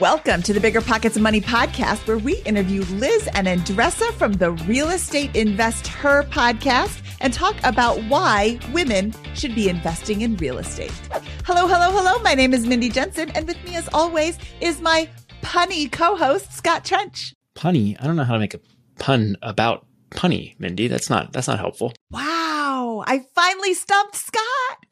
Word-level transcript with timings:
Welcome 0.00 0.40
to 0.44 0.54
the 0.54 0.60
Bigger 0.60 0.80
Pockets 0.80 1.16
of 1.16 1.22
Money 1.22 1.42
podcast, 1.42 2.06
where 2.08 2.16
we 2.16 2.36
interview 2.46 2.80
Liz 2.94 3.28
and 3.34 3.46
Andresa 3.46 4.10
from 4.14 4.32
the 4.32 4.52
Real 4.52 4.88
Estate 4.88 5.34
InvestHER 5.34 6.30
podcast 6.30 7.02
and 7.20 7.30
talk 7.30 7.56
about 7.62 8.02
why 8.04 8.58
women 8.72 9.12
should 9.34 9.54
be 9.54 9.68
investing 9.68 10.22
in 10.22 10.34
real 10.38 10.56
estate. 10.56 10.98
Hello, 11.44 11.66
hello, 11.66 11.90
hello. 11.90 12.18
My 12.22 12.32
name 12.32 12.54
is 12.54 12.66
Mindy 12.66 12.88
Jensen, 12.88 13.28
and 13.32 13.46
with 13.46 13.62
me, 13.64 13.76
as 13.76 13.86
always, 13.92 14.38
is 14.62 14.80
my 14.80 15.10
punny 15.42 15.92
co 15.92 16.16
host, 16.16 16.54
Scott 16.54 16.82
Trench. 16.82 17.34
Punny? 17.54 17.98
I 18.00 18.06
don't 18.06 18.16
know 18.16 18.24
how 18.24 18.32
to 18.32 18.38
make 18.40 18.54
a 18.54 18.60
pun 18.98 19.36
about 19.42 19.84
punny, 20.10 20.58
Mindy. 20.58 20.88
That's 20.88 21.10
not 21.10 21.34
that's 21.34 21.48
not 21.48 21.58
helpful. 21.58 21.92
Wow, 22.10 22.35
I 23.06 23.26
finally 23.34 23.74
stumped 23.74 24.16
Scott. 24.16 24.42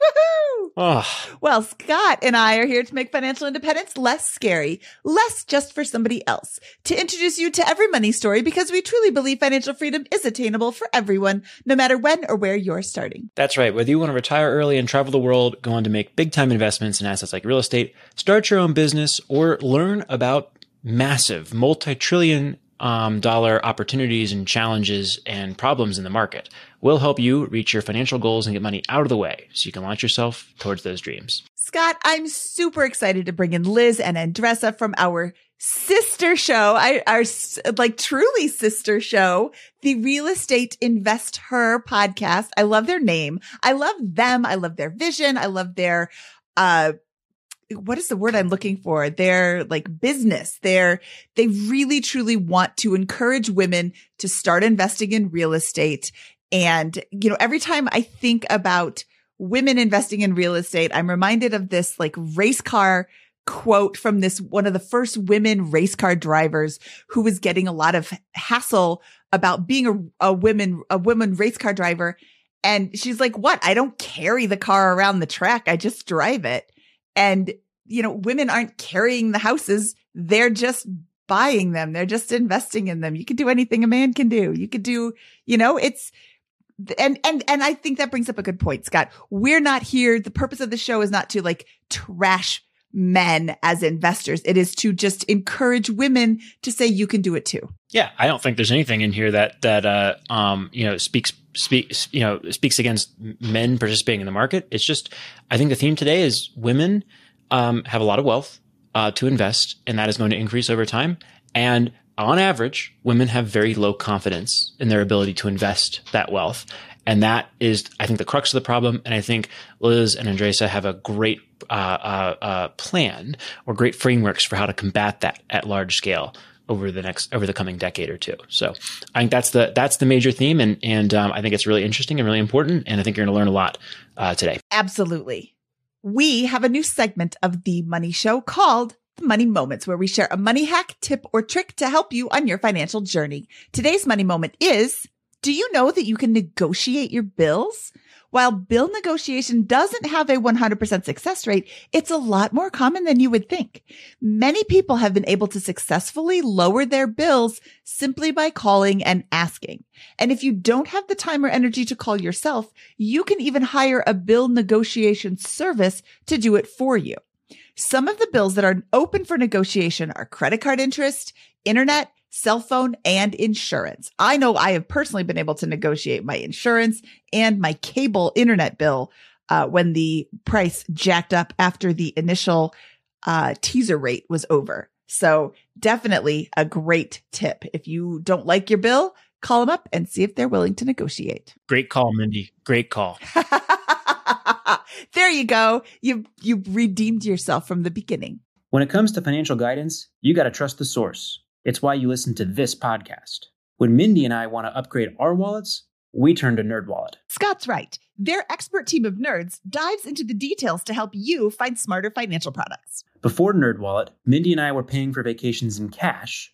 Woohoo! 0.03 0.71
Oh, 0.77 1.37
Well, 1.41 1.63
Scott 1.63 2.19
and 2.23 2.37
I 2.37 2.57
are 2.57 2.67
here 2.67 2.83
to 2.83 2.95
make 2.95 3.13
financial 3.13 3.47
independence 3.47 3.97
less 3.97 4.29
scary, 4.29 4.81
less 5.05 5.45
just 5.45 5.73
for 5.73 5.85
somebody 5.85 6.27
else, 6.27 6.59
to 6.85 7.01
introduce 7.01 7.39
you 7.39 7.51
to 7.53 7.69
every 7.69 7.87
money 7.89 8.13
story 8.13 8.43
because 8.43 8.71
we 8.73 8.83
truly 8.83 9.11
believe 9.11 9.39
financial 9.39 9.75
freedom 9.75 10.05
is 10.13 10.25
attainable 10.25 10.73
for 10.73 10.89
everyone, 10.93 11.43
no 11.65 11.77
matter 11.77 11.97
when 11.97 12.25
or 12.29 12.37
where 12.37 12.57
you're 12.57 12.83
starting. 12.83 13.31
that's 13.35 13.57
right. 13.57 13.75
Whether 13.75 13.91
you 13.91 13.99
want 13.99 14.11
to 14.11 14.15
retire 14.15 14.51
early 14.51 14.79
and 14.79 14.89
travel 14.89 15.13
the 15.13 15.19
world, 15.19 15.57
go 15.63 15.73
on 15.73 15.85
to 15.85 15.91
make 15.91 16.17
big 16.17 16.33
time 16.33 16.51
investments 16.51 17.01
in 17.01 17.07
assets 17.07 17.33
like 17.33 17.45
real 17.45 17.59
estate, 17.59 17.95
start 18.17 18.51
your 18.51 18.59
own 18.59 18.73
business, 18.73 19.21
or 19.29 19.59
learn 19.61 20.05
about 20.09 20.51
massive 20.83 21.55
multi-trillion 21.55 22.57
um, 22.81 23.21
dollar 23.21 23.65
opportunities 23.65 24.33
and 24.33 24.47
challenges 24.47 25.19
and 25.25 25.57
problems 25.57 25.97
in 25.97 26.05
the 26.05 26.11
market. 26.11 26.49
We'll 26.85 26.99
help 26.99 27.19
you 27.19 27.47
reach 27.47 27.73
your 27.73 27.81
financial 27.81 28.19
goals 28.19 28.47
and 28.47 28.53
get 28.53 28.61
money 28.61 28.83
out 28.91 29.01
of 29.01 29.09
the 29.09 29.17
way 29.17 29.49
so 29.55 29.67
you 29.67 29.73
can 29.73 29.83
launch 29.83 30.03
yourself 30.03 30.53
towards 30.59 30.83
those 30.83 31.01
dreams. 31.01 31.43
Scott, 31.55 31.97
I'm 32.05 32.29
super 32.29 32.85
excited 32.85 33.25
to 33.25 33.33
bring 33.33 33.55
in 33.55 33.63
Liz 33.63 34.01
and 34.01 34.19
Andresa 34.19 34.77
from 34.77 34.95
our 34.99 35.33
sister 35.57 36.37
show, 36.37 36.77
our 37.07 37.25
like 37.79 37.97
truly 37.97 38.49
sister 38.49 39.01
show, 39.01 39.53
the 39.81 39.95
Real 39.95 40.27
Estate 40.27 40.77
Invest 40.83 41.39
Her 41.49 41.83
podcast. 41.83 42.51
I 42.55 42.65
love 42.65 42.87
their 42.87 43.01
name. 43.01 43.41
I 43.63 43.73
love 43.73 43.97
them. 43.99 44.45
I 44.45 44.57
love 44.57 44.77
their 44.77 44.91
vision. 44.91 45.39
I 45.39 45.47
love 45.47 45.77
their, 45.77 46.11
uh, 46.59 46.93
what 47.71 47.97
is 47.97 48.09
the 48.09 48.17
word 48.17 48.35
I'm 48.35 48.51
looking 48.51 48.77
for? 48.77 49.09
Their 49.09 49.65
like 49.65 49.89
business. 50.01 50.59
They're, 50.61 51.01
they 51.35 51.47
really 51.47 52.03
truly 52.03 52.37
want 52.37 52.77
to 52.79 52.95
encourage 52.95 53.49
women 53.49 53.95
to 54.19 54.29
start 54.29 54.63
investing 54.63 55.13
in 55.13 55.31
real 55.31 55.55
estate. 55.55 56.13
And, 56.55 57.05
you 57.11 57.29
know, 57.29 57.37
every 57.41 57.59
time 57.59 57.89
I 57.91 58.01
think 58.01 58.47
about 58.49 59.05
women 59.39 59.77
investing 59.77 60.21
in 60.21 60.37
real 60.37 60.55
estate, 60.55 60.93
I'm 60.95 61.11
reminded 61.11 61.53
of 61.53 61.69
this 61.69 61.99
like 61.99 62.15
race 62.17 62.61
car 62.61 63.09
quote 63.45 63.97
from 63.97 64.21
this 64.21 64.41
one 64.41 64.65
of 64.65 64.73
the 64.73 64.79
first 64.79 65.19
women 65.19 65.73
race 65.73 65.97
car 65.97 66.15
drivers 66.15 66.79
who 67.09 67.23
was 67.23 67.41
getting 67.41 67.67
a 67.67 67.73
lot 67.73 67.97
of 67.97 68.13
hassle 68.35 69.03
about 69.33 69.67
being 69.67 70.13
a, 70.21 70.29
a 70.29 70.33
woman, 70.33 70.81
a 70.89 70.97
woman 70.97 71.35
race 71.35 71.59
car 71.59 71.75
driver. 71.75 72.17
And 72.63 72.97
she's 72.97 73.19
like, 73.19 73.37
what? 73.37 73.59
I 73.65 73.75
don't 73.75 73.99
carry 73.99 74.47
the 74.47 74.57
car 74.57 74.95
around 74.95 75.19
the 75.19 75.27
track. 75.27 75.65
I 75.67 75.77
just 75.77 76.07
drive 76.07 76.45
it. 76.45 76.71
And, 77.17 77.53
you 77.85 78.01
know, 78.01 78.13
women 78.13 78.49
aren't 78.49 78.79
carrying 78.79 79.33
the 79.33 79.39
houses. 79.39 79.97
They're 80.15 80.51
just 80.51 80.87
buying 81.27 81.73
them. 81.73 81.93
They're 81.93 82.07
just 82.07 82.31
investing 82.31 82.87
in 82.87 83.01
them. 83.01 83.17
You 83.17 83.25
can 83.25 83.35
do 83.37 83.49
anything 83.49 83.83
a 83.83 83.89
man 83.89 84.15
can 84.15 84.29
do. 84.29 84.53
You 84.53 84.69
could 84.69 84.85
do, 84.85 85.15
you 85.47 85.57
know, 85.57 85.77
it's, 85.77 86.13
and 86.99 87.19
and 87.25 87.45
and 87.49 87.63
I 87.63 87.75
think 87.75 87.99
that 87.99 88.11
brings 88.11 88.29
up 88.29 88.39
a 88.39 88.43
good 88.43 88.59
point, 88.59 88.85
Scott. 88.85 89.11
We're 89.31 89.61
not 89.61 89.83
here. 89.83 90.21
The 90.21 90.31
purpose 90.31 90.61
of 90.61 90.71
the 90.71 90.77
show 90.77 91.01
is 91.01 91.11
not 91.11 91.31
to 91.31 91.43
like 91.43 91.67
trash 91.91 92.63
men 92.93 93.57
as 93.63 93.83
investors. 93.83 94.41
It 94.45 94.57
is 94.57 94.75
to 94.77 94.93
just 94.93 95.25
encourage 95.25 95.91
women 95.91 96.41
to 96.63 96.71
say 96.71 96.87
you 96.87 97.07
can 97.07 97.21
do 97.21 97.35
it 97.35 97.45
too. 97.45 97.69
Yeah, 97.91 98.11
I 98.19 98.27
don't 98.27 98.41
think 98.41 98.57
there's 98.57 98.73
anything 98.73 99.01
in 99.01 99.13
here 99.13 99.31
that 99.33 99.63
that 99.63 99.85
uh, 99.85 100.15
um, 100.31 100.71
you 100.73 100.85
know 100.85 100.97
speaks 100.97 101.33
speaks 101.55 102.09
you 102.13 102.21
know 102.21 102.41
speaks 102.51 102.79
against 102.79 103.13
men 103.41 103.79
participating 103.79 104.21
in 104.21 104.27
the 104.27 104.33
market. 104.33 104.69
It's 104.71 104.87
just 104.87 105.13
I 105.51 105.59
think 105.59 105.71
the 105.71 105.77
theme 105.77 105.97
today 105.97 106.23
is 106.23 106.51
women 106.57 107.05
um, 107.51 107.85
have 107.85 108.01
a 108.01 108.05
lot 108.05 108.19
of 108.19 108.25
wealth 108.25 108.61
uh, 108.95 109.11
to 109.13 109.27
invest, 109.27 109.77
and 109.87 109.99
that 109.99 110.09
is 110.09 110.17
going 110.17 110.31
to 110.31 110.37
increase 110.37 110.71
over 110.71 110.87
time. 110.87 111.19
And 111.55 111.93
on 112.17 112.39
average, 112.39 112.95
women 113.03 113.29
have 113.29 113.47
very 113.47 113.75
low 113.75 113.93
confidence 113.93 114.73
in 114.79 114.89
their 114.89 115.01
ability 115.01 115.35
to 115.35 115.49
invest 115.49 116.01
that 116.13 116.31
wealth. 116.31 116.67
And 117.07 117.23
that 117.23 117.51
is, 117.61 117.85
I 118.01 118.07
think, 118.07 118.19
the 118.19 118.25
crux 118.25 118.55
of 118.55 118.63
the 118.63 118.65
problem. 118.65 119.03
And 119.05 119.15
I 119.15 119.21
think 119.21 119.49
Liz 119.81 120.15
and 120.15 120.27
Andresa 120.27 120.69
have 120.69 120.87
a 120.87 120.95
great 120.95 121.41
uh, 121.69 121.73
uh, 121.73 122.37
uh, 122.41 122.69
plan 122.69 123.37
or 123.67 123.75
great 123.75 123.95
frameworks 123.95 124.45
for 124.45 124.57
how 124.57 124.67
to 124.67 124.73
combat 124.73 125.21
that 125.21 125.43
at 125.51 125.67
large 125.67 125.97
scale 125.97 126.35
over 126.69 126.91
the 126.91 127.03
next 127.03 127.35
over 127.35 127.47
the 127.47 127.53
coming 127.53 127.77
decade 127.77 128.09
or 128.09 128.17
two. 128.17 128.37
So 128.49 128.75
I 129.15 129.21
think 129.21 129.31
that's 129.31 129.51
the 129.51 129.73
that's 129.75 129.99
the 129.99 130.07
major 130.07 130.33
theme, 130.33 130.61
and 130.61 130.79
and 130.83 131.13
um, 131.13 131.33
I 131.33 131.43
think 131.43 131.55
it's 131.55 131.67
really 131.67 131.85
interesting 131.85 132.19
and 132.19 132.27
really 132.27 132.39
important. 132.39 132.85
And 132.87 133.01
I 133.01 133.05
think 133.05 133.17
you're 133.17 133.27
going 133.27 133.35
to 133.35 133.39
learn 133.39 133.49
a 133.49 133.53
lot 133.53 133.79
uh, 134.17 134.35
today. 134.35 134.61
Absolutely. 134.71 135.55
We 136.03 136.47
have 136.47 136.65
a 136.65 136.69
new 136.69 136.83
segment 136.83 137.37
of 137.43 137.65
the 137.65 137.83
Money 137.83 138.13
Show 138.13 138.41
called 138.41 138.97
Money 139.21 139.47
Moments, 139.47 139.87
where 139.87 139.97
we 139.97 140.07
share 140.07 140.29
a 140.31 140.37
money 140.37 140.65
hack, 140.65 140.97
tip, 141.01 141.25
or 141.33 141.43
trick 141.43 141.75
to 141.77 141.89
help 141.89 142.13
you 142.13 142.29
on 142.31 142.47
your 142.47 142.59
financial 142.59 143.01
journey. 143.01 143.49
Today's 143.73 144.07
money 144.07 144.25
moment 144.25 144.57
is 144.61 145.09
Do 145.43 145.53
you 145.53 145.71
know 145.73 145.91
that 145.91 146.07
you 146.07 146.17
can 146.17 146.33
negotiate 146.33 147.11
your 147.11 147.23
bills? 147.23 147.93
While 148.35 148.51
bill 148.51 148.91
negotiation 148.91 149.65
doesn't 149.65 150.07
have 150.07 150.29
a 150.29 150.39
100% 150.39 151.05
success 151.05 151.47
rate, 151.47 151.69
it's 151.93 152.11
a 152.11 152.17
lot 152.17 152.53
more 152.53 152.69
common 152.69 153.05
than 153.05 153.21
you 153.21 153.31
would 153.31 153.49
think. 153.49 153.85
Many 154.21 154.65
people 154.65 154.97
have 154.97 155.15
been 155.15 155.29
able 155.29 155.47
to 155.47 155.61
successfully 155.61 156.43
lower 156.43 156.85
their 156.85 157.07
bills 157.07 157.61
simply 157.85 158.33
by 158.33 158.51
calling 158.51 159.05
and 159.05 159.23
asking. 159.31 159.85
And 160.19 160.33
if 160.33 160.43
you 160.43 160.51
don't 160.53 160.89
have 160.89 161.07
the 161.07 161.15
time 161.15 161.45
or 161.45 161.49
energy 161.49 161.85
to 161.85 161.95
call 161.95 162.21
yourself, 162.21 162.73
you 162.97 163.23
can 163.23 163.41
even 163.41 163.63
hire 163.63 164.03
a 164.05 164.15
bill 164.15 164.49
negotiation 164.49 165.37
service 165.37 166.03
to 166.27 166.37
do 166.37 166.57
it 166.57 166.67
for 166.67 166.97
you. 166.97 167.15
Some 167.77 168.07
of 168.07 168.19
the 168.19 168.29
bills 168.33 168.55
that 168.55 168.65
are 168.65 168.83
open 168.93 169.25
for 169.25 169.37
negotiation 169.37 170.13
are 170.13 170.27
credit 170.27 170.61
card 170.61 170.81
interest, 170.81 171.33
internet, 171.65 172.13
cell 172.31 172.61
phone, 172.61 172.97
and 173.05 173.35
insurance. 173.35 174.11
I 174.19 174.37
know 174.37 174.57
I 174.57 174.73
have 174.73 174.87
personally 174.87 175.25
been 175.25 175.39
able 175.39 175.55
to 175.57 175.67
negotiate 175.67 176.25
my 176.25 176.37
insurance 176.37 177.03
and 177.33 177.61
my 177.61 177.75
cable 177.75 178.33
internet 178.37 178.79
bill 178.79 179.13
uh, 179.49 179.67
when 179.67 179.93
the 179.93 180.29
price 180.45 180.85
jacked 180.93 181.35
up 181.35 181.53
after 181.59 181.93
the 181.93 182.13
initial 182.17 182.75
uh, 183.27 183.55
teaser 183.61 183.99
rate 183.99 184.25
was 184.29 184.47
over. 184.51 184.89
So 185.07 185.53
definitely 185.79 186.49
a 186.57 186.65
great 186.65 187.23
tip. 187.31 187.65
If 187.73 187.87
you 187.87 188.21
don't 188.23 188.47
like 188.47 188.71
your 188.71 188.79
bill, 188.79 189.15
call 189.43 189.61
them 189.61 189.71
up 189.71 189.89
and 189.93 190.09
see 190.09 190.23
if 190.23 190.35
they're 190.35 190.49
willing 190.49 190.75
to 190.77 190.85
negotiate. 190.85 191.55
Great 191.69 191.91
call, 191.91 192.13
Mindy. 192.15 192.53
Great 192.65 192.91
call. 192.91 193.19
there 195.13 195.31
you 195.31 195.45
go. 195.45 195.83
You 196.01 196.25
you 196.43 196.63
redeemed 196.69 197.25
yourself 197.25 197.67
from 197.67 197.83
the 197.83 197.91
beginning. 197.91 198.41
When 198.71 198.83
it 198.83 198.91
comes 198.91 199.13
to 199.13 199.21
financial 199.23 199.57
guidance, 199.57 200.09
you 200.21 200.35
got 200.35 200.45
to 200.45 200.51
trust 200.51 200.79
the 200.79 200.85
source. 200.85 201.41
It's 201.65 201.81
why 201.81 201.95
you 201.95 202.09
listen 202.09 202.35
to 202.37 202.45
this 202.45 202.75
podcast. 202.75 203.47
When 203.77 203.97
Mindy 203.97 204.25
and 204.25 204.35
I 204.35 204.47
want 204.47 204.67
to 204.67 204.77
upgrade 204.77 205.15
our 205.19 205.35
wallets, 205.35 205.85
we 206.13 206.35
turn 206.35 206.57
to 206.57 206.63
NerdWallet. 206.63 207.15
Scott's 207.29 207.67
right. 207.67 207.99
Their 208.17 208.45
expert 208.51 208.87
team 208.87 209.05
of 209.05 209.15
nerds 209.15 209.59
dives 209.69 210.07
into 210.07 210.23
the 210.23 210.35
details 210.35 210.85
to 210.85 210.95
help 210.95 211.11
you 211.13 211.51
find 211.51 211.79
smarter 211.79 212.11
financial 212.11 212.53
products. 212.53 213.03
Before 213.21 213.53
NerdWallet, 213.53 214.11
Mindy 214.25 214.53
and 214.53 214.61
I 214.61 214.71
were 214.71 214.85
paying 214.85 215.13
for 215.13 215.23
vacations 215.25 215.81
in 215.81 215.89
cash, 215.89 216.54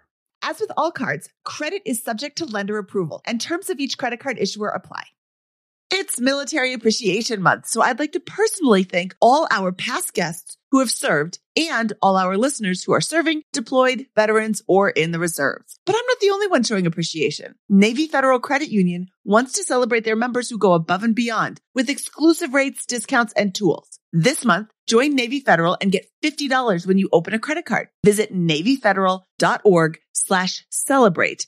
As 0.43 0.59
with 0.59 0.71
all 0.75 0.91
cards, 0.91 1.29
credit 1.43 1.83
is 1.85 2.03
subject 2.03 2.39
to 2.39 2.45
lender 2.45 2.77
approval, 2.77 3.21
and 3.25 3.39
terms 3.39 3.69
of 3.69 3.79
each 3.79 3.97
credit 3.97 4.19
card 4.19 4.37
issuer 4.39 4.69
apply. 4.69 5.03
It's 5.91 6.19
Military 6.19 6.73
Appreciation 6.73 7.41
Month, 7.41 7.67
so 7.67 7.81
I'd 7.81 7.99
like 7.99 8.13
to 8.13 8.19
personally 8.19 8.83
thank 8.83 9.15
all 9.21 9.47
our 9.51 9.71
past 9.71 10.13
guests 10.13 10.57
who 10.71 10.79
have 10.79 10.91
served 10.91 11.39
and 11.55 11.93
all 12.01 12.17
our 12.17 12.37
listeners 12.37 12.83
who 12.83 12.93
are 12.93 13.01
serving, 13.01 13.43
deployed, 13.51 14.05
veterans, 14.15 14.61
or 14.67 14.89
in 14.89 15.11
the 15.11 15.19
reserves. 15.19 15.79
But 15.85 15.95
I'm 15.95 16.05
not 16.07 16.19
the 16.19 16.29
only 16.29 16.47
one 16.47 16.63
showing 16.63 16.87
appreciation. 16.87 17.55
Navy 17.69 18.07
Federal 18.07 18.39
Credit 18.39 18.69
Union 18.69 19.07
wants 19.23 19.53
to 19.53 19.63
celebrate 19.63 20.05
their 20.05 20.15
members 20.15 20.49
who 20.49 20.57
go 20.57 20.73
above 20.73 21.03
and 21.03 21.13
beyond 21.13 21.59
with 21.75 21.89
exclusive 21.89 22.53
rates, 22.53 22.85
discounts, 22.85 23.33
and 23.33 23.53
tools. 23.53 23.99
This 24.13 24.43
month, 24.43 24.69
join 24.87 25.15
Navy 25.15 25.39
Federal 25.39 25.77
and 25.79 25.91
get 25.91 26.07
$50 26.23 26.85
when 26.85 26.97
you 26.97 27.09
open 27.11 27.33
a 27.33 27.39
credit 27.39 27.65
card. 27.65 27.89
Visit 28.03 28.33
NavyFederal.org 28.33 29.99
slash 30.13 30.65
celebrate 30.69 31.47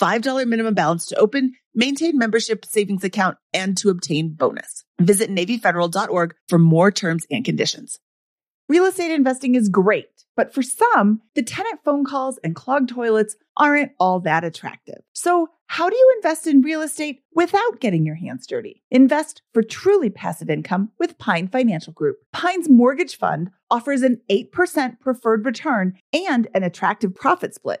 $5 0.00 0.46
minimum 0.46 0.74
balance 0.74 1.06
to 1.06 1.16
open, 1.16 1.54
maintain 1.74 2.18
membership 2.18 2.64
savings 2.64 3.04
account, 3.04 3.38
and 3.52 3.76
to 3.78 3.90
obtain 3.90 4.34
bonus. 4.34 4.84
Visit 5.00 5.30
NavyFederal.org 5.30 6.34
for 6.48 6.58
more 6.58 6.90
terms 6.90 7.26
and 7.30 7.44
conditions. 7.44 7.98
Real 8.68 8.86
estate 8.86 9.12
investing 9.12 9.54
is 9.54 9.68
great, 9.68 10.24
but 10.36 10.54
for 10.54 10.62
some, 10.62 11.20
the 11.34 11.42
tenant 11.42 11.80
phone 11.84 12.04
calls 12.04 12.38
and 12.42 12.54
clogged 12.54 12.88
toilets 12.88 13.36
aren't 13.56 13.92
all 14.00 14.20
that 14.20 14.44
attractive. 14.44 15.02
So 15.12 15.48
how 15.66 15.90
do 15.90 15.96
you 15.96 16.12
invest 16.16 16.46
in 16.46 16.62
real 16.62 16.80
estate 16.80 17.20
without 17.34 17.80
getting 17.80 18.06
your 18.06 18.14
hands 18.14 18.46
dirty? 18.46 18.82
Invest 18.90 19.42
for 19.52 19.62
truly 19.62 20.10
passive 20.10 20.48
income 20.48 20.90
with 20.98 21.18
Pine 21.18 21.48
Financial 21.48 21.92
Group. 21.92 22.16
Pine's 22.32 22.68
mortgage 22.68 23.18
fund 23.18 23.50
offers 23.70 24.02
an 24.02 24.20
8% 24.30 25.00
preferred 25.00 25.44
return 25.44 25.98
and 26.12 26.48
an 26.54 26.62
attractive 26.62 27.14
profit 27.14 27.54
split 27.54 27.80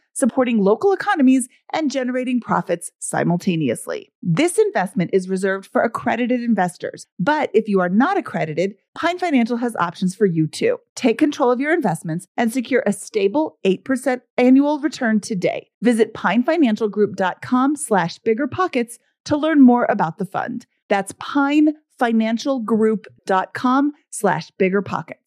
supporting 0.13 0.59
local 0.59 0.93
economies 0.93 1.47
and 1.73 1.91
generating 1.91 2.39
profits 2.39 2.91
simultaneously. 2.99 4.11
This 4.21 4.57
investment 4.57 5.11
is 5.13 5.29
reserved 5.29 5.69
for 5.71 5.83
accredited 5.83 6.41
investors, 6.41 7.07
but 7.19 7.49
if 7.53 7.67
you 7.67 7.79
are 7.79 7.89
not 7.89 8.17
accredited, 8.17 8.75
Pine 8.95 9.19
Financial 9.19 9.57
has 9.57 9.75
options 9.77 10.15
for 10.15 10.25
you 10.25 10.47
too. 10.47 10.77
Take 10.95 11.17
control 11.17 11.51
of 11.51 11.59
your 11.59 11.73
investments 11.73 12.27
and 12.37 12.51
secure 12.51 12.83
a 12.85 12.93
stable 12.93 13.57
8% 13.65 14.21
annual 14.37 14.79
return 14.79 15.19
today. 15.19 15.69
Visit 15.81 16.13
pinefinancialgroup.com 16.13 17.75
slash 17.75 18.19
biggerpockets 18.19 18.99
to 19.25 19.35
learn 19.37 19.61
more 19.61 19.85
about 19.89 20.17
the 20.17 20.25
fund. 20.25 20.65
That's 20.89 21.13
pinefinancialgroup.com 21.13 23.91
slash 24.09 24.51
biggerpockets. 24.59 25.20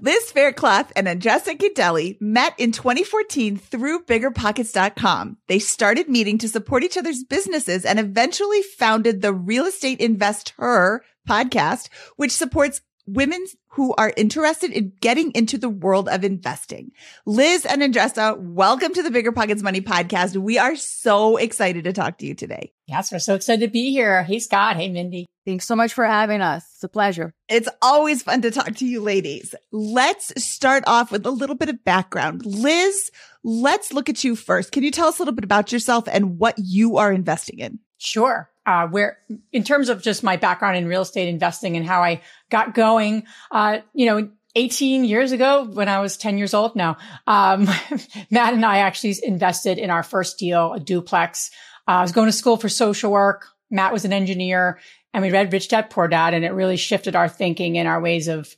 Liz 0.00 0.30
Faircloth 0.32 0.92
and 0.96 1.06
Andresa 1.06 1.56
Guidelli 1.56 2.16
met 2.20 2.54
in 2.58 2.72
2014 2.72 3.56
through 3.56 4.04
biggerpockets.com. 4.04 5.36
They 5.48 5.58
started 5.58 6.08
meeting 6.08 6.38
to 6.38 6.48
support 6.48 6.84
each 6.84 6.96
other's 6.96 7.24
businesses 7.24 7.84
and 7.84 7.98
eventually 7.98 8.62
founded 8.62 9.20
the 9.20 9.32
Real 9.32 9.66
Estate 9.66 10.00
InvestHER 10.00 11.00
podcast, 11.28 11.88
which 12.16 12.32
supports 12.32 12.80
women 13.06 13.44
who 13.68 13.94
are 13.94 14.12
interested 14.16 14.70
in 14.70 14.92
getting 15.00 15.32
into 15.32 15.58
the 15.58 15.68
world 15.68 16.08
of 16.08 16.24
investing. 16.24 16.92
Liz 17.26 17.66
and 17.66 17.82
Andresa, 17.82 18.38
welcome 18.38 18.92
to 18.94 19.02
the 19.02 19.10
Bigger 19.10 19.32
Pockets 19.32 19.62
Money 19.62 19.80
podcast. 19.80 20.36
We 20.36 20.58
are 20.58 20.76
so 20.76 21.36
excited 21.36 21.84
to 21.84 21.92
talk 21.92 22.18
to 22.18 22.26
you 22.26 22.34
today. 22.34 22.72
Yes, 22.86 23.10
we're 23.10 23.18
so 23.18 23.34
excited 23.34 23.66
to 23.66 23.72
be 23.72 23.90
here. 23.90 24.22
Hey, 24.22 24.38
Scott. 24.38 24.76
Hey, 24.76 24.88
Mindy. 24.88 25.26
Thanks 25.44 25.66
so 25.66 25.74
much 25.74 25.92
for 25.92 26.04
having 26.04 26.40
us. 26.40 26.64
It's 26.74 26.84
a 26.84 26.88
pleasure. 26.88 27.32
It's 27.48 27.68
always 27.80 28.22
fun 28.22 28.42
to 28.42 28.50
talk 28.50 28.76
to 28.76 28.86
you 28.86 29.00
ladies. 29.00 29.54
Let's 29.72 30.32
start 30.44 30.84
off 30.86 31.10
with 31.10 31.26
a 31.26 31.30
little 31.30 31.56
bit 31.56 31.68
of 31.68 31.84
background. 31.84 32.46
Liz, 32.46 33.10
let's 33.42 33.92
look 33.92 34.08
at 34.08 34.22
you 34.22 34.36
first. 34.36 34.70
Can 34.70 34.84
you 34.84 34.92
tell 34.92 35.08
us 35.08 35.18
a 35.18 35.22
little 35.22 35.34
bit 35.34 35.44
about 35.44 35.72
yourself 35.72 36.04
and 36.06 36.38
what 36.38 36.54
you 36.58 36.98
are 36.98 37.12
investing 37.12 37.58
in? 37.58 37.80
Sure. 37.98 38.51
Uh, 38.64 38.86
where 38.86 39.18
in 39.52 39.64
terms 39.64 39.88
of 39.88 40.02
just 40.02 40.22
my 40.22 40.36
background 40.36 40.76
in 40.76 40.86
real 40.86 41.02
estate 41.02 41.28
investing 41.28 41.76
and 41.76 41.84
how 41.84 42.00
I 42.00 42.22
got 42.48 42.74
going, 42.74 43.24
uh, 43.50 43.78
you 43.92 44.06
know, 44.06 44.30
18 44.54 45.04
years 45.04 45.32
ago 45.32 45.64
when 45.64 45.88
I 45.88 46.00
was 46.00 46.16
10 46.16 46.38
years 46.38 46.54
old 46.54 46.76
now, 46.76 46.96
um, 47.26 47.64
Matt 48.30 48.54
and 48.54 48.64
I 48.64 48.78
actually 48.78 49.16
invested 49.22 49.78
in 49.78 49.90
our 49.90 50.02
first 50.02 50.38
deal, 50.38 50.74
a 50.74 50.80
duplex. 50.80 51.50
Uh, 51.88 51.92
I 51.92 52.02
was 52.02 52.12
going 52.12 52.26
to 52.26 52.32
school 52.32 52.56
for 52.56 52.68
social 52.68 53.10
work. 53.10 53.48
Matt 53.70 53.92
was 53.92 54.04
an 54.04 54.12
engineer 54.12 54.78
and 55.14 55.22
we 55.22 55.32
read 55.32 55.52
Rich 55.52 55.68
Dad 55.68 55.90
Poor 55.90 56.06
Dad 56.06 56.34
and 56.34 56.44
it 56.44 56.52
really 56.52 56.76
shifted 56.76 57.16
our 57.16 57.28
thinking 57.28 57.78
and 57.78 57.88
our 57.88 58.00
ways 58.00 58.28
of 58.28 58.54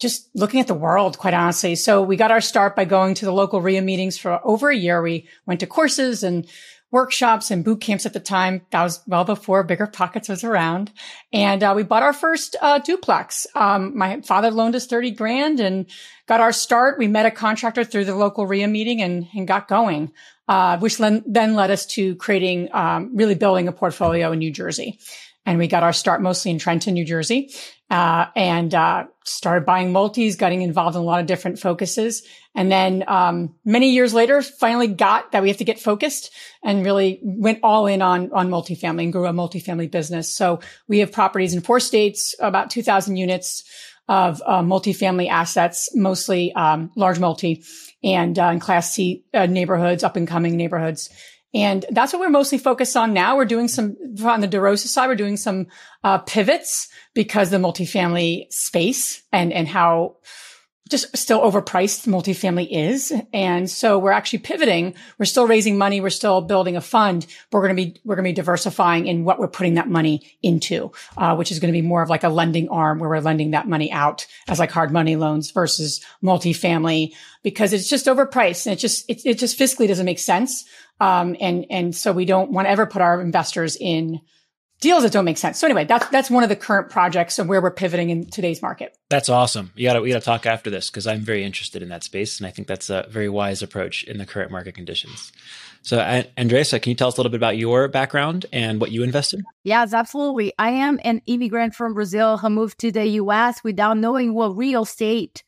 just 0.00 0.28
looking 0.34 0.60
at 0.60 0.66
the 0.66 0.74
world, 0.74 1.18
quite 1.18 1.34
honestly. 1.34 1.76
So 1.76 2.02
we 2.02 2.16
got 2.16 2.30
our 2.30 2.40
start 2.40 2.74
by 2.74 2.84
going 2.84 3.14
to 3.14 3.24
the 3.24 3.32
local 3.32 3.60
REIA 3.60 3.82
meetings 3.82 4.18
for 4.18 4.40
over 4.44 4.70
a 4.70 4.76
year. 4.76 5.00
We 5.00 5.28
went 5.46 5.60
to 5.60 5.66
courses 5.66 6.24
and 6.24 6.46
workshops 6.94 7.50
and 7.50 7.64
boot 7.64 7.80
camps 7.80 8.06
at 8.06 8.12
the 8.12 8.20
time. 8.20 8.62
That 8.70 8.84
was 8.84 9.02
well 9.08 9.24
before 9.24 9.64
Bigger 9.64 9.88
Pockets 9.88 10.28
was 10.28 10.44
around. 10.44 10.92
And 11.32 11.60
uh, 11.60 11.72
we 11.74 11.82
bought 11.82 12.04
our 12.04 12.12
first 12.12 12.54
uh, 12.62 12.78
duplex. 12.78 13.48
Um, 13.56 13.98
my 13.98 14.20
father 14.20 14.52
loaned 14.52 14.76
us 14.76 14.86
30 14.86 15.10
grand 15.10 15.58
and 15.58 15.86
got 16.28 16.40
our 16.40 16.52
start. 16.52 16.96
We 16.96 17.08
met 17.08 17.26
a 17.26 17.32
contractor 17.32 17.82
through 17.82 18.04
the 18.04 18.14
local 18.14 18.46
REIA 18.46 18.68
meeting 18.68 19.02
and, 19.02 19.26
and 19.34 19.48
got 19.48 19.66
going, 19.66 20.12
uh, 20.46 20.78
which 20.78 20.98
then, 20.98 21.24
then 21.26 21.56
led 21.56 21.72
us 21.72 21.84
to 21.86 22.14
creating, 22.14 22.68
um, 22.72 23.16
really 23.16 23.34
building 23.34 23.66
a 23.66 23.72
portfolio 23.72 24.30
in 24.30 24.38
New 24.38 24.52
Jersey 24.52 25.00
and 25.46 25.58
we 25.58 25.66
got 25.66 25.82
our 25.82 25.92
start 25.92 26.22
mostly 26.22 26.50
in 26.50 26.58
Trenton, 26.58 26.94
New 26.94 27.04
Jersey, 27.04 27.50
uh, 27.90 28.26
and 28.34 28.74
uh, 28.74 29.04
started 29.24 29.66
buying 29.66 29.92
multis, 29.92 30.36
getting 30.36 30.62
involved 30.62 30.96
in 30.96 31.02
a 31.02 31.04
lot 31.04 31.20
of 31.20 31.26
different 31.26 31.58
focuses, 31.58 32.22
and 32.54 32.70
then 32.70 33.04
um, 33.08 33.54
many 33.64 33.90
years 33.90 34.14
later, 34.14 34.42
finally 34.42 34.88
got 34.88 35.32
that 35.32 35.42
we 35.42 35.48
have 35.48 35.58
to 35.58 35.64
get 35.64 35.80
focused 35.80 36.30
and 36.62 36.84
really 36.84 37.20
went 37.22 37.58
all 37.62 37.86
in 37.86 38.02
on 38.02 38.32
on 38.32 38.48
multifamily 38.48 39.04
and 39.04 39.12
grew 39.12 39.26
a 39.26 39.32
multifamily 39.32 39.90
business. 39.90 40.34
So 40.34 40.60
we 40.88 41.00
have 41.00 41.12
properties 41.12 41.54
in 41.54 41.60
four 41.60 41.80
states, 41.80 42.34
about 42.38 42.70
two 42.70 42.82
thousand 42.82 43.16
units 43.16 43.64
of 44.06 44.42
uh, 44.44 44.60
multifamily 44.60 45.28
assets, 45.28 45.88
mostly 45.94 46.52
um, 46.54 46.90
large 46.94 47.18
multi 47.18 47.62
and 48.02 48.38
uh, 48.38 48.50
in 48.52 48.60
Class 48.60 48.92
C 48.92 49.24
uh, 49.32 49.46
neighborhoods, 49.46 50.04
up 50.04 50.16
and 50.16 50.28
coming 50.28 50.56
neighborhoods. 50.56 51.08
And 51.54 51.86
that's 51.90 52.12
what 52.12 52.20
we're 52.20 52.30
mostly 52.30 52.58
focused 52.58 52.96
on 52.96 53.14
now. 53.14 53.36
We're 53.36 53.44
doing 53.44 53.68
some 53.68 53.96
on 54.24 54.40
the 54.40 54.48
DeRosa 54.48 54.88
side. 54.88 55.06
We're 55.06 55.14
doing 55.14 55.36
some 55.36 55.68
uh, 56.02 56.18
pivots 56.18 56.88
because 57.14 57.50
the 57.50 57.58
multifamily 57.58 58.52
space 58.52 59.22
and 59.32 59.52
and 59.52 59.68
how 59.68 60.16
just 60.90 61.16
still 61.16 61.40
overpriced 61.40 62.06
multifamily 62.06 62.68
is. 62.70 63.12
And 63.32 63.70
so 63.70 63.98
we're 63.98 64.12
actually 64.12 64.40
pivoting. 64.40 64.94
We're 65.18 65.24
still 65.24 65.46
raising 65.46 65.78
money. 65.78 66.00
We're 66.00 66.10
still 66.10 66.42
building 66.42 66.76
a 66.76 66.82
fund, 66.82 67.26
but 67.50 67.58
we're 67.58 67.68
going 67.68 67.76
to 67.76 67.84
be, 67.84 68.00
we're 68.04 68.16
going 68.16 68.24
to 68.24 68.30
be 68.30 68.34
diversifying 68.34 69.06
in 69.06 69.24
what 69.24 69.38
we're 69.38 69.48
putting 69.48 69.74
that 69.74 69.88
money 69.88 70.36
into, 70.42 70.92
uh, 71.16 71.34
which 71.36 71.50
is 71.50 71.58
going 71.58 71.72
to 71.72 71.76
be 71.76 71.86
more 71.86 72.02
of 72.02 72.10
like 72.10 72.22
a 72.22 72.28
lending 72.28 72.68
arm 72.68 72.98
where 72.98 73.08
we're 73.08 73.20
lending 73.20 73.52
that 73.52 73.66
money 73.66 73.90
out 73.90 74.26
as 74.46 74.58
like 74.58 74.70
hard 74.70 74.92
money 74.92 75.16
loans 75.16 75.50
versus 75.52 76.04
multifamily 76.22 77.14
because 77.42 77.72
it's 77.72 77.88
just 77.88 78.06
overpriced 78.06 78.66
and 78.66 78.74
it 78.74 78.78
just, 78.78 79.08
it, 79.08 79.24
it 79.24 79.38
just 79.38 79.58
fiscally 79.58 79.88
doesn't 79.88 80.06
make 80.06 80.18
sense. 80.18 80.64
Um, 81.00 81.34
and, 81.40 81.64
and 81.70 81.96
so 81.96 82.12
we 82.12 82.26
don't 82.26 82.50
want 82.50 82.66
to 82.66 82.70
ever 82.70 82.86
put 82.86 83.00
our 83.00 83.22
investors 83.22 83.76
in 83.76 84.20
deals 84.84 85.02
that 85.02 85.10
don't 85.10 85.24
make 85.24 85.38
sense. 85.38 85.58
So 85.58 85.66
anyway, 85.66 85.84
that's 85.84 86.06
that's 86.08 86.30
one 86.30 86.44
of 86.44 86.48
the 86.48 86.56
current 86.56 86.90
projects 86.90 87.40
and 87.40 87.48
where 87.48 87.60
we're 87.60 87.72
pivoting 87.72 88.10
in 88.10 88.30
today's 88.30 88.62
market. 88.62 88.96
That's 89.10 89.28
awesome. 89.28 89.72
You 89.74 89.88
got 89.88 89.94
to 89.94 90.00
we 90.00 90.10
got 90.10 90.20
to 90.20 90.24
talk 90.24 90.46
after 90.46 90.70
this 90.70 90.90
because 90.90 91.08
I'm 91.08 91.22
very 91.22 91.42
interested 91.42 91.82
in 91.82 91.88
that 91.88 92.04
space, 92.04 92.38
and 92.38 92.46
I 92.46 92.50
think 92.50 92.68
that's 92.68 92.90
a 92.90 93.06
very 93.08 93.28
wise 93.28 93.62
approach 93.62 94.04
in 94.04 94.18
the 94.18 94.26
current 94.26 94.52
market 94.52 94.76
conditions. 94.76 95.32
So, 95.82 95.98
Andresa, 95.98 96.80
can 96.80 96.90
you 96.90 96.96
tell 96.96 97.08
us 97.08 97.16
a 97.16 97.20
little 97.20 97.30
bit 97.30 97.36
about 97.36 97.58
your 97.58 97.88
background 97.88 98.46
and 98.52 98.80
what 98.80 98.90
you 98.90 99.02
invest 99.02 99.34
in? 99.34 99.42
Yes, 99.64 99.92
absolutely. 99.92 100.54
I 100.58 100.70
am 100.70 100.98
an 101.04 101.20
immigrant 101.26 101.74
from 101.74 101.92
Brazil 101.92 102.38
who 102.38 102.48
moved 102.48 102.78
to 102.78 102.90
the 102.90 103.06
U.S. 103.06 103.62
without 103.62 103.98
knowing 103.98 104.32
what 104.32 104.56
real 104.56 104.84
estate, 104.84 105.44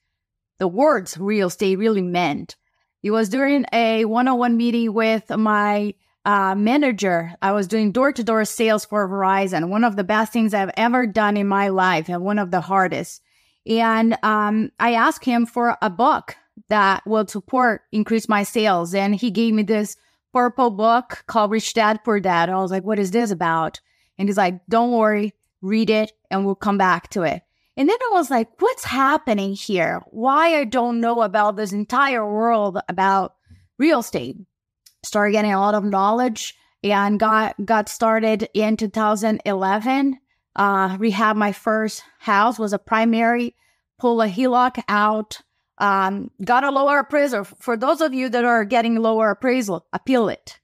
the 0.58 0.68
words 0.68 1.16
real 1.16 1.46
estate, 1.46 1.78
really 1.78 2.02
meant. 2.02 2.56
It 3.02 3.12
was 3.12 3.30
during 3.30 3.64
a 3.72 4.04
one-on-one 4.04 4.56
meeting 4.56 4.92
with 4.92 5.30
my 5.30 5.94
uh, 6.26 6.56
manager. 6.56 7.32
I 7.40 7.52
was 7.52 7.68
doing 7.68 7.92
door 7.92 8.12
to 8.12 8.24
door 8.24 8.44
sales 8.44 8.84
for 8.84 9.08
Verizon, 9.08 9.68
one 9.68 9.84
of 9.84 9.94
the 9.94 10.04
best 10.04 10.32
things 10.32 10.52
I've 10.52 10.72
ever 10.76 11.06
done 11.06 11.36
in 11.36 11.46
my 11.46 11.68
life 11.68 12.08
and 12.08 12.22
one 12.22 12.40
of 12.40 12.50
the 12.50 12.60
hardest. 12.60 13.22
And 13.64 14.18
um, 14.24 14.72
I 14.80 14.94
asked 14.94 15.24
him 15.24 15.46
for 15.46 15.78
a 15.80 15.88
book 15.88 16.36
that 16.68 17.06
will 17.06 17.28
support 17.28 17.82
increase 17.92 18.28
my 18.28 18.42
sales. 18.42 18.92
And 18.92 19.14
he 19.14 19.30
gave 19.30 19.54
me 19.54 19.62
this 19.62 19.96
purple 20.32 20.70
book 20.70 21.22
called 21.28 21.52
Rich 21.52 21.74
Dad 21.74 22.00
Poor 22.04 22.18
Dad. 22.18 22.50
I 22.50 22.56
was 22.56 22.72
like, 22.72 22.84
what 22.84 22.98
is 22.98 23.12
this 23.12 23.30
about? 23.30 23.80
And 24.18 24.28
he's 24.28 24.36
like, 24.36 24.60
don't 24.68 24.92
worry, 24.92 25.32
read 25.62 25.90
it 25.90 26.12
and 26.30 26.44
we'll 26.44 26.56
come 26.56 26.76
back 26.76 27.08
to 27.10 27.22
it. 27.22 27.42
And 27.76 27.88
then 27.88 27.98
I 28.10 28.10
was 28.14 28.30
like, 28.30 28.48
what's 28.60 28.84
happening 28.84 29.52
here? 29.52 30.02
Why 30.06 30.58
I 30.58 30.64
don't 30.64 31.00
know 31.00 31.22
about 31.22 31.56
this 31.56 31.72
entire 31.72 32.26
world 32.26 32.78
about 32.88 33.34
real 33.78 34.00
estate? 34.00 34.38
Started 35.06 35.32
getting 35.32 35.52
a 35.52 35.60
lot 35.60 35.74
of 35.74 35.84
knowledge 35.84 36.54
and 36.82 37.18
got 37.18 37.54
got 37.64 37.88
started 37.88 38.48
in 38.54 38.76
2011. 38.76 40.18
Uh, 40.54 40.96
rehab 40.98 41.36
my 41.36 41.52
first 41.52 42.02
house 42.18 42.58
was 42.58 42.72
a 42.72 42.78
primary, 42.78 43.54
pull 43.98 44.22
a 44.22 44.28
HELOC 44.28 44.82
out, 44.88 45.40
um, 45.78 46.30
got 46.42 46.64
a 46.64 46.70
lower 46.70 47.00
appraisal. 47.00 47.44
For 47.44 47.76
those 47.76 48.00
of 48.00 48.14
you 48.14 48.28
that 48.30 48.44
are 48.44 48.64
getting 48.64 48.96
lower 48.96 49.30
appraisal, 49.30 49.86
appeal 49.92 50.28
it. 50.28 50.58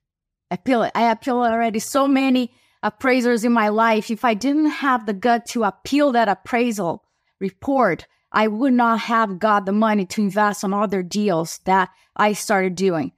Appeal 0.49 0.83
it. 0.83 0.91
I 0.95 1.11
appeal 1.11 1.37
already 1.37 1.79
so 1.79 2.07
many 2.07 2.51
appraisers 2.81 3.43
in 3.43 3.53
my 3.53 3.69
life. 3.69 4.11
If 4.11 4.25
I 4.25 4.33
didn't 4.33 4.67
have 4.67 5.05
the 5.05 5.13
gut 5.13 5.45
to 5.47 5.63
appeal 5.63 6.11
that 6.11 6.27
appraisal 6.27 7.03
report, 7.39 8.07
I 8.31 8.47
would 8.47 8.73
not 8.73 9.01
have 9.01 9.39
got 9.39 9.65
the 9.65 9.71
money 9.71 10.05
to 10.07 10.21
invest 10.21 10.63
on 10.63 10.73
other 10.73 11.03
deals 11.03 11.59
that 11.65 11.89
I 12.15 12.33
started 12.33 12.75
doing. 12.75 13.13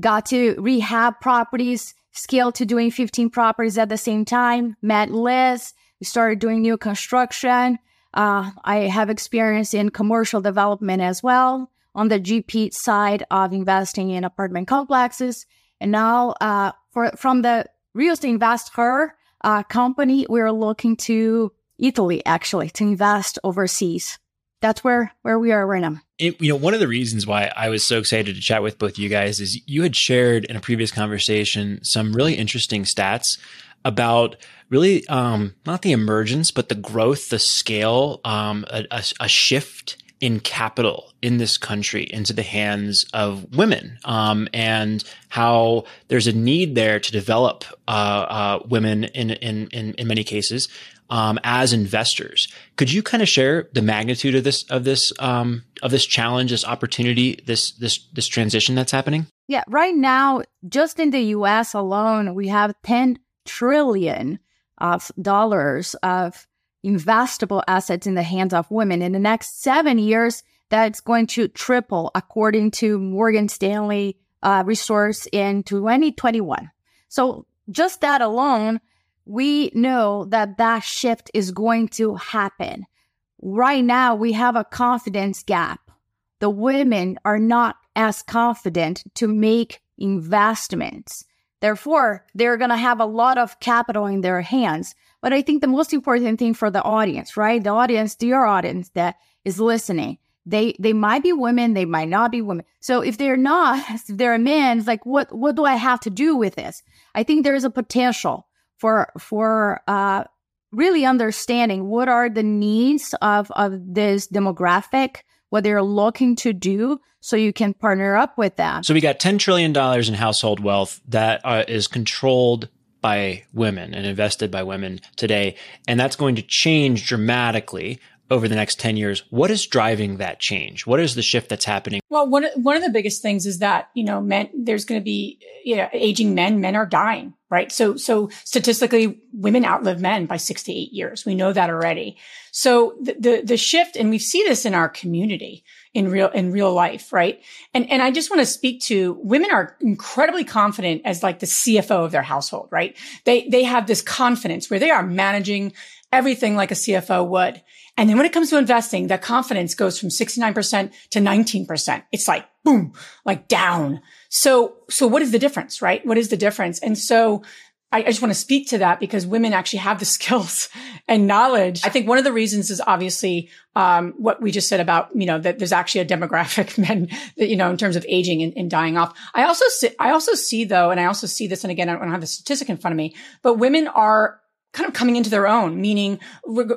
Got 0.00 0.26
to 0.26 0.54
rehab 0.58 1.20
properties, 1.20 1.94
scaled 2.12 2.54
to 2.56 2.64
doing 2.64 2.90
15 2.90 3.30
properties 3.30 3.78
at 3.78 3.88
the 3.88 3.96
same 3.96 4.24
time, 4.24 4.76
met 4.82 5.10
Liz. 5.10 5.74
We 6.00 6.04
started 6.06 6.38
doing 6.38 6.62
new 6.62 6.76
construction. 6.76 7.78
Uh, 8.14 8.50
I 8.64 8.76
have 8.88 9.10
experience 9.10 9.74
in 9.74 9.90
commercial 9.90 10.40
development 10.40 11.02
as 11.02 11.22
well 11.22 11.70
on 11.94 12.08
the 12.08 12.20
GP 12.20 12.72
side 12.72 13.24
of 13.30 13.52
investing 13.52 14.10
in 14.10 14.24
apartment 14.24 14.68
complexes. 14.68 15.46
And 15.80 15.92
now, 15.92 16.34
uh, 16.40 16.72
for, 16.92 17.12
from 17.16 17.42
the 17.42 17.66
real 17.94 18.14
estate 18.14 18.30
investor 18.30 19.14
uh, 19.42 19.62
company, 19.64 20.26
we're 20.28 20.52
looking 20.52 20.96
to 20.96 21.52
Italy 21.78 22.24
actually 22.24 22.70
to 22.70 22.84
invest 22.84 23.38
overseas. 23.44 24.18
That's 24.62 24.82
where 24.84 25.12
where 25.22 25.38
we 25.38 25.50
are 25.50 25.66
right 25.66 25.82
now. 25.82 26.00
It, 26.18 26.40
you 26.40 26.48
know, 26.48 26.56
one 26.56 26.72
of 26.72 26.80
the 26.80 26.88
reasons 26.88 27.26
why 27.26 27.52
I 27.54 27.68
was 27.68 27.84
so 27.84 27.98
excited 27.98 28.36
to 28.36 28.40
chat 28.40 28.62
with 28.62 28.78
both 28.78 28.96
you 28.96 29.08
guys 29.08 29.40
is 29.40 29.60
you 29.66 29.82
had 29.82 29.96
shared 29.96 30.44
in 30.44 30.56
a 30.56 30.60
previous 30.60 30.92
conversation 30.92 31.80
some 31.82 32.12
really 32.12 32.34
interesting 32.34 32.84
stats 32.84 33.38
about 33.84 34.36
really 34.70 35.06
um, 35.08 35.54
not 35.66 35.82
the 35.82 35.90
emergence, 35.90 36.52
but 36.52 36.68
the 36.68 36.76
growth, 36.76 37.28
the 37.28 37.40
scale, 37.40 38.20
um, 38.24 38.64
a, 38.70 38.86
a, 38.92 39.02
a 39.18 39.28
shift 39.28 39.96
in 40.20 40.38
capital 40.38 41.12
in 41.20 41.38
this 41.38 41.58
country 41.58 42.04
into 42.04 42.32
the 42.32 42.44
hands 42.44 43.04
of 43.12 43.56
women, 43.56 43.98
um, 44.04 44.46
and 44.54 45.02
how 45.28 45.82
there's 46.06 46.28
a 46.28 46.32
need 46.32 46.76
there 46.76 47.00
to 47.00 47.10
develop 47.10 47.64
uh, 47.88 47.90
uh, 47.90 48.62
women 48.68 49.02
in, 49.02 49.30
in 49.30 49.66
in 49.68 49.94
in 49.94 50.06
many 50.06 50.22
cases 50.22 50.68
um, 51.12 51.38
as 51.44 51.74
investors. 51.74 52.48
Could 52.76 52.90
you 52.90 53.02
kind 53.02 53.22
of 53.22 53.28
share 53.28 53.68
the 53.74 53.82
magnitude 53.82 54.34
of 54.34 54.44
this 54.44 54.64
of 54.70 54.84
this 54.84 55.12
um, 55.18 55.62
of 55.82 55.90
this 55.90 56.06
challenge, 56.06 56.50
this 56.50 56.64
opportunity, 56.64 57.38
this 57.46 57.72
this 57.72 58.08
this 58.14 58.26
transition 58.26 58.74
that's 58.74 58.92
happening? 58.92 59.26
Yeah, 59.46 59.62
right 59.68 59.94
now, 59.94 60.42
just 60.66 60.98
in 60.98 61.10
the 61.10 61.20
U.S. 61.36 61.74
alone, 61.74 62.34
we 62.34 62.48
have 62.48 62.74
ten 62.82 63.18
trillion 63.44 64.38
of 64.78 65.12
dollars 65.20 65.94
of 65.96 66.46
investable 66.84 67.62
assets 67.68 68.06
in 68.06 68.14
the 68.14 68.22
hands 68.22 68.54
of 68.54 68.70
women. 68.70 69.02
In 69.02 69.12
the 69.12 69.18
next 69.18 69.60
seven 69.60 69.98
years, 69.98 70.42
that's 70.70 71.00
going 71.00 71.26
to 71.28 71.46
triple, 71.46 72.10
according 72.14 72.70
to 72.70 72.98
Morgan 72.98 73.50
Stanley 73.50 74.16
uh, 74.42 74.62
resource 74.64 75.28
in 75.30 75.62
2021. 75.62 76.70
So 77.10 77.44
just 77.70 78.00
that 78.00 78.22
alone, 78.22 78.80
we 79.24 79.70
know 79.74 80.24
that 80.26 80.58
that 80.58 80.80
shift 80.80 81.30
is 81.34 81.50
going 81.50 81.88
to 81.88 82.16
happen. 82.16 82.86
Right 83.40 83.84
now, 83.84 84.14
we 84.14 84.32
have 84.32 84.56
a 84.56 84.64
confidence 84.64 85.42
gap. 85.42 85.90
The 86.40 86.50
women 86.50 87.18
are 87.24 87.38
not 87.38 87.76
as 87.94 88.22
confident 88.22 89.04
to 89.14 89.28
make 89.28 89.80
investments. 89.98 91.24
Therefore, 91.60 92.26
they're 92.34 92.56
going 92.56 92.70
to 92.70 92.76
have 92.76 93.00
a 93.00 93.06
lot 93.06 93.38
of 93.38 93.60
capital 93.60 94.06
in 94.06 94.20
their 94.20 94.40
hands. 94.40 94.94
But 95.20 95.32
I 95.32 95.42
think 95.42 95.60
the 95.60 95.68
most 95.68 95.92
important 95.92 96.40
thing 96.40 96.54
for 96.54 96.70
the 96.70 96.82
audience, 96.82 97.36
right? 97.36 97.62
The 97.62 97.70
audience, 97.70 98.16
your 98.20 98.44
audience 98.44 98.90
that 98.90 99.16
is 99.44 99.60
listening, 99.60 100.18
they 100.44 100.74
they 100.80 100.92
might 100.92 101.22
be 101.22 101.32
women, 101.32 101.74
they 101.74 101.84
might 101.84 102.08
not 102.08 102.32
be 102.32 102.42
women. 102.42 102.64
So 102.80 103.00
if 103.00 103.16
they're 103.16 103.36
not, 103.36 103.84
if 103.90 104.06
they're 104.08 104.38
men, 104.38 104.78
it's 104.78 104.88
like 104.88 105.06
what 105.06 105.32
what 105.32 105.54
do 105.54 105.64
I 105.64 105.76
have 105.76 106.00
to 106.00 106.10
do 106.10 106.36
with 106.36 106.56
this? 106.56 106.82
I 107.14 107.22
think 107.22 107.44
there 107.44 107.54
is 107.54 107.64
a 107.64 107.70
potential 107.70 108.48
for 108.82 109.12
for 109.16 109.80
uh, 109.86 110.24
really 110.72 111.04
understanding 111.06 111.86
what 111.86 112.08
are 112.08 112.28
the 112.28 112.42
needs 112.42 113.14
of 113.22 113.48
of 113.52 113.94
this 113.94 114.26
demographic, 114.26 115.18
what 115.50 115.62
they're 115.62 115.84
looking 115.84 116.34
to 116.34 116.52
do, 116.52 117.00
so 117.20 117.36
you 117.36 117.52
can 117.52 117.74
partner 117.74 118.16
up 118.16 118.36
with 118.36 118.56
them. 118.56 118.82
So 118.82 118.92
we 118.92 119.00
got 119.00 119.20
ten 119.20 119.38
trillion 119.38 119.72
dollars 119.72 120.08
in 120.08 120.16
household 120.16 120.58
wealth 120.58 121.00
that 121.08 121.40
uh, 121.44 121.62
is 121.68 121.86
controlled 121.86 122.68
by 123.00 123.44
women 123.52 123.94
and 123.94 124.04
invested 124.04 124.50
by 124.50 124.64
women 124.64 125.00
today. 125.14 125.54
And 125.86 125.98
that's 125.98 126.16
going 126.16 126.36
to 126.36 126.42
change 126.42 127.06
dramatically 127.06 128.00
over 128.32 128.48
the 128.48 128.54
next 128.54 128.80
10 128.80 128.96
years. 128.96 129.24
What 129.30 129.50
is 129.50 129.66
driving 129.66 130.16
that 130.16 130.40
change? 130.40 130.86
What 130.86 131.00
is 131.00 131.14
the 131.14 131.22
shift 131.22 131.50
that's 131.50 131.66
happening? 131.66 132.00
Well, 132.08 132.28
one, 132.28 132.46
one 132.56 132.76
of 132.76 132.82
the 132.82 132.90
biggest 132.90 133.20
things 133.20 133.44
is 133.44 133.58
that, 133.58 133.90
you 133.94 134.04
know, 134.04 134.20
men, 134.20 134.48
there's 134.54 134.86
going 134.86 135.00
to 135.00 135.04
be, 135.04 135.38
you 135.64 135.76
know, 135.76 135.88
aging 135.92 136.34
men, 136.34 136.60
men 136.60 136.74
are 136.74 136.86
dying, 136.86 137.34
right? 137.52 137.70
So, 137.70 137.96
so 137.96 138.30
statistically, 138.44 139.20
women 139.34 139.66
outlive 139.66 140.00
men 140.00 140.24
by 140.24 140.38
six 140.38 140.62
to 140.62 140.72
eight 140.72 140.90
years. 140.90 141.26
We 141.26 141.34
know 141.34 141.52
that 141.52 141.68
already. 141.68 142.16
So 142.50 142.96
the, 142.98 143.14
the, 143.18 143.42
the 143.44 143.56
shift, 143.58 143.94
and 143.94 144.08
we 144.08 144.18
see 144.18 144.42
this 144.42 144.64
in 144.64 144.72
our 144.74 144.88
community 144.88 145.62
in 145.92 146.10
real, 146.10 146.28
in 146.30 146.50
real 146.50 146.72
life, 146.72 147.12
right? 147.12 147.42
And, 147.74 147.88
and 147.90 148.00
I 148.00 148.10
just 148.10 148.30
want 148.30 148.40
to 148.40 148.46
speak 148.46 148.80
to 148.84 149.18
women 149.22 149.50
are 149.52 149.76
incredibly 149.82 150.44
confident 150.44 151.02
as 151.04 151.22
like 151.22 151.40
the 151.40 151.46
CFO 151.46 152.06
of 152.06 152.10
their 152.10 152.22
household, 152.22 152.68
right? 152.72 152.96
They, 153.24 153.46
they 153.48 153.64
have 153.64 153.86
this 153.86 154.00
confidence 154.00 154.70
where 154.70 154.80
they 154.80 154.90
are 154.90 155.02
managing 155.02 155.74
everything 156.10 156.56
like 156.56 156.70
a 156.70 156.74
CFO 156.74 157.28
would. 157.28 157.62
And 157.98 158.08
then 158.08 158.16
when 158.16 158.24
it 158.24 158.32
comes 158.32 158.48
to 158.48 158.58
investing, 158.58 159.08
that 159.08 159.20
confidence 159.20 159.74
goes 159.74 160.00
from 160.00 160.08
69% 160.08 160.92
to 161.10 161.18
19%. 161.18 162.02
It's 162.12 162.28
like 162.28 162.46
boom, 162.64 162.94
like 163.26 163.48
down. 163.48 164.00
So, 164.34 164.76
so 164.88 165.06
what 165.06 165.20
is 165.20 165.30
the 165.30 165.38
difference, 165.38 165.82
right? 165.82 166.04
What 166.06 166.16
is 166.16 166.30
the 166.30 166.38
difference? 166.38 166.78
And 166.78 166.96
so 166.96 167.42
I, 167.92 167.98
I 167.98 168.04
just 168.04 168.22
want 168.22 168.32
to 168.32 168.40
speak 168.40 168.70
to 168.70 168.78
that 168.78 168.98
because 168.98 169.26
women 169.26 169.52
actually 169.52 169.80
have 169.80 169.98
the 169.98 170.04
skills 170.16 170.70
and 171.06 171.26
knowledge. 171.26 171.84
I 171.84 171.90
think 171.90 172.08
one 172.08 172.16
of 172.16 172.24
the 172.24 172.32
reasons 172.32 172.70
is 172.70 172.80
obviously, 172.86 173.50
um, 173.76 174.14
what 174.16 174.40
we 174.40 174.50
just 174.50 174.70
said 174.70 174.80
about, 174.80 175.10
you 175.14 175.26
know, 175.26 175.38
that 175.38 175.58
there's 175.58 175.70
actually 175.70 176.00
a 176.00 176.06
demographic 176.06 176.78
men 176.88 177.08
that, 177.36 177.48
you 177.48 177.56
know, 177.56 177.68
in 177.68 177.76
terms 177.76 177.94
of 177.94 178.06
aging 178.08 178.42
and, 178.42 178.54
and 178.56 178.70
dying 178.70 178.96
off. 178.96 179.14
I 179.34 179.44
also 179.44 179.66
see, 179.68 179.90
I 179.98 180.12
also 180.12 180.32
see 180.32 180.64
though, 180.64 180.90
and 180.90 180.98
I 180.98 181.04
also 181.04 181.26
see 181.26 181.46
this, 181.46 181.62
and 181.62 181.70
again, 181.70 181.90
I 181.90 181.98
don't 181.98 182.10
have 182.10 182.22
the 182.22 182.26
statistic 182.26 182.70
in 182.70 182.78
front 182.78 182.92
of 182.92 182.96
me, 182.96 183.14
but 183.42 183.58
women 183.58 183.86
are 183.86 184.40
kind 184.72 184.88
of 184.88 184.94
coming 184.94 185.16
into 185.16 185.30
their 185.30 185.46
own, 185.46 185.80
meaning, 185.80 186.18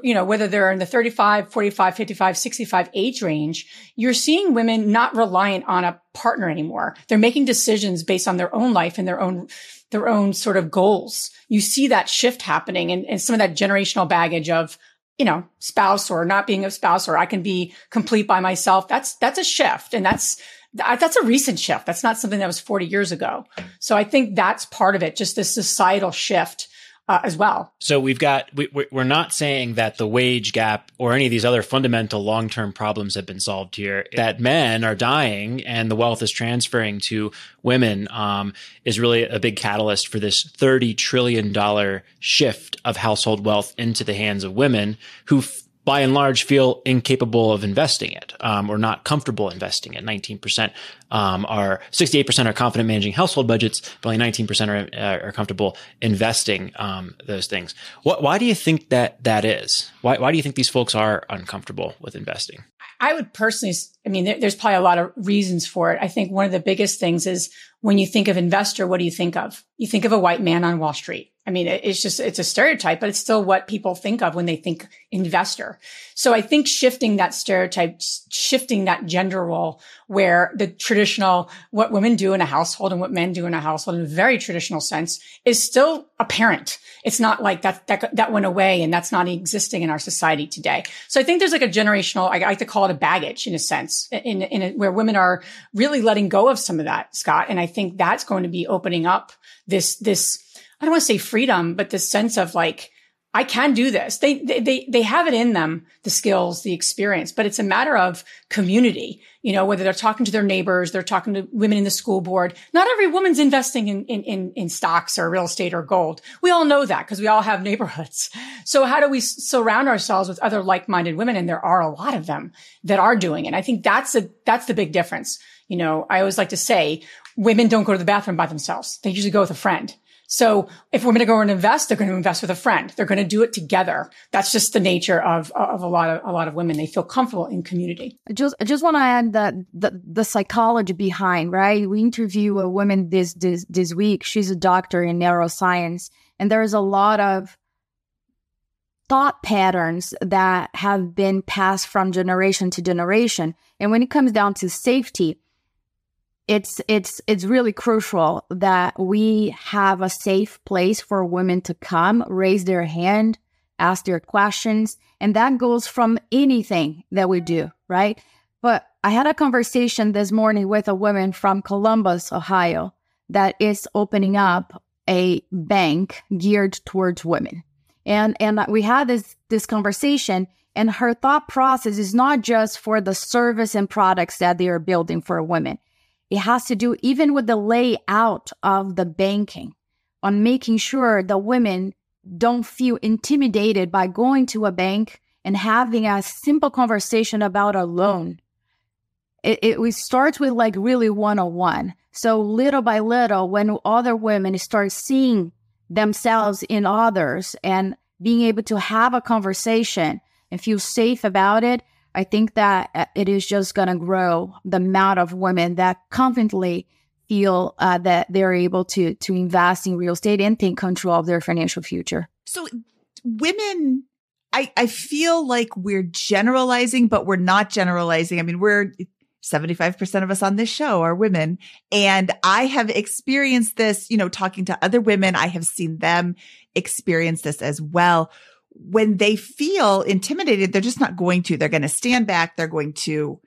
you 0.03 0.13
know, 0.13 0.25
whether 0.25 0.47
they're 0.47 0.71
in 0.71 0.79
the 0.79 0.85
35, 0.85 1.49
45, 1.49 1.95
55, 1.95 2.37
65 2.37 2.89
age 2.93 3.21
range, 3.21 3.67
you're 3.95 4.13
seeing 4.13 4.53
women 4.53 4.91
not 4.91 5.15
reliant 5.15 5.65
on 5.67 5.85
a 5.85 5.99
partner 6.13 6.49
anymore. 6.49 6.95
They're 7.07 7.17
making 7.17 7.45
decisions 7.45 8.03
based 8.03 8.27
on 8.27 8.37
their 8.37 8.53
own 8.53 8.73
life 8.73 8.97
and 8.97 9.07
their 9.07 9.21
own, 9.21 9.47
their 9.91 10.09
own 10.09 10.33
sort 10.33 10.57
of 10.57 10.69
goals. 10.69 11.31
You 11.47 11.61
see 11.61 11.87
that 11.87 12.09
shift 12.09 12.41
happening 12.41 12.91
and, 12.91 13.05
and 13.05 13.21
some 13.21 13.33
of 13.33 13.39
that 13.39 13.55
generational 13.55 14.09
baggage 14.09 14.49
of, 14.49 14.77
you 15.17 15.23
know, 15.23 15.45
spouse 15.59 16.11
or 16.11 16.25
not 16.25 16.47
being 16.47 16.65
a 16.65 16.71
spouse 16.71 17.07
or 17.07 17.17
I 17.17 17.25
can 17.25 17.41
be 17.41 17.73
complete 17.91 18.27
by 18.27 18.41
myself. 18.41 18.89
That's, 18.89 19.15
that's 19.15 19.39
a 19.39 19.43
shift. 19.43 19.93
And 19.93 20.05
that's, 20.05 20.41
that's 20.73 21.15
a 21.15 21.23
recent 21.23 21.57
shift. 21.59 21.85
That's 21.85 22.03
not 22.03 22.17
something 22.17 22.39
that 22.39 22.47
was 22.47 22.59
40 22.59 22.85
years 22.85 23.13
ago. 23.13 23.45
So 23.79 23.95
I 23.95 24.03
think 24.03 24.35
that's 24.35 24.65
part 24.65 24.97
of 24.97 25.03
it, 25.03 25.15
just 25.15 25.37
this 25.37 25.53
societal 25.53 26.11
shift 26.11 26.67
uh, 27.07 27.19
as 27.23 27.37
well. 27.37 27.73
So 27.79 27.99
we've 27.99 28.19
got 28.19 28.49
we, 28.55 28.67
we're 28.91 29.03
not 29.03 29.33
saying 29.33 29.75
that 29.75 29.97
the 29.97 30.07
wage 30.07 30.53
gap 30.53 30.91
or 30.97 31.13
any 31.13 31.25
of 31.25 31.31
these 31.31 31.45
other 31.45 31.61
fundamental 31.61 32.23
long 32.23 32.49
term 32.49 32.73
problems 32.73 33.15
have 33.15 33.25
been 33.25 33.39
solved 33.39 33.75
here. 33.75 34.05
That 34.15 34.39
men 34.39 34.83
are 34.83 34.95
dying 34.95 35.65
and 35.65 35.89
the 35.89 35.95
wealth 35.95 36.21
is 36.21 36.31
transferring 36.31 36.99
to 37.01 37.31
women 37.61 38.07
um, 38.11 38.53
is 38.83 38.99
really 38.99 39.23
a 39.23 39.39
big 39.39 39.55
catalyst 39.55 40.07
for 40.07 40.19
this 40.19 40.43
thirty 40.43 40.93
trillion 40.93 41.53
dollar 41.53 42.03
shift 42.19 42.77
of 42.83 42.97
household 42.97 43.45
wealth 43.45 43.73
into 43.77 44.03
the 44.03 44.13
hands 44.13 44.43
of 44.43 44.53
women 44.53 44.97
who 45.25 45.43
by 45.85 46.01
and 46.01 46.13
large 46.13 46.43
feel 46.43 46.81
incapable 46.85 47.51
of 47.51 47.63
investing 47.63 48.11
it 48.11 48.33
um, 48.39 48.69
or 48.69 48.77
not 48.77 49.03
comfortable 49.03 49.49
investing 49.49 49.93
it. 49.93 50.03
19% 50.03 50.71
um, 51.11 51.45
are 51.47 51.79
68% 51.91 52.45
are 52.47 52.53
confident 52.53 52.87
managing 52.87 53.13
household 53.13 53.47
budgets, 53.47 53.81
but 54.01 54.09
only 54.09 54.31
19% 54.31 54.67
are, 54.67 54.99
uh, 54.99 55.25
are 55.27 55.31
comfortable 55.31 55.77
investing 56.01 56.71
um, 56.75 57.15
those 57.25 57.47
things. 57.47 57.75
What, 58.03 58.21
why 58.21 58.37
do 58.37 58.45
you 58.45 58.55
think 58.55 58.89
that 58.89 59.23
that 59.23 59.45
is? 59.45 59.91
Why, 60.01 60.17
why 60.17 60.31
do 60.31 60.37
you 60.37 60.43
think 60.43 60.55
these 60.55 60.69
folks 60.69 60.95
are 60.95 61.23
uncomfortable 61.29 61.93
with 62.01 62.15
investing? 62.15 62.63
I 62.99 63.13
would 63.13 63.33
personally, 63.33 63.75
I 64.05 64.09
mean, 64.09 64.25
there, 64.25 64.39
there's 64.39 64.55
probably 64.55 64.77
a 64.77 64.81
lot 64.81 64.97
of 64.97 65.11
reasons 65.15 65.67
for 65.67 65.91
it. 65.91 65.99
I 66.01 66.07
think 66.07 66.31
one 66.31 66.45
of 66.45 66.51
the 66.51 66.59
biggest 66.59 66.99
things 66.99 67.27
is 67.27 67.51
when 67.81 67.97
you 67.97 68.07
think 68.07 68.27
of 68.27 68.37
investor, 68.37 68.87
what 68.87 68.99
do 68.99 69.05
you 69.05 69.11
think 69.11 69.35
of? 69.35 69.63
You 69.77 69.87
think 69.87 70.05
of 70.05 70.11
a 70.11 70.19
white 70.19 70.41
man 70.41 70.63
on 70.63 70.79
Wall 70.79 70.93
Street. 70.93 71.31
I 71.47 71.51
mean, 71.51 71.67
it's 71.67 72.01
just, 72.01 72.19
it's 72.19 72.39
a 72.39 72.43
stereotype, 72.43 72.99
but 72.99 73.09
it's 73.09 73.19
still 73.19 73.43
what 73.43 73.67
people 73.67 73.93
think 73.93 74.23
of 74.23 74.33
when 74.33 74.47
they 74.47 74.55
think 74.55 74.87
investor. 75.11 75.79
So 76.15 76.33
I 76.33 76.41
think 76.41 76.67
shifting 76.67 77.17
that 77.17 77.35
stereotype, 77.35 78.01
shifting 78.31 78.85
that 78.85 79.05
gender 79.05 79.45
role 79.45 79.79
where 80.07 80.51
the 80.55 80.65
traditional, 80.65 81.51
what 81.69 81.91
women 81.91 82.15
do 82.15 82.33
in 82.33 82.41
a 82.41 82.45
household 82.45 82.91
and 82.91 82.99
what 82.99 83.11
men 83.11 83.31
do 83.31 83.45
in 83.45 83.53
a 83.53 83.59
household 83.59 83.97
in 83.97 84.05
a 84.05 84.07
very 84.07 84.39
traditional 84.39 84.81
sense 84.81 85.19
is 85.45 85.61
still 85.61 86.07
apparent. 86.17 86.79
It's 87.05 87.19
not 87.19 87.41
like 87.41 87.61
that, 87.61 87.85
that, 87.87 88.15
that 88.15 88.31
went 88.31 88.45
away 88.45 88.81
and 88.81 88.91
that's 88.91 89.11
not 89.11 89.29
existing 89.29 89.83
in 89.83 89.89
our 89.89 89.99
society 89.99 90.47
today. 90.47 90.83
So 91.07 91.19
I 91.19 91.23
think 91.23 91.39
there's 91.39 91.51
like 91.51 91.61
a 91.61 91.67
generational, 91.69 92.29
I 92.29 92.39
like 92.39 92.57
to 92.57 92.65
call 92.65 92.85
it 92.85 92.91
a 92.91 92.95
baggage 92.95 93.45
in 93.45 93.53
a 93.53 93.59
sense, 93.59 94.09
in, 94.11 94.41
in 94.41 94.61
a, 94.61 94.71
where 94.71 94.91
women 94.91 95.15
are 95.15 95.43
really 95.73 96.01
letting 96.01 96.29
go 96.29 96.49
of 96.49 96.57
some 96.59 96.79
of 96.79 96.85
that, 96.85 97.15
Scott. 97.15 97.45
And 97.49 97.59
I 97.59 97.67
think 97.67 97.97
that's 97.97 98.23
going 98.23 98.43
to 98.43 98.49
be 98.49 98.65
opening 98.67 99.05
up 99.05 99.31
this, 99.67 99.97
this, 99.97 100.43
I 100.81 100.85
don't 100.85 100.91
want 100.91 101.01
to 101.01 101.05
say 101.05 101.19
freedom, 101.19 101.75
but 101.75 101.91
this 101.91 102.09
sense 102.09 102.37
of 102.37 102.55
like, 102.55 102.91
I 103.35 103.43
can 103.43 103.73
do 103.73 103.91
this. 103.91 104.19
They, 104.19 104.39
they, 104.39 104.87
they 104.89 105.01
have 105.01 105.27
it 105.27 105.33
in 105.33 105.51
them, 105.51 105.87
the 106.03 106.09
skills, 106.09 106.63
the 106.63 106.73
experience, 106.73 107.33
but 107.33 107.45
it's 107.45 107.59
a 107.59 107.63
matter 107.63 107.97
of 107.97 108.23
community. 108.47 109.21
You 109.41 109.51
know, 109.51 109.65
whether 109.65 109.83
they're 109.83 109.91
talking 109.91 110.25
to 110.25 110.31
their 110.31 110.41
neighbors, 110.41 110.93
they're 110.93 111.03
talking 111.03 111.33
to 111.33 111.45
women 111.51 111.77
in 111.77 111.83
the 111.83 111.89
school 111.89 112.21
board. 112.21 112.53
Not 112.71 112.87
every 112.87 113.07
woman's 113.07 113.37
investing 113.37 113.89
in, 113.89 114.05
in, 114.05 114.53
in, 114.53 114.69
stocks 114.69 115.19
or 115.19 115.29
real 115.29 115.43
estate 115.43 115.73
or 115.73 115.83
gold. 115.83 116.21
We 116.41 116.49
all 116.49 116.63
know 116.63 116.85
that 116.85 117.05
because 117.05 117.19
we 117.19 117.27
all 117.27 117.41
have 117.41 117.61
neighborhoods. 117.61 118.29
So 118.63 118.85
how 118.85 119.01
do 119.01 119.09
we 119.09 119.19
surround 119.19 119.89
ourselves 119.89 120.29
with 120.29 120.39
other 120.39 120.63
like-minded 120.63 121.17
women? 121.17 121.35
And 121.35 121.49
there 121.49 121.63
are 121.63 121.81
a 121.81 121.91
lot 121.91 122.13
of 122.13 122.27
them 122.27 122.53
that 122.85 122.99
are 122.99 123.17
doing 123.17 123.47
it. 123.47 123.53
I 123.53 123.61
think 123.61 123.83
that's 123.83 124.15
a, 124.15 124.29
that's 124.45 124.67
the 124.67 124.73
big 124.73 124.93
difference. 124.93 125.39
You 125.67 125.75
know, 125.75 126.07
I 126.09 126.19
always 126.19 126.37
like 126.37 126.49
to 126.49 126.57
say 126.57 127.03
women 127.35 127.67
don't 127.67 127.83
go 127.83 127.91
to 127.91 127.99
the 127.99 128.05
bathroom 128.05 128.37
by 128.37 128.45
themselves. 128.45 128.97
They 129.03 129.09
usually 129.09 129.31
go 129.31 129.41
with 129.41 129.51
a 129.51 129.55
friend. 129.55 129.93
So 130.27 130.67
if 130.91 131.03
we're 131.03 131.11
going 131.11 131.19
to 131.19 131.25
go 131.25 131.39
and 131.39 131.51
invest, 131.51 131.89
they're 131.89 131.97
going 131.97 132.09
to 132.09 132.15
invest 132.15 132.41
with 132.41 132.51
a 132.51 132.55
friend. 132.55 132.91
They're 132.95 133.05
going 133.05 133.19
to 133.19 133.23
do 133.23 133.43
it 133.43 133.53
together. 133.53 134.09
That's 134.31 134.51
just 134.51 134.73
the 134.73 134.79
nature 134.79 135.21
of, 135.21 135.51
of 135.51 135.81
a 135.81 135.87
lot 135.87 136.09
of, 136.09 136.21
a 136.25 136.31
lot 136.31 136.47
of 136.47 136.53
women. 136.53 136.77
They 136.77 136.87
feel 136.87 137.03
comfortable 137.03 137.45
in 137.47 137.63
community. 137.63 138.17
I 138.29 138.33
just, 138.33 138.55
I 138.59 138.63
just 138.63 138.83
want 138.83 138.95
to 138.95 139.01
add 139.01 139.33
that 139.33 139.53
the, 139.73 140.01
the 140.05 140.23
psychology 140.23 140.93
behind, 140.93 141.51
right? 141.51 141.89
We 141.89 142.01
interview 142.01 142.59
a 142.59 142.69
woman 142.69 143.09
this, 143.09 143.33
this, 143.33 143.65
this 143.69 143.93
week. 143.93 144.23
She's 144.23 144.49
a 144.49 144.55
doctor 144.55 145.03
in 145.03 145.19
neuroscience 145.19 146.09
and 146.39 146.51
there's 146.51 146.73
a 146.73 146.79
lot 146.79 147.19
of 147.19 147.57
thought 149.07 149.43
patterns 149.43 150.13
that 150.21 150.69
have 150.73 151.13
been 151.13 151.41
passed 151.41 151.87
from 151.87 152.11
generation 152.11 152.71
to 152.71 152.81
generation. 152.81 153.53
And 153.79 153.91
when 153.91 154.01
it 154.01 154.09
comes 154.09 154.31
down 154.31 154.55
to 154.55 154.69
safety, 154.69 155.39
it's 156.47 156.79
it's 156.87 157.21
it's 157.27 157.43
really 157.43 157.73
crucial 157.73 158.45
that 158.49 158.99
we 158.99 159.55
have 159.59 160.01
a 160.01 160.09
safe 160.09 160.63
place 160.65 161.01
for 161.01 161.25
women 161.25 161.61
to 161.61 161.73
come 161.73 162.23
raise 162.27 162.65
their 162.65 162.85
hand 162.85 163.37
ask 163.79 164.05
their 164.05 164.19
questions 164.19 164.97
and 165.19 165.35
that 165.35 165.57
goes 165.57 165.87
from 165.87 166.19
anything 166.31 167.03
that 167.11 167.29
we 167.29 167.39
do 167.39 167.71
right? 167.87 168.19
But 168.61 168.85
i 169.03 169.11
had 169.11 169.27
a 169.27 169.33
conversation 169.33 170.11
this 170.11 170.31
morning 170.31 170.67
with 170.67 170.87
a 170.87 170.95
woman 170.95 171.31
from 171.31 171.61
columbus 171.61 172.31
ohio 172.31 172.93
that 173.29 173.55
is 173.59 173.87
opening 173.95 174.37
up 174.37 174.83
a 175.09 175.41
bank 175.51 176.23
geared 176.35 176.73
towards 176.85 177.25
women. 177.25 177.63
And 178.05 178.37
and 178.39 178.63
we 178.67 178.81
had 178.81 179.07
this 179.07 179.35
this 179.49 179.65
conversation 179.65 180.47
and 180.75 180.91
her 180.91 181.13
thought 181.13 181.47
process 181.47 181.97
is 181.97 182.13
not 182.13 182.41
just 182.41 182.79
for 182.79 182.99
the 183.01 183.15
service 183.15 183.75
and 183.75 183.89
products 183.89 184.37
that 184.37 184.57
they 184.57 184.67
are 184.67 184.79
building 184.79 185.21
for 185.21 185.41
women 185.41 185.79
it 186.29 186.39
has 186.39 186.65
to 186.65 186.75
do 186.75 186.95
even 187.01 187.33
with 187.33 187.47
the 187.47 187.55
layout 187.55 188.51
of 188.63 188.95
the 188.95 189.05
banking 189.05 189.73
on 190.23 190.43
making 190.43 190.77
sure 190.77 191.21
the 191.21 191.37
women 191.37 191.93
don't 192.37 192.65
feel 192.65 192.95
intimidated 192.97 193.91
by 193.91 194.07
going 194.07 194.45
to 194.47 194.65
a 194.65 194.71
bank 194.71 195.21
and 195.43 195.55
having 195.55 196.07
a 196.07 196.23
simple 196.23 196.71
conversation 196.71 197.41
about 197.41 197.75
a 197.75 197.85
loan. 197.85 198.39
It, 199.43 199.59
it, 199.61 199.93
starts 199.93 200.39
with 200.39 200.53
like 200.53 200.75
really 200.75 201.09
101. 201.11 201.93
So 202.11 202.41
little 202.41 202.81
by 202.81 202.99
little, 202.99 203.47
when 203.47 203.77
other 203.85 204.15
women 204.15 204.57
start 204.57 204.91
seeing 204.91 205.51
themselves 205.87 206.63
in 206.63 206.87
others 206.87 207.55
and 207.63 207.95
being 208.19 208.41
able 208.41 208.63
to 208.63 208.79
have 208.79 209.13
a 209.13 209.21
conversation 209.21 210.19
and 210.49 210.59
feel 210.59 210.79
safe 210.79 211.23
about 211.23 211.63
it, 211.63 211.83
I 212.15 212.23
think 212.23 212.55
that 212.55 212.89
uh, 212.95 213.05
it 213.13 213.29
is 213.29 213.45
just 213.45 213.75
going 213.75 213.89
to 213.89 213.95
grow 213.95 214.53
the 214.63 214.77
amount 214.77 215.19
of 215.19 215.33
women 215.33 215.75
that 215.75 215.97
confidently 216.09 216.87
feel 217.27 217.75
uh, 217.79 217.97
that 217.99 218.27
they're 218.29 218.53
able 218.53 218.85
to 218.85 219.15
to 219.15 219.33
invest 219.33 219.87
in 219.87 219.97
real 219.97 220.13
estate 220.13 220.41
and 220.41 220.59
take 220.59 220.77
control 220.77 221.15
of 221.15 221.25
their 221.25 221.41
financial 221.41 221.83
future. 221.83 222.29
So, 222.45 222.67
women, 223.23 224.05
I 224.53 224.71
I 224.77 224.87
feel 224.87 225.45
like 225.45 225.75
we're 225.75 226.03
generalizing, 226.03 227.07
but 227.07 227.25
we're 227.25 227.35
not 227.35 227.69
generalizing. 227.69 228.39
I 228.39 228.43
mean, 228.43 228.59
we're 228.59 228.93
75% 229.43 230.23
of 230.23 230.31
us 230.31 230.41
on 230.41 230.55
this 230.55 230.69
show 230.69 231.03
are 231.03 231.13
women. 231.13 231.59
And 231.91 232.31
I 232.43 232.65
have 232.65 232.89
experienced 232.89 233.77
this, 233.77 234.09
you 234.09 234.17
know, 234.17 234.27
talking 234.27 234.65
to 234.65 234.77
other 234.83 234.99
women. 234.99 235.35
I 235.35 235.47
have 235.47 235.65
seen 235.65 235.99
them 235.99 236.35
experience 236.73 237.41
this 237.41 237.61
as 237.61 237.79
well 237.79 238.31
when 238.75 239.17
they 239.17 239.35
feel 239.35 240.01
intimidated, 240.01 240.73
they're 240.73 240.81
just 240.81 240.99
not 240.99 241.15
going 241.15 241.43
to. 241.43 241.57
They're 241.57 241.69
going 241.69 241.81
to 241.81 241.89
stand 241.89 242.27
back. 242.27 242.55
They're 242.55 242.67
going 242.67 242.93
to, 242.93 243.39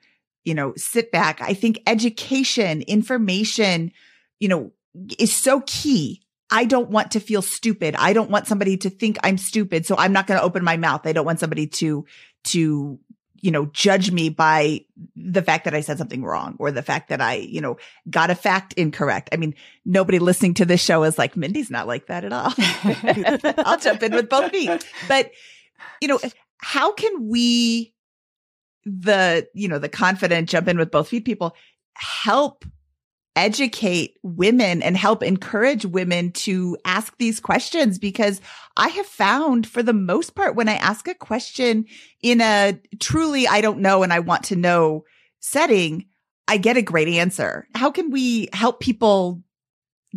you 0.44 0.54
know, 0.54 0.72
sit 0.76 1.12
back. 1.12 1.40
I 1.40 1.54
think 1.54 1.80
education, 1.86 2.82
information, 2.82 3.92
you 4.40 4.48
know, 4.48 4.72
is 5.18 5.34
so 5.34 5.62
key. 5.66 6.22
I 6.50 6.64
don't 6.64 6.88
want 6.88 7.10
to 7.10 7.20
feel 7.20 7.42
stupid. 7.42 7.94
I 7.96 8.14
don't 8.14 8.30
want 8.30 8.46
somebody 8.46 8.78
to 8.78 8.90
think 8.90 9.18
I'm 9.22 9.36
stupid. 9.36 9.84
So 9.84 9.96
I'm 9.98 10.12
not 10.12 10.26
going 10.26 10.40
to 10.40 10.44
open 10.44 10.64
my 10.64 10.78
mouth. 10.78 11.06
I 11.06 11.12
don't 11.12 11.26
want 11.26 11.40
somebody 11.40 11.66
to, 11.66 12.06
to 12.44 12.98
you 13.40 13.50
know, 13.50 13.66
judge 13.66 14.10
me 14.10 14.28
by 14.28 14.84
the 15.16 15.42
fact 15.42 15.64
that 15.64 15.74
I 15.74 15.80
said 15.80 15.98
something 15.98 16.24
wrong 16.24 16.56
or 16.58 16.70
the 16.70 16.82
fact 16.82 17.08
that 17.08 17.20
I, 17.20 17.34
you 17.34 17.60
know, 17.60 17.76
got 18.10 18.30
a 18.30 18.34
fact 18.34 18.72
incorrect. 18.74 19.28
I 19.32 19.36
mean, 19.36 19.54
nobody 19.84 20.18
listening 20.18 20.54
to 20.54 20.64
this 20.64 20.80
show 20.80 21.04
is 21.04 21.18
like, 21.18 21.36
Mindy's 21.36 21.70
not 21.70 21.86
like 21.86 22.06
that 22.06 22.24
at 22.24 22.32
all. 22.32 22.52
I'll 23.66 23.78
jump 23.78 24.02
in 24.02 24.12
with 24.12 24.28
both 24.28 24.50
feet. 24.50 24.86
But, 25.06 25.30
you 26.00 26.08
know, 26.08 26.18
how 26.58 26.92
can 26.92 27.28
we, 27.28 27.94
the, 28.84 29.46
you 29.54 29.68
know, 29.68 29.78
the 29.78 29.88
confident 29.88 30.48
jump 30.48 30.68
in 30.68 30.78
with 30.78 30.90
both 30.90 31.08
feet 31.08 31.24
people 31.24 31.54
help 31.94 32.64
educate 33.44 34.16
women 34.22 34.82
and 34.82 34.96
help 34.96 35.22
encourage 35.22 35.86
women 35.86 36.32
to 36.32 36.76
ask 36.84 37.16
these 37.18 37.40
questions 37.40 37.98
because 37.98 38.40
I 38.76 38.88
have 38.88 39.06
found 39.06 39.66
for 39.66 39.82
the 39.82 39.92
most 39.92 40.34
part, 40.34 40.54
when 40.54 40.68
I 40.68 40.74
ask 40.74 41.08
a 41.08 41.14
question 41.14 41.86
in 42.22 42.40
a 42.40 42.78
truly, 43.00 43.46
I 43.46 43.60
don't 43.60 43.80
know 43.80 44.02
and 44.02 44.12
I 44.12 44.20
want 44.20 44.44
to 44.44 44.56
know 44.56 45.04
setting, 45.40 46.06
I 46.46 46.56
get 46.56 46.76
a 46.76 46.82
great 46.82 47.08
answer. 47.08 47.66
How 47.74 47.90
can 47.90 48.10
we 48.10 48.48
help 48.52 48.80
people 48.80 49.42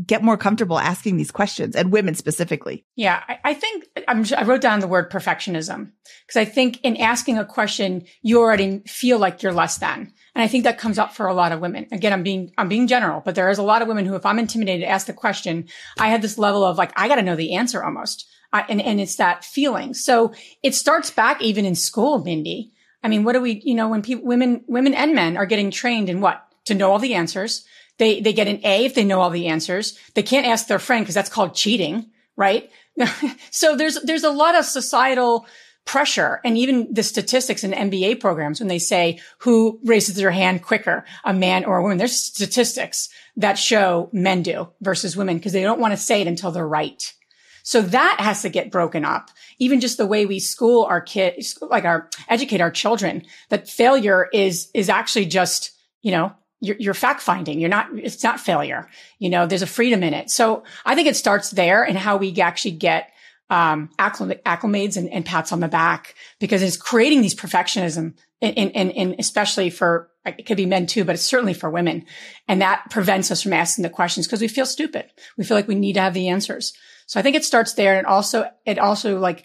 get 0.05 0.23
more 0.23 0.37
comfortable 0.37 0.79
asking 0.79 1.17
these 1.17 1.31
questions 1.31 1.75
and 1.75 1.91
women 1.91 2.15
specifically? 2.15 2.85
Yeah, 2.95 3.21
I, 3.27 3.39
I 3.43 3.53
think 3.53 3.87
I'm, 4.07 4.25
i 4.37 4.43
wrote 4.43 4.61
down 4.61 4.79
the 4.79 4.87
word 4.87 5.11
perfectionism 5.11 5.91
because 6.25 6.37
I 6.37 6.45
think 6.45 6.79
in 6.83 6.97
asking 6.97 7.37
a 7.37 7.45
question, 7.45 8.05
you 8.21 8.39
already 8.39 8.79
feel 8.87 9.19
like 9.19 9.43
you're 9.43 9.51
less 9.51 9.77
than. 9.77 10.13
And 10.33 10.41
I 10.43 10.47
think 10.47 10.63
that 10.63 10.77
comes 10.77 10.97
up 10.97 11.13
for 11.13 11.27
a 11.27 11.33
lot 11.33 11.51
of 11.51 11.59
women. 11.59 11.87
Again, 11.91 12.13
I'm 12.13 12.23
being, 12.23 12.53
I'm 12.57 12.69
being 12.69 12.87
general, 12.87 13.21
but 13.23 13.35
there 13.35 13.49
is 13.49 13.57
a 13.57 13.63
lot 13.63 13.81
of 13.81 13.87
women 13.87 14.05
who, 14.05 14.15
if 14.15 14.25
I'm 14.25 14.39
intimidated 14.39 14.85
to 14.85 14.89
ask 14.89 15.07
the 15.07 15.13
question, 15.13 15.67
I 15.99 16.09
have 16.09 16.21
this 16.21 16.37
level 16.37 16.63
of 16.63 16.77
like, 16.77 16.93
I 16.95 17.09
got 17.09 17.15
to 17.15 17.21
know 17.21 17.35
the 17.35 17.55
answer 17.55 17.83
almost. 17.83 18.27
I, 18.53 18.65
and, 18.69 18.81
and 18.81 19.01
it's 19.01 19.17
that 19.17 19.43
feeling. 19.43 19.93
So 19.93 20.33
it 20.63 20.75
starts 20.75 21.11
back 21.11 21.41
even 21.41 21.65
in 21.65 21.75
school, 21.75 22.23
Mindy. 22.23 22.71
I 23.03 23.07
mean, 23.07 23.23
what 23.23 23.33
do 23.33 23.41
we, 23.41 23.61
you 23.63 23.75
know, 23.75 23.89
when 23.89 24.01
people, 24.01 24.25
women, 24.25 24.63
women 24.67 24.93
and 24.93 25.13
men 25.13 25.35
are 25.35 25.45
getting 25.45 25.71
trained 25.71 26.09
in 26.09 26.21
what? 26.21 26.45
To 26.65 26.75
know 26.75 26.91
all 26.91 26.99
the 26.99 27.15
answers. 27.15 27.65
They, 28.01 28.19
they 28.19 28.33
get 28.33 28.47
an 28.47 28.61
A 28.63 28.85
if 28.85 28.95
they 28.95 29.03
know 29.03 29.21
all 29.21 29.29
the 29.29 29.45
answers. 29.45 29.95
They 30.15 30.23
can't 30.23 30.47
ask 30.47 30.65
their 30.65 30.79
friend 30.79 31.05
because 31.05 31.13
that's 31.13 31.29
called 31.29 31.53
cheating, 31.53 32.09
right? 32.35 32.67
so 33.51 33.75
there's, 33.75 34.01
there's 34.01 34.23
a 34.23 34.31
lot 34.31 34.55
of 34.55 34.65
societal 34.65 35.45
pressure 35.85 36.41
and 36.43 36.57
even 36.57 36.91
the 36.91 37.03
statistics 37.03 37.63
in 37.63 37.73
MBA 37.73 38.19
programs 38.19 38.59
when 38.59 38.69
they 38.69 38.79
say 38.79 39.19
who 39.37 39.79
raises 39.83 40.15
their 40.15 40.31
hand 40.31 40.63
quicker, 40.63 41.05
a 41.23 41.31
man 41.31 41.63
or 41.63 41.77
a 41.77 41.83
woman. 41.83 41.99
There's 41.99 42.17
statistics 42.17 43.07
that 43.37 43.59
show 43.59 44.09
men 44.11 44.41
do 44.41 44.69
versus 44.81 45.15
women 45.15 45.37
because 45.37 45.53
they 45.53 45.61
don't 45.61 45.79
want 45.79 45.91
to 45.91 45.97
say 45.97 46.21
it 46.21 46.27
until 46.27 46.49
they're 46.49 46.67
right. 46.67 47.13
So 47.61 47.83
that 47.83 48.15
has 48.17 48.41
to 48.41 48.49
get 48.49 48.71
broken 48.71 49.05
up. 49.05 49.29
Even 49.59 49.79
just 49.79 49.97
the 49.97 50.07
way 50.07 50.25
we 50.25 50.39
school 50.39 50.85
our 50.85 51.01
kids, 51.01 51.55
like 51.61 51.85
our 51.85 52.09
educate 52.27 52.61
our 52.61 52.71
children 52.71 53.25
that 53.49 53.69
failure 53.69 54.27
is, 54.33 54.71
is 54.73 54.89
actually 54.89 55.25
just, 55.27 55.69
you 56.01 56.11
know, 56.11 56.33
you're, 56.61 56.77
you're 56.79 56.93
fact 56.93 57.21
finding. 57.21 57.59
You're 57.59 57.69
not, 57.69 57.89
it's 57.95 58.23
not 58.23 58.39
failure. 58.39 58.87
You 59.19 59.29
know, 59.29 59.47
there's 59.47 59.63
a 59.63 59.67
freedom 59.67 60.03
in 60.03 60.13
it. 60.13 60.29
So 60.29 60.63
I 60.85 60.95
think 60.95 61.07
it 61.07 61.15
starts 61.15 61.49
there 61.49 61.83
and 61.83 61.97
how 61.97 62.17
we 62.17 62.39
actually 62.39 62.71
get 62.71 63.09
um, 63.49 63.89
acclimates 63.99 64.95
and, 64.95 65.09
and, 65.09 65.25
pats 65.25 65.51
on 65.51 65.59
the 65.59 65.67
back 65.67 66.15
because 66.39 66.61
it's 66.61 66.77
creating 66.77 67.21
these 67.21 67.35
perfectionism 67.35 68.13
and, 68.41 68.73
and, 68.73 69.15
especially 69.19 69.69
for 69.69 70.09
it 70.25 70.45
could 70.45 70.55
be 70.55 70.65
men 70.65 70.85
too, 70.85 71.03
but 71.03 71.15
it's 71.15 71.23
certainly 71.23 71.53
for 71.53 71.69
women. 71.69 72.05
And 72.47 72.61
that 72.61 72.85
prevents 72.89 73.29
us 73.29 73.41
from 73.41 73.51
asking 73.51 73.83
the 73.83 73.89
questions 73.89 74.25
because 74.25 74.39
we 74.39 74.47
feel 74.47 74.65
stupid. 74.65 75.11
We 75.37 75.43
feel 75.43 75.57
like 75.57 75.67
we 75.67 75.75
need 75.75 75.93
to 75.93 76.01
have 76.01 76.13
the 76.13 76.29
answers. 76.29 76.73
So 77.07 77.19
I 77.19 77.23
think 77.23 77.35
it 77.35 77.43
starts 77.43 77.73
there. 77.73 77.97
And 77.97 78.07
also, 78.07 78.49
it 78.65 78.79
also 78.79 79.19
like 79.19 79.43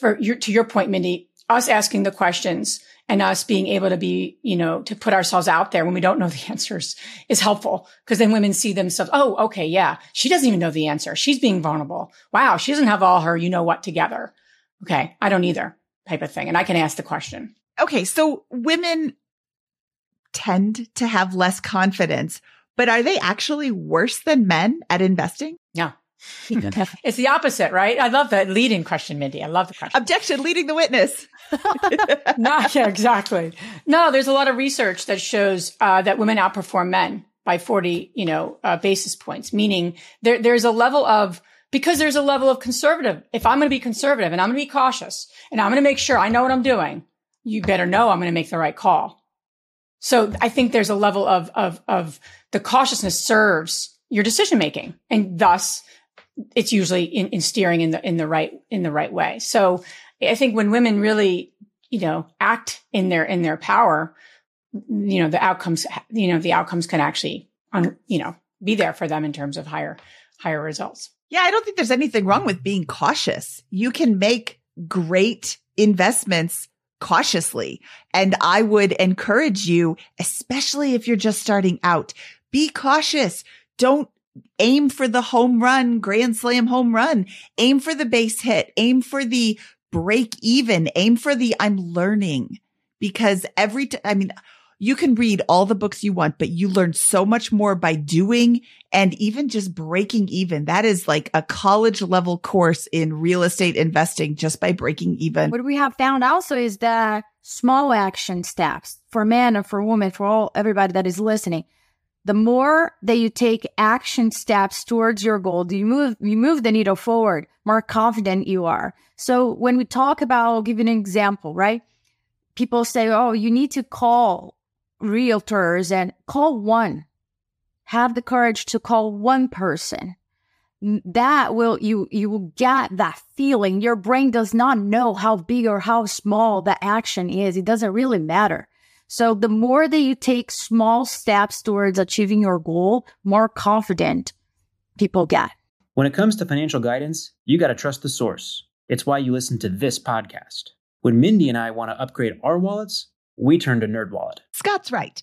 for 0.00 0.18
your, 0.20 0.36
to 0.36 0.52
your 0.52 0.64
point, 0.64 0.90
Mindy, 0.90 1.30
us 1.48 1.68
asking 1.68 2.02
the 2.02 2.10
questions 2.10 2.80
and 3.08 3.22
us 3.22 3.44
being 3.44 3.66
able 3.68 3.88
to 3.88 3.96
be, 3.96 4.38
you 4.42 4.56
know, 4.56 4.82
to 4.82 4.96
put 4.96 5.14
ourselves 5.14 5.48
out 5.48 5.70
there 5.70 5.84
when 5.84 5.94
we 5.94 6.00
don't 6.00 6.18
know 6.18 6.28
the 6.28 6.44
answers 6.48 6.96
is 7.28 7.40
helpful 7.40 7.88
because 8.04 8.18
then 8.18 8.32
women 8.32 8.52
see 8.52 8.72
themselves. 8.72 9.10
Oh, 9.12 9.36
okay. 9.46 9.66
Yeah. 9.66 9.98
She 10.12 10.28
doesn't 10.28 10.46
even 10.46 10.60
know 10.60 10.70
the 10.70 10.88
answer. 10.88 11.14
She's 11.14 11.38
being 11.38 11.62
vulnerable. 11.62 12.12
Wow. 12.32 12.56
She 12.56 12.72
doesn't 12.72 12.88
have 12.88 13.02
all 13.02 13.20
her, 13.20 13.36
you 13.36 13.50
know 13.50 13.62
what 13.62 13.82
together. 13.82 14.34
Okay. 14.82 15.16
I 15.20 15.28
don't 15.28 15.44
either 15.44 15.76
type 16.08 16.22
of 16.22 16.32
thing. 16.32 16.48
And 16.48 16.56
I 16.56 16.64
can 16.64 16.76
ask 16.76 16.96
the 16.96 17.02
question. 17.02 17.54
Okay. 17.80 18.04
So 18.04 18.44
women 18.50 19.14
tend 20.32 20.94
to 20.96 21.06
have 21.06 21.34
less 21.34 21.60
confidence, 21.60 22.40
but 22.76 22.88
are 22.88 23.02
they 23.02 23.18
actually 23.18 23.70
worse 23.70 24.20
than 24.20 24.46
men 24.46 24.80
at 24.90 25.00
investing? 25.00 25.56
Yeah. 25.72 25.92
It's 27.04 27.16
the 27.16 27.28
opposite, 27.28 27.72
right? 27.72 27.98
I 27.98 28.08
love 28.08 28.30
the 28.30 28.44
leading 28.44 28.84
question, 28.84 29.18
Mindy. 29.18 29.42
I 29.42 29.48
love 29.48 29.68
the 29.68 29.74
question. 29.74 30.00
Objection, 30.00 30.42
leading 30.42 30.66
the 30.66 30.74
witness. 30.74 31.26
no, 32.38 32.66
yeah, 32.72 32.88
exactly. 32.88 33.52
No, 33.86 34.10
there's 34.10 34.26
a 34.26 34.32
lot 34.32 34.48
of 34.48 34.56
research 34.56 35.06
that 35.06 35.20
shows 35.20 35.76
uh, 35.80 36.02
that 36.02 36.18
women 36.18 36.38
outperform 36.38 36.88
men 36.88 37.24
by 37.44 37.58
40, 37.58 38.12
you 38.14 38.24
know, 38.24 38.58
uh, 38.64 38.76
basis 38.76 39.14
points, 39.14 39.52
meaning 39.52 39.96
there, 40.22 40.40
there's 40.40 40.64
a 40.64 40.70
level 40.70 41.06
of, 41.06 41.40
because 41.70 41.98
there's 41.98 42.16
a 42.16 42.22
level 42.22 42.48
of 42.50 42.60
conservative. 42.60 43.22
If 43.32 43.46
I'm 43.46 43.58
going 43.58 43.68
to 43.68 43.74
be 43.74 43.80
conservative 43.80 44.32
and 44.32 44.40
I'm 44.40 44.48
going 44.48 44.58
to 44.58 44.66
be 44.66 44.70
cautious 44.70 45.30
and 45.52 45.60
I'm 45.60 45.70
going 45.70 45.82
to 45.82 45.88
make 45.88 45.98
sure 45.98 46.18
I 46.18 46.28
know 46.28 46.42
what 46.42 46.50
I'm 46.50 46.62
doing, 46.62 47.04
you 47.44 47.62
better 47.62 47.86
know 47.86 48.08
I'm 48.08 48.18
going 48.18 48.28
to 48.28 48.34
make 48.34 48.50
the 48.50 48.58
right 48.58 48.74
call. 48.74 49.22
So 50.00 50.32
I 50.40 50.48
think 50.48 50.72
there's 50.72 50.90
a 50.90 50.94
level 50.94 51.26
of, 51.26 51.50
of, 51.54 51.80
of 51.88 52.20
the 52.52 52.60
cautiousness 52.60 53.18
serves 53.18 53.96
your 54.08 54.24
decision 54.24 54.58
making 54.58 54.94
and 55.10 55.38
thus 55.38 55.82
it's 56.54 56.72
usually 56.72 57.04
in, 57.04 57.28
in 57.28 57.40
steering 57.40 57.80
in 57.80 57.90
the, 57.90 58.06
in 58.06 58.16
the 58.16 58.26
right, 58.26 58.52
in 58.70 58.82
the 58.82 58.92
right 58.92 59.12
way. 59.12 59.38
So 59.38 59.84
I 60.20 60.34
think 60.34 60.54
when 60.54 60.70
women 60.70 61.00
really, 61.00 61.52
you 61.90 62.00
know, 62.00 62.26
act 62.40 62.82
in 62.92 63.08
their, 63.08 63.24
in 63.24 63.42
their 63.42 63.56
power, 63.56 64.14
you 64.72 65.22
know, 65.22 65.28
the 65.30 65.42
outcomes, 65.42 65.86
you 66.10 66.28
know, 66.28 66.38
the 66.38 66.52
outcomes 66.52 66.86
can 66.86 67.00
actually, 67.00 67.48
un, 67.72 67.96
you 68.06 68.18
know, 68.18 68.36
be 68.62 68.74
there 68.74 68.92
for 68.92 69.08
them 69.08 69.24
in 69.24 69.32
terms 69.32 69.56
of 69.56 69.66
higher, 69.66 69.96
higher 70.38 70.60
results. 70.60 71.10
Yeah. 71.30 71.40
I 71.40 71.50
don't 71.50 71.64
think 71.64 71.76
there's 71.76 71.90
anything 71.90 72.24
wrong 72.24 72.44
with 72.44 72.62
being 72.62 72.84
cautious. 72.84 73.62
You 73.70 73.90
can 73.90 74.18
make 74.18 74.60
great 74.86 75.58
investments 75.76 76.68
cautiously. 77.00 77.80
And 78.14 78.34
I 78.40 78.62
would 78.62 78.92
encourage 78.92 79.66
you, 79.66 79.96
especially 80.18 80.94
if 80.94 81.06
you're 81.06 81.16
just 81.16 81.40
starting 81.40 81.78
out, 81.82 82.14
be 82.50 82.68
cautious. 82.68 83.44
Don't 83.78 84.08
aim 84.58 84.88
for 84.88 85.08
the 85.08 85.22
home 85.22 85.62
run, 85.62 86.00
grand 86.00 86.36
slam 86.36 86.66
home 86.66 86.94
run, 86.94 87.26
aim 87.58 87.80
for 87.80 87.94
the 87.94 88.06
base 88.06 88.40
hit, 88.40 88.72
aim 88.76 89.02
for 89.02 89.24
the 89.24 89.58
break 89.92 90.34
even, 90.42 90.88
aim 90.96 91.16
for 91.16 91.34
the 91.34 91.54
I'm 91.60 91.76
learning 91.76 92.58
because 93.00 93.46
every 93.56 93.86
time, 93.86 94.00
I 94.04 94.14
mean, 94.14 94.32
you 94.78 94.94
can 94.94 95.14
read 95.14 95.40
all 95.48 95.64
the 95.64 95.74
books 95.74 96.04
you 96.04 96.12
want, 96.12 96.38
but 96.38 96.50
you 96.50 96.68
learn 96.68 96.92
so 96.92 97.24
much 97.24 97.50
more 97.50 97.74
by 97.74 97.94
doing 97.94 98.60
and 98.92 99.14
even 99.14 99.48
just 99.48 99.74
breaking 99.74 100.28
even. 100.28 100.66
That 100.66 100.84
is 100.84 101.08
like 101.08 101.30
a 101.32 101.42
college 101.42 102.02
level 102.02 102.38
course 102.38 102.86
in 102.92 103.14
real 103.14 103.42
estate 103.42 103.76
investing 103.76 104.36
just 104.36 104.60
by 104.60 104.72
breaking 104.72 105.16
even. 105.16 105.50
What 105.50 105.64
we 105.64 105.76
have 105.76 105.94
found 105.94 106.22
also 106.22 106.56
is 106.56 106.78
that 106.78 107.24
small 107.40 107.92
action 107.92 108.44
steps 108.44 108.98
for 109.10 109.24
men 109.24 109.56
or 109.56 109.62
for 109.62 109.82
women, 109.82 110.10
for 110.10 110.26
all 110.26 110.50
everybody 110.54 110.92
that 110.92 111.06
is 111.06 111.18
listening. 111.18 111.64
The 112.26 112.34
more 112.34 112.92
that 113.02 113.18
you 113.18 113.30
take 113.30 113.68
action 113.78 114.32
steps 114.32 114.82
towards 114.82 115.22
your 115.22 115.38
goal, 115.38 115.72
you 115.72 115.86
move 115.86 116.16
you 116.18 116.36
move 116.36 116.64
the 116.64 116.72
needle 116.72 116.96
forward, 116.96 117.46
more 117.64 117.80
confident 117.80 118.48
you 118.48 118.64
are. 118.64 118.94
So 119.14 119.52
when 119.54 119.76
we 119.76 119.84
talk 119.84 120.20
about, 120.20 120.46
I'll 120.46 120.62
give 120.62 120.78
you 120.78 120.82
an 120.82 120.88
example, 120.88 121.54
right? 121.54 121.82
People 122.56 122.84
say, 122.84 123.06
oh, 123.06 123.30
you 123.30 123.48
need 123.48 123.70
to 123.72 123.84
call 123.84 124.56
realtors 125.00 125.92
and 125.92 126.12
call 126.26 126.58
one. 126.58 127.04
Have 127.84 128.16
the 128.16 128.22
courage 128.22 128.64
to 128.66 128.80
call 128.80 129.12
one 129.12 129.48
person. 129.48 130.16
That 130.82 131.54
will, 131.54 131.78
you, 131.80 132.08
you 132.10 132.28
will 132.28 132.52
get 132.56 132.96
that 132.96 133.22
feeling. 133.36 133.80
Your 133.80 133.94
brain 133.94 134.32
does 134.32 134.52
not 134.52 134.78
know 134.78 135.14
how 135.14 135.36
big 135.36 135.66
or 135.66 135.78
how 135.78 136.06
small 136.06 136.60
the 136.60 136.82
action 136.82 137.30
is. 137.30 137.56
It 137.56 137.64
doesn't 137.64 137.92
really 137.92 138.18
matter. 138.18 138.66
So 139.08 139.34
the 139.34 139.48
more 139.48 139.88
that 139.88 139.98
you 139.98 140.14
take 140.14 140.50
small 140.50 141.06
steps 141.06 141.62
towards 141.62 141.98
achieving 141.98 142.40
your 142.42 142.58
goal, 142.58 143.06
more 143.24 143.48
confident 143.48 144.32
people 144.98 145.26
get. 145.26 145.50
When 145.94 146.06
it 146.06 146.14
comes 146.14 146.36
to 146.36 146.44
financial 146.44 146.80
guidance, 146.80 147.32
you 147.44 147.58
got 147.58 147.68
to 147.68 147.74
trust 147.74 148.02
the 148.02 148.08
source. 148.08 148.64
It's 148.88 149.06
why 149.06 149.18
you 149.18 149.32
listen 149.32 149.58
to 149.60 149.68
this 149.68 149.98
podcast. 149.98 150.70
When 151.00 151.20
Mindy 151.20 151.48
and 151.48 151.56
I 151.56 151.70
want 151.70 151.90
to 151.90 152.00
upgrade 152.00 152.34
our 152.42 152.58
wallets, 152.58 153.08
we 153.36 153.58
turn 153.58 153.80
to 153.80 153.86
NerdWallet. 153.86 154.38
Scott's 154.52 154.90
right. 154.90 155.22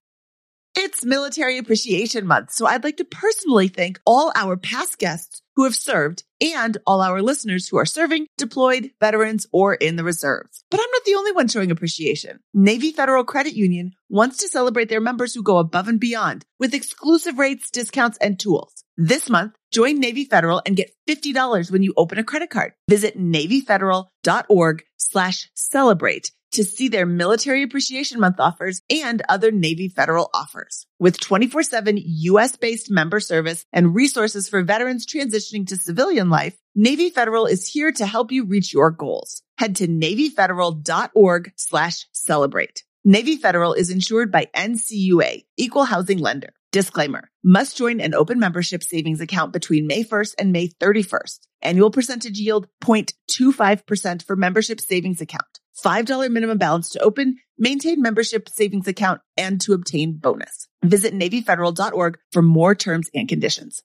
It's 0.73 1.03
Military 1.03 1.57
Appreciation 1.57 2.25
Month, 2.25 2.51
so 2.51 2.65
I'd 2.65 2.85
like 2.85 2.95
to 2.97 3.03
personally 3.03 3.67
thank 3.67 3.99
all 4.05 4.31
our 4.35 4.55
past 4.55 4.99
guests 4.99 5.41
who 5.57 5.65
have 5.65 5.75
served 5.75 6.23
and 6.39 6.77
all 6.87 7.01
our 7.01 7.21
listeners 7.21 7.67
who 7.67 7.77
are 7.77 7.85
serving, 7.85 8.27
deployed, 8.37 8.91
veterans, 8.97 9.45
or 9.51 9.73
in 9.73 9.97
the 9.97 10.05
reserves. 10.05 10.63
But 10.71 10.79
I'm 10.79 10.89
not 10.89 11.03
the 11.05 11.15
only 11.15 11.33
one 11.33 11.49
showing 11.49 11.71
appreciation. 11.71 12.39
Navy 12.53 12.93
Federal 12.93 13.25
Credit 13.25 13.53
Union 13.53 13.91
wants 14.07 14.37
to 14.37 14.47
celebrate 14.47 14.87
their 14.87 15.01
members 15.01 15.33
who 15.33 15.43
go 15.43 15.57
above 15.57 15.89
and 15.89 15.99
beyond 15.99 16.45
with 16.57 16.73
exclusive 16.73 17.37
rates, 17.37 17.69
discounts, 17.69 18.17
and 18.19 18.39
tools. 18.39 18.85
This 18.95 19.29
month, 19.29 19.55
join 19.71 19.99
Navy 19.99 20.25
Federal 20.25 20.61
and 20.65 20.75
get 20.75 20.91
$50 21.07 21.71
when 21.71 21.83
you 21.83 21.93
open 21.97 22.17
a 22.17 22.23
credit 22.23 22.49
card. 22.49 22.73
Visit 22.89 23.17
NavyFederal.org 23.17 24.83
slash 24.97 25.49
celebrate 25.55 26.31
to 26.53 26.65
see 26.65 26.89
their 26.89 27.05
Military 27.05 27.63
Appreciation 27.63 28.19
Month 28.19 28.39
offers 28.39 28.81
and 28.89 29.21
other 29.29 29.51
Navy 29.51 29.87
Federal 29.87 30.29
offers. 30.33 30.85
With 30.99 31.19
24-7 31.19 32.01
US-based 32.03 32.91
member 32.91 33.19
service 33.19 33.65
and 33.71 33.95
resources 33.95 34.49
for 34.49 34.61
veterans 34.61 35.05
transitioning 35.05 35.67
to 35.67 35.77
civilian 35.77 36.29
life, 36.29 36.57
Navy 36.75 37.09
Federal 37.09 37.45
is 37.45 37.67
here 37.67 37.91
to 37.93 38.05
help 38.05 38.31
you 38.31 38.45
reach 38.45 38.73
your 38.73 38.91
goals. 38.91 39.41
Head 39.57 39.77
to 39.77 39.87
NavyFederal.org 39.87 41.53
slash 41.55 42.07
celebrate. 42.11 42.83
Navy 43.03 43.37
Federal 43.37 43.73
is 43.73 43.89
insured 43.89 44.31
by 44.31 44.47
NCUA, 44.55 45.45
Equal 45.57 45.85
Housing 45.85 46.19
Lender. 46.19 46.53
Disclaimer, 46.71 47.29
must 47.43 47.75
join 47.75 47.99
an 47.99 48.13
open 48.13 48.39
membership 48.39 48.81
savings 48.81 49.19
account 49.19 49.51
between 49.51 49.87
May 49.87 50.05
1st 50.05 50.35
and 50.39 50.53
May 50.53 50.69
31st. 50.69 51.39
Annual 51.61 51.91
percentage 51.91 52.39
yield 52.39 52.67
0.25% 52.81 54.23
for 54.25 54.37
membership 54.37 54.79
savings 54.79 55.19
account. 55.19 55.59
$5 55.83 56.31
minimum 56.31 56.57
balance 56.57 56.89
to 56.91 57.01
open, 57.01 57.35
maintain 57.57 58.01
membership 58.01 58.47
savings 58.47 58.87
account, 58.87 59.19
and 59.35 59.59
to 59.61 59.73
obtain 59.73 60.17
bonus. 60.17 60.69
Visit 60.81 61.13
NavyFederal.org 61.13 62.17
for 62.31 62.41
more 62.41 62.73
terms 62.73 63.09
and 63.13 63.27
conditions. 63.27 63.81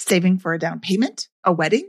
Saving 0.00 0.38
for 0.38 0.54
a 0.54 0.58
down 0.58 0.80
payment, 0.80 1.28
a 1.44 1.52
wedding, 1.52 1.88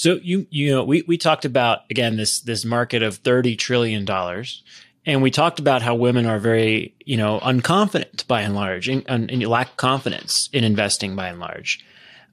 So 0.00 0.18
you 0.22 0.46
you 0.48 0.70
know 0.70 0.82
we 0.82 1.02
we 1.02 1.18
talked 1.18 1.44
about 1.44 1.80
again 1.90 2.16
this 2.16 2.40
this 2.40 2.64
market 2.64 3.02
of 3.02 3.16
thirty 3.16 3.54
trillion 3.54 4.06
dollars, 4.06 4.62
and 5.04 5.20
we 5.20 5.30
talked 5.30 5.60
about 5.60 5.82
how 5.82 5.94
women 5.94 6.24
are 6.24 6.38
very 6.38 6.94
you 7.04 7.18
know 7.18 7.38
unconfident 7.38 8.26
by 8.26 8.40
and 8.40 8.54
large, 8.54 8.88
and, 8.88 9.04
and 9.06 9.46
lack 9.46 9.76
confidence 9.76 10.48
in 10.54 10.64
investing 10.64 11.16
by 11.16 11.28
and 11.28 11.38
large. 11.38 11.84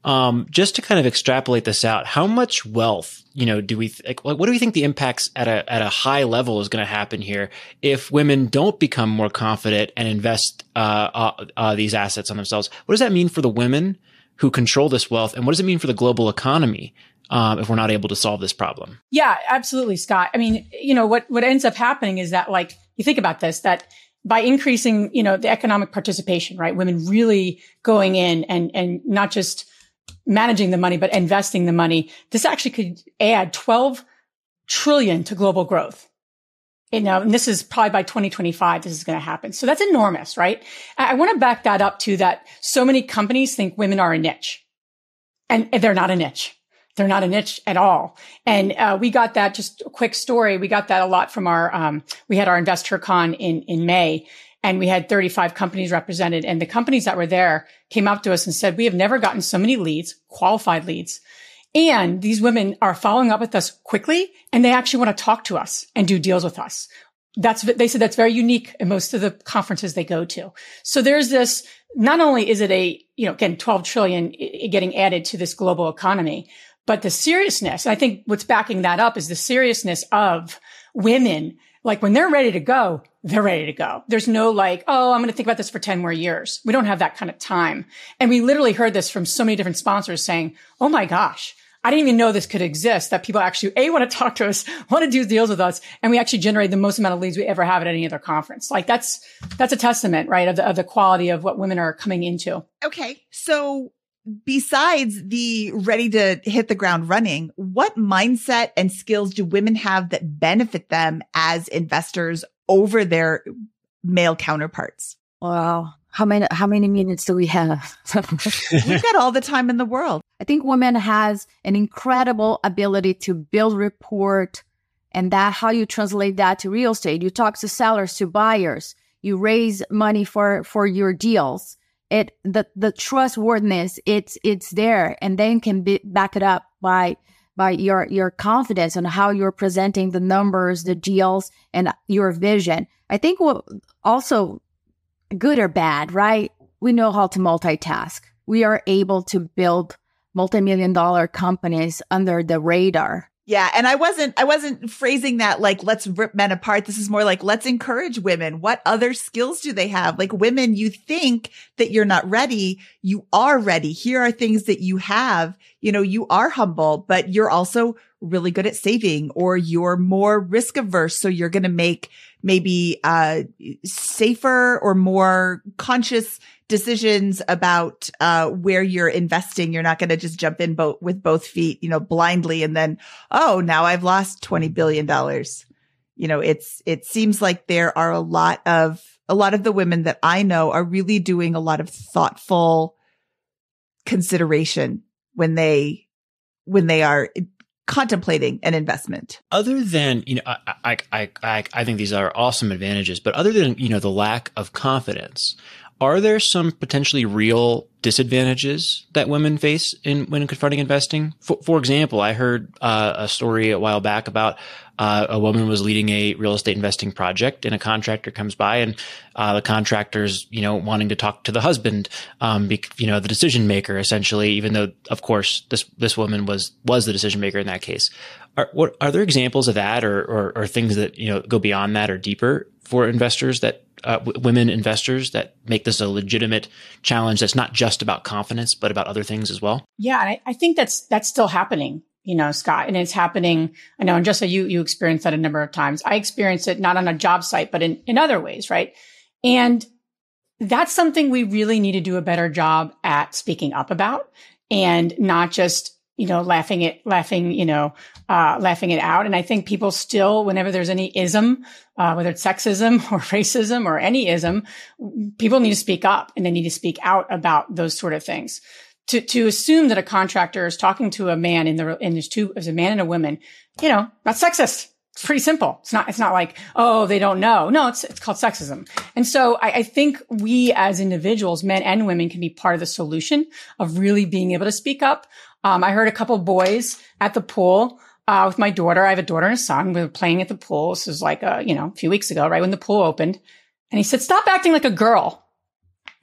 Um, 0.02 0.46
just 0.48 0.76
to 0.76 0.82
kind 0.82 0.98
of 0.98 1.04
extrapolate 1.04 1.64
this 1.64 1.84
out, 1.84 2.06
how 2.06 2.26
much 2.26 2.64
wealth 2.64 3.22
you 3.34 3.44
know 3.44 3.60
do 3.60 3.76
we 3.76 3.90
th- 3.90 4.02
like? 4.24 4.24
What 4.24 4.46
do 4.46 4.50
we 4.50 4.58
think 4.58 4.72
the 4.72 4.84
impacts 4.84 5.28
at 5.36 5.46
a 5.46 5.70
at 5.70 5.82
a 5.82 5.90
high 5.90 6.22
level 6.22 6.62
is 6.62 6.70
going 6.70 6.82
to 6.82 6.90
happen 6.90 7.20
here 7.20 7.50
if 7.82 8.10
women 8.10 8.46
don't 8.46 8.80
become 8.80 9.10
more 9.10 9.28
confident 9.28 9.92
and 9.94 10.08
invest 10.08 10.64
uh, 10.74 11.10
uh, 11.12 11.44
uh, 11.54 11.74
these 11.74 11.92
assets 11.92 12.30
on 12.30 12.38
themselves? 12.38 12.70
What 12.86 12.94
does 12.94 13.00
that 13.00 13.12
mean 13.12 13.28
for 13.28 13.42
the 13.42 13.50
women? 13.50 13.98
Who 14.36 14.52
control 14.52 14.88
this 14.88 15.10
wealth, 15.10 15.34
and 15.34 15.44
what 15.44 15.50
does 15.50 15.58
it 15.60 15.66
mean 15.66 15.80
for 15.80 15.88
the 15.88 15.92
global 15.92 16.28
economy? 16.30 16.94
Um, 17.30 17.58
if 17.58 17.68
we're 17.68 17.76
not 17.76 17.90
able 17.90 18.08
to 18.08 18.16
solve 18.16 18.40
this 18.40 18.52
problem. 18.52 18.98
Yeah, 19.10 19.36
absolutely, 19.48 19.96
Scott. 19.96 20.30
I 20.34 20.38
mean, 20.38 20.68
you 20.72 20.94
know, 20.94 21.06
what, 21.06 21.30
what 21.30 21.44
ends 21.44 21.64
up 21.64 21.74
happening 21.74 22.18
is 22.18 22.30
that 22.30 22.50
like, 22.50 22.74
you 22.96 23.04
think 23.04 23.18
about 23.18 23.40
this, 23.40 23.60
that 23.60 23.84
by 24.24 24.40
increasing, 24.40 25.10
you 25.14 25.22
know, 25.22 25.36
the 25.36 25.48
economic 25.48 25.92
participation, 25.92 26.56
right? 26.56 26.74
Women 26.74 27.06
really 27.06 27.62
going 27.82 28.16
in 28.16 28.44
and, 28.44 28.70
and 28.74 29.00
not 29.04 29.30
just 29.30 29.66
managing 30.26 30.70
the 30.70 30.76
money, 30.76 30.96
but 30.96 31.12
investing 31.12 31.66
the 31.66 31.72
money. 31.72 32.10
This 32.30 32.44
actually 32.44 32.72
could 32.72 33.00
add 33.20 33.52
12 33.52 34.04
trillion 34.66 35.24
to 35.24 35.34
global 35.34 35.64
growth. 35.64 36.06
You 36.90 37.00
know, 37.02 37.20
and 37.20 37.34
this 37.34 37.48
is 37.48 37.62
probably 37.62 37.90
by 37.90 38.02
2025, 38.02 38.82
this 38.82 38.92
is 38.92 39.04
going 39.04 39.18
to 39.18 39.24
happen. 39.24 39.52
So 39.52 39.66
that's 39.66 39.82
enormous, 39.82 40.38
right? 40.38 40.62
I, 40.96 41.14
want 41.14 41.32
to 41.32 41.38
back 41.38 41.64
that 41.64 41.82
up 41.82 41.98
to 42.00 42.16
that 42.16 42.46
so 42.62 42.82
many 42.82 43.02
companies 43.02 43.54
think 43.54 43.76
women 43.76 44.00
are 44.00 44.14
a 44.14 44.18
niche 44.18 44.64
and 45.50 45.70
they're 45.70 45.92
not 45.92 46.10
a 46.10 46.16
niche 46.16 46.57
they're 46.98 47.08
not 47.08 47.24
a 47.24 47.28
niche 47.28 47.60
at 47.66 47.76
all. 47.76 48.16
And 48.44 48.72
uh, 48.72 48.98
we 49.00 49.10
got 49.10 49.34
that 49.34 49.54
just 49.54 49.82
a 49.86 49.90
quick 49.90 50.14
story. 50.14 50.58
We 50.58 50.68
got 50.68 50.88
that 50.88 51.02
a 51.02 51.06
lot 51.06 51.32
from 51.32 51.46
our, 51.46 51.74
um, 51.74 52.02
we 52.28 52.36
had 52.36 52.48
our 52.48 52.58
investor 52.58 52.98
con 52.98 53.34
in, 53.34 53.62
in 53.62 53.86
May 53.86 54.26
and 54.62 54.78
we 54.78 54.88
had 54.88 55.08
35 55.08 55.54
companies 55.54 55.92
represented 55.92 56.44
and 56.44 56.60
the 56.60 56.66
companies 56.66 57.04
that 57.04 57.16
were 57.16 57.26
there 57.26 57.66
came 57.90 58.08
up 58.08 58.22
to 58.24 58.32
us 58.32 58.46
and 58.46 58.54
said, 58.54 58.76
we 58.76 58.84
have 58.84 58.94
never 58.94 59.18
gotten 59.18 59.40
so 59.40 59.58
many 59.58 59.76
leads, 59.76 60.16
qualified 60.28 60.86
leads. 60.86 61.20
And 61.74 62.22
these 62.22 62.40
women 62.40 62.76
are 62.82 62.94
following 62.94 63.30
up 63.30 63.40
with 63.40 63.54
us 63.54 63.70
quickly 63.84 64.30
and 64.52 64.64
they 64.64 64.72
actually 64.72 65.04
want 65.04 65.16
to 65.16 65.24
talk 65.24 65.44
to 65.44 65.56
us 65.56 65.86
and 65.94 66.08
do 66.08 66.18
deals 66.18 66.44
with 66.44 66.58
us. 66.58 66.88
That's, 67.36 67.62
they 67.62 67.86
said 67.86 68.00
that's 68.00 68.16
very 68.16 68.32
unique 68.32 68.74
in 68.80 68.88
most 68.88 69.14
of 69.14 69.20
the 69.20 69.30
conferences 69.30 69.94
they 69.94 70.04
go 70.04 70.24
to. 70.24 70.52
So 70.82 71.02
there's 71.02 71.28
this, 71.28 71.64
not 71.94 72.20
only 72.20 72.50
is 72.50 72.60
it 72.60 72.70
a, 72.70 73.00
you 73.16 73.26
know, 73.26 73.32
again, 73.32 73.56
12 73.56 73.84
trillion 73.84 74.34
getting 74.70 74.96
added 74.96 75.24
to 75.26 75.36
this 75.36 75.54
global 75.54 75.88
economy, 75.88 76.50
but 76.88 77.02
the 77.02 77.10
seriousness, 77.10 77.86
I 77.86 77.96
think 77.96 78.22
what's 78.24 78.44
backing 78.44 78.80
that 78.80 78.98
up 78.98 79.18
is 79.18 79.28
the 79.28 79.36
seriousness 79.36 80.06
of 80.10 80.58
women. 80.94 81.58
Like 81.84 82.00
when 82.00 82.14
they're 82.14 82.30
ready 82.30 82.50
to 82.52 82.60
go, 82.60 83.02
they're 83.22 83.42
ready 83.42 83.66
to 83.66 83.74
go. 83.74 84.04
There's 84.08 84.26
no 84.26 84.52
like, 84.52 84.84
oh, 84.88 85.12
I'm 85.12 85.20
going 85.20 85.28
to 85.28 85.36
think 85.36 85.46
about 85.46 85.58
this 85.58 85.68
for 85.68 85.78
10 85.78 85.98
more 85.98 86.10
years. 86.10 86.62
We 86.64 86.72
don't 86.72 86.86
have 86.86 87.00
that 87.00 87.18
kind 87.18 87.30
of 87.30 87.38
time. 87.38 87.84
And 88.18 88.30
we 88.30 88.40
literally 88.40 88.72
heard 88.72 88.94
this 88.94 89.10
from 89.10 89.26
so 89.26 89.44
many 89.44 89.54
different 89.54 89.76
sponsors 89.76 90.24
saying, 90.24 90.56
oh 90.80 90.88
my 90.88 91.04
gosh, 91.04 91.54
I 91.84 91.90
didn't 91.90 92.06
even 92.06 92.16
know 92.16 92.32
this 92.32 92.46
could 92.46 92.62
exist 92.62 93.10
that 93.10 93.22
people 93.22 93.42
actually 93.42 93.74
A 93.76 93.90
want 93.90 94.10
to 94.10 94.16
talk 94.16 94.36
to 94.36 94.48
us, 94.48 94.64
want 94.90 95.04
to 95.04 95.10
do 95.10 95.26
deals 95.26 95.50
with 95.50 95.60
us, 95.60 95.82
and 96.02 96.10
we 96.10 96.18
actually 96.18 96.38
generate 96.38 96.70
the 96.70 96.78
most 96.78 96.98
amount 96.98 97.16
of 97.16 97.20
leads 97.20 97.36
we 97.36 97.44
ever 97.44 97.64
have 97.64 97.82
at 97.82 97.88
any 97.88 98.06
other 98.06 98.18
conference. 98.18 98.70
Like 98.70 98.86
that's 98.86 99.20
that's 99.58 99.74
a 99.74 99.76
testament, 99.76 100.30
right, 100.30 100.48
of 100.48 100.56
the 100.56 100.66
of 100.66 100.76
the 100.76 100.84
quality 100.84 101.28
of 101.28 101.44
what 101.44 101.58
women 101.58 101.78
are 101.78 101.92
coming 101.92 102.24
into. 102.24 102.64
Okay. 102.82 103.22
So 103.30 103.92
besides 104.44 105.22
the 105.24 105.72
ready 105.72 106.10
to 106.10 106.40
hit 106.44 106.68
the 106.68 106.74
ground 106.74 107.08
running, 107.08 107.50
what 107.56 107.96
mindset 107.96 108.70
and 108.76 108.92
skills 108.92 109.34
do 109.34 109.44
women 109.44 109.74
have 109.74 110.10
that 110.10 110.38
benefit 110.38 110.88
them 110.88 111.22
as 111.34 111.68
investors 111.68 112.44
over 112.68 113.04
their 113.04 113.44
male 114.04 114.36
counterparts? 114.36 115.16
Wow. 115.40 115.94
How 116.10 116.24
many, 116.24 116.46
how 116.50 116.66
many 116.66 116.88
minutes 116.88 117.24
do 117.24 117.34
we 117.34 117.46
have? 117.46 117.96
We've 118.72 119.02
got 119.02 119.16
all 119.16 119.32
the 119.32 119.40
time 119.40 119.70
in 119.70 119.76
the 119.76 119.84
world. 119.84 120.22
I 120.40 120.44
think 120.44 120.64
women 120.64 120.94
has 120.94 121.46
an 121.64 121.76
incredible 121.76 122.60
ability 122.64 123.14
to 123.14 123.34
build 123.34 123.74
rapport 123.74 124.50
and 125.12 125.32
that 125.32 125.54
how 125.54 125.70
you 125.70 125.86
translate 125.86 126.36
that 126.36 126.58
to 126.60 126.70
real 126.70 126.92
estate. 126.92 127.22
You 127.22 127.30
talk 127.30 127.58
to 127.58 127.68
sellers, 127.68 128.16
to 128.16 128.26
buyers, 128.26 128.94
you 129.22 129.36
raise 129.36 129.82
money 129.90 130.24
for, 130.24 130.64
for 130.64 130.86
your 130.86 131.12
deals 131.12 131.77
it 132.10 132.36
the 132.44 132.66
the 132.74 132.92
trustworthiness 132.92 133.98
it's 134.06 134.38
it's 134.44 134.70
there. 134.70 135.16
And 135.20 135.38
then 135.38 135.60
can 135.60 135.82
be 135.82 136.00
back 136.04 136.36
it 136.36 136.42
up 136.42 136.64
by 136.80 137.16
by 137.56 137.70
your 137.70 138.06
your 138.10 138.30
confidence 138.30 138.96
on 138.96 139.04
how 139.04 139.30
you're 139.30 139.52
presenting 139.52 140.10
the 140.10 140.20
numbers 140.20 140.84
the 140.84 140.94
deals 140.94 141.50
and 141.72 141.92
your 142.06 142.32
vision. 142.32 142.86
I 143.10 143.18
think 143.18 143.40
what 143.40 143.64
also 144.04 144.62
good 145.36 145.58
or 145.58 145.68
bad 145.68 146.12
right? 146.12 146.52
We 146.80 146.92
know 146.92 147.12
how 147.12 147.26
to 147.28 147.38
multitask. 147.38 148.22
We 148.46 148.64
are 148.64 148.82
able 148.86 149.22
to 149.24 149.40
build 149.40 149.96
multi-million 150.34 150.92
dollar 150.92 151.26
companies 151.26 152.00
under 152.10 152.42
the 152.42 152.60
radar 152.60 153.30
yeah. 153.48 153.70
And 153.74 153.86
I 153.86 153.94
wasn't, 153.94 154.38
I 154.38 154.44
wasn't 154.44 154.90
phrasing 154.90 155.38
that 155.38 155.58
like, 155.58 155.82
let's 155.82 156.06
rip 156.06 156.34
men 156.34 156.52
apart. 156.52 156.84
This 156.84 156.98
is 156.98 157.08
more 157.08 157.24
like, 157.24 157.42
let's 157.42 157.64
encourage 157.64 158.18
women. 158.18 158.60
What 158.60 158.82
other 158.84 159.14
skills 159.14 159.62
do 159.62 159.72
they 159.72 159.88
have? 159.88 160.18
Like 160.18 160.34
women, 160.34 160.76
you 160.76 160.90
think 160.90 161.50
that 161.78 161.90
you're 161.90 162.04
not 162.04 162.28
ready. 162.28 162.78
You 163.00 163.24
are 163.32 163.58
ready. 163.58 163.92
Here 163.92 164.20
are 164.20 164.30
things 164.30 164.64
that 164.64 164.82
you 164.82 164.98
have. 164.98 165.56
You 165.80 165.92
know, 165.92 166.02
you 166.02 166.26
are 166.26 166.50
humble, 166.50 167.06
but 167.08 167.30
you're 167.30 167.48
also 167.48 167.96
really 168.20 168.50
good 168.50 168.66
at 168.66 168.76
saving 168.76 169.30
or 169.30 169.56
you're 169.56 169.96
more 169.96 170.38
risk 170.38 170.76
averse. 170.76 171.16
So 171.16 171.28
you're 171.28 171.48
going 171.48 171.62
to 171.62 171.70
make 171.70 172.10
maybe, 172.42 173.00
uh, 173.02 173.44
safer 173.82 174.78
or 174.80 174.94
more 174.94 175.62
conscious 175.78 176.38
decisions 176.68 177.40
about 177.48 178.10
uh, 178.20 178.48
where 178.48 178.82
you're 178.82 179.08
investing. 179.08 179.72
You're 179.72 179.82
not 179.82 179.98
going 179.98 180.10
to 180.10 180.16
just 180.16 180.38
jump 180.38 180.60
in 180.60 180.74
both 180.74 181.00
with 181.00 181.22
both 181.22 181.46
feet, 181.46 181.82
you 181.82 181.88
know, 181.88 182.00
blindly 182.00 182.62
and 182.62 182.76
then, 182.76 182.98
oh, 183.30 183.60
now 183.60 183.84
I've 183.84 184.04
lost 184.04 184.42
$20 184.42 184.72
billion. 184.72 185.06
You 186.16 186.28
know, 186.28 186.40
it's, 186.40 186.82
it 186.84 187.06
seems 187.06 187.40
like 187.40 187.66
there 187.66 187.96
are 187.96 188.12
a 188.12 188.20
lot 188.20 188.60
of, 188.66 189.02
a 189.28 189.34
lot 189.34 189.54
of 189.54 189.62
the 189.62 189.72
women 189.72 190.04
that 190.04 190.18
I 190.22 190.42
know 190.42 190.70
are 190.72 190.84
really 190.84 191.18
doing 191.18 191.54
a 191.54 191.60
lot 191.60 191.80
of 191.80 191.88
thoughtful 191.88 192.96
consideration 194.04 195.02
when 195.34 195.54
they, 195.54 196.06
when 196.64 196.86
they 196.86 197.02
are 197.02 197.30
contemplating 197.86 198.60
an 198.62 198.74
investment. 198.74 199.40
Other 199.50 199.82
than, 199.82 200.22
you 200.26 200.36
know, 200.36 200.42
I, 200.44 200.98
I, 201.10 201.30
I, 201.42 201.64
I 201.72 201.84
think 201.84 201.96
these 201.96 202.12
are 202.12 202.30
awesome 202.34 202.70
advantages, 202.70 203.18
but 203.18 203.34
other 203.34 203.52
than, 203.52 203.76
you 203.78 203.88
know, 203.88 203.98
the 203.98 204.10
lack 204.10 204.52
of 204.56 204.74
confidence, 204.74 205.56
are 206.00 206.20
there 206.20 206.38
some 206.40 206.72
potentially 206.72 207.24
real 207.24 207.86
disadvantages 208.02 209.06
that 209.14 209.28
women 209.28 209.58
face 209.58 209.94
in 210.04 210.26
when 210.26 210.46
confronting 210.46 210.78
investing? 210.78 211.34
For, 211.40 211.58
for 211.62 211.78
example, 211.78 212.20
I 212.20 212.32
heard 212.32 212.72
uh, 212.80 213.14
a 213.16 213.28
story 213.28 213.70
a 213.70 213.78
while 213.78 214.00
back 214.00 214.28
about 214.28 214.58
uh, 214.98 215.26
a 215.28 215.38
woman 215.38 215.68
was 215.68 215.82
leading 215.82 216.08
a 216.08 216.34
real 216.34 216.54
estate 216.54 216.76
investing 216.76 217.12
project, 217.12 217.64
and 217.64 217.74
a 217.74 217.78
contractor 217.78 218.30
comes 218.30 218.54
by, 218.54 218.78
and 218.78 218.96
uh, 219.36 219.54
the 219.54 219.62
contractor's 219.62 220.46
you 220.50 220.60
know 220.60 220.74
wanting 220.74 221.08
to 221.10 221.16
talk 221.16 221.44
to 221.44 221.52
the 221.52 221.60
husband, 221.60 222.08
um, 222.40 222.66
be, 222.66 222.82
you 222.96 223.06
know 223.06 223.20
the 223.20 223.28
decision 223.28 223.66
maker 223.66 223.96
essentially. 223.96 224.50
Even 224.52 224.72
though, 224.72 224.92
of 225.10 225.22
course, 225.22 225.62
this 225.70 225.84
this 225.98 226.16
woman 226.16 226.46
was 226.46 226.72
was 226.84 227.06
the 227.06 227.12
decision 227.12 227.40
maker 227.40 227.58
in 227.58 227.66
that 227.68 227.82
case. 227.82 228.10
Are 228.56 228.68
what 228.72 228.96
are 229.00 229.12
there 229.12 229.22
examples 229.22 229.68
of 229.68 229.76
that, 229.76 230.04
or, 230.04 230.20
or, 230.20 230.52
or 230.56 230.66
things 230.66 230.96
that 230.96 231.16
you 231.16 231.28
know 231.28 231.42
go 231.42 231.60
beyond 231.60 231.94
that 231.94 232.10
or 232.10 232.18
deeper 232.18 232.66
for 232.88 233.06
investors 233.06 233.60
that 233.60 233.84
uh, 234.04 234.18
w- 234.18 234.40
women 234.40 234.70
investors 234.70 235.32
that 235.32 235.56
make 235.66 235.84
this 235.84 236.00
a 236.00 236.08
legitimate 236.08 236.68
challenge 237.02 237.40
that's 237.40 237.54
not 237.54 237.74
just 237.74 238.00
about 238.00 238.24
confidence, 238.24 238.74
but 238.74 238.90
about 238.90 239.06
other 239.06 239.22
things 239.22 239.50
as 239.50 239.60
well? 239.60 239.84
Yeah, 239.98 240.16
I, 240.16 240.40
I 240.46 240.52
think 240.54 240.76
that's 240.76 241.06
that's 241.08 241.28
still 241.28 241.48
happening, 241.48 242.02
you 242.22 242.34
know, 242.34 242.50
Scott, 242.50 242.88
and 242.88 242.96
it's 242.96 243.12
happening. 243.12 243.74
I 244.00 244.04
know, 244.04 244.16
and 244.16 244.24
just 244.24 244.38
so 244.38 244.46
you 244.46 244.64
you 244.64 244.80
experienced 244.80 245.24
that 245.24 245.34
a 245.34 245.36
number 245.36 245.60
of 245.60 245.70
times. 245.70 246.02
I 246.02 246.14
experienced 246.14 246.66
it 246.66 246.80
not 246.80 246.96
on 246.96 247.08
a 247.08 247.14
job 247.14 247.44
site, 247.44 247.70
but 247.70 247.82
in 247.82 248.02
in 248.06 248.16
other 248.16 248.40
ways, 248.40 248.70
right? 248.70 248.94
And 249.44 249.84
that's 250.60 250.92
something 250.94 251.28
we 251.28 251.44
really 251.44 251.78
need 251.78 251.92
to 251.92 252.00
do 252.00 252.16
a 252.16 252.22
better 252.22 252.48
job 252.48 252.94
at 253.04 253.34
speaking 253.34 253.74
up 253.74 253.90
about, 253.90 254.30
and 254.70 255.14
not 255.18 255.50
just 255.50 255.97
you 256.18 256.26
know, 256.26 256.42
laughing 256.42 256.82
it, 256.82 257.00
laughing, 257.06 257.52
you 257.52 257.64
know, 257.64 257.94
uh, 258.28 258.58
laughing 258.60 258.90
it 258.90 259.00
out. 259.00 259.24
And 259.24 259.36
I 259.36 259.40
think 259.40 259.66
people 259.66 259.92
still, 259.92 260.44
whenever 260.44 260.72
there's 260.72 260.90
any 260.90 261.16
ism, 261.16 261.64
uh, 261.96 262.14
whether 262.14 262.30
it's 262.30 262.44
sexism 262.44 262.96
or 263.12 263.20
racism 263.20 263.86
or 263.86 263.98
any 263.98 264.28
ism, 264.28 264.64
people 265.38 265.60
need 265.60 265.70
to 265.70 265.76
speak 265.76 266.04
up 266.04 266.32
and 266.36 266.44
they 266.44 266.50
need 266.50 266.64
to 266.64 266.70
speak 266.70 266.98
out 267.02 267.32
about 267.32 267.74
those 267.74 267.96
sort 267.96 268.12
of 268.12 268.22
things. 268.22 268.60
To, 269.06 269.22
to 269.22 269.46
assume 269.46 269.88
that 269.88 269.96
a 269.96 270.02
contractor 270.02 270.66
is 270.66 270.76
talking 270.76 271.08
to 271.12 271.30
a 271.30 271.36
man 271.36 271.66
in 271.66 271.76
the, 271.76 271.96
in 271.98 272.12
there's 272.12 272.28
two, 272.28 272.52
as 272.56 272.66
a 272.66 272.72
man 272.72 272.92
and 272.92 273.00
a 273.00 273.06
woman, 273.06 273.38
you 273.80 273.88
know, 273.88 274.08
that's 274.24 274.42
sexist. 274.42 274.88
It's 275.18 275.26
pretty 275.26 275.40
simple. 275.40 275.78
It's 275.82 275.92
not, 275.92 276.08
it's 276.08 276.20
not 276.20 276.32
like, 276.32 276.56
oh, 276.76 277.06
they 277.06 277.18
don't 277.18 277.40
know. 277.40 277.70
No, 277.70 277.88
it's, 277.88 278.04
it's 278.04 278.20
called 278.20 278.36
sexism. 278.36 278.88
And 279.16 279.26
so 279.26 279.56
I, 279.56 279.70
I, 279.70 279.82
think 279.82 280.22
we 280.30 280.72
as 280.74 281.00
individuals, 281.00 281.64
men 281.64 281.82
and 281.82 282.06
women 282.06 282.28
can 282.28 282.38
be 282.38 282.50
part 282.50 282.74
of 282.74 282.80
the 282.80 282.86
solution 282.86 283.44
of 283.80 283.98
really 283.98 284.26
being 284.26 284.52
able 284.52 284.66
to 284.66 284.70
speak 284.70 285.02
up. 285.02 285.26
Um, 285.64 285.82
I 285.82 285.90
heard 285.92 286.08
a 286.08 286.12
couple 286.12 286.38
boys 286.38 287.02
at 287.20 287.34
the 287.34 287.40
pool, 287.40 288.00
uh, 288.28 288.44
with 288.46 288.58
my 288.58 288.70
daughter. 288.70 289.04
I 289.04 289.10
have 289.10 289.18
a 289.18 289.22
daughter 289.22 289.46
and 289.46 289.54
a 289.54 289.58
son. 289.58 289.94
We 289.94 290.02
were 290.02 290.08
playing 290.08 290.42
at 290.42 290.48
the 290.48 290.54
pool. 290.54 290.90
This 290.90 291.06
was 291.06 291.22
like, 291.22 291.42
a, 291.42 291.62
you 291.66 291.74
know, 291.74 291.86
a 291.86 291.96
few 291.96 292.10
weeks 292.10 292.30
ago, 292.30 292.46
right 292.46 292.60
when 292.60 292.70
the 292.70 292.76
pool 292.76 293.02
opened. 293.02 293.40
And 293.90 293.98
he 293.98 294.02
said, 294.02 294.20
stop 294.20 294.46
acting 294.46 294.72
like 294.72 294.84
a 294.84 294.90
girl. 294.90 295.44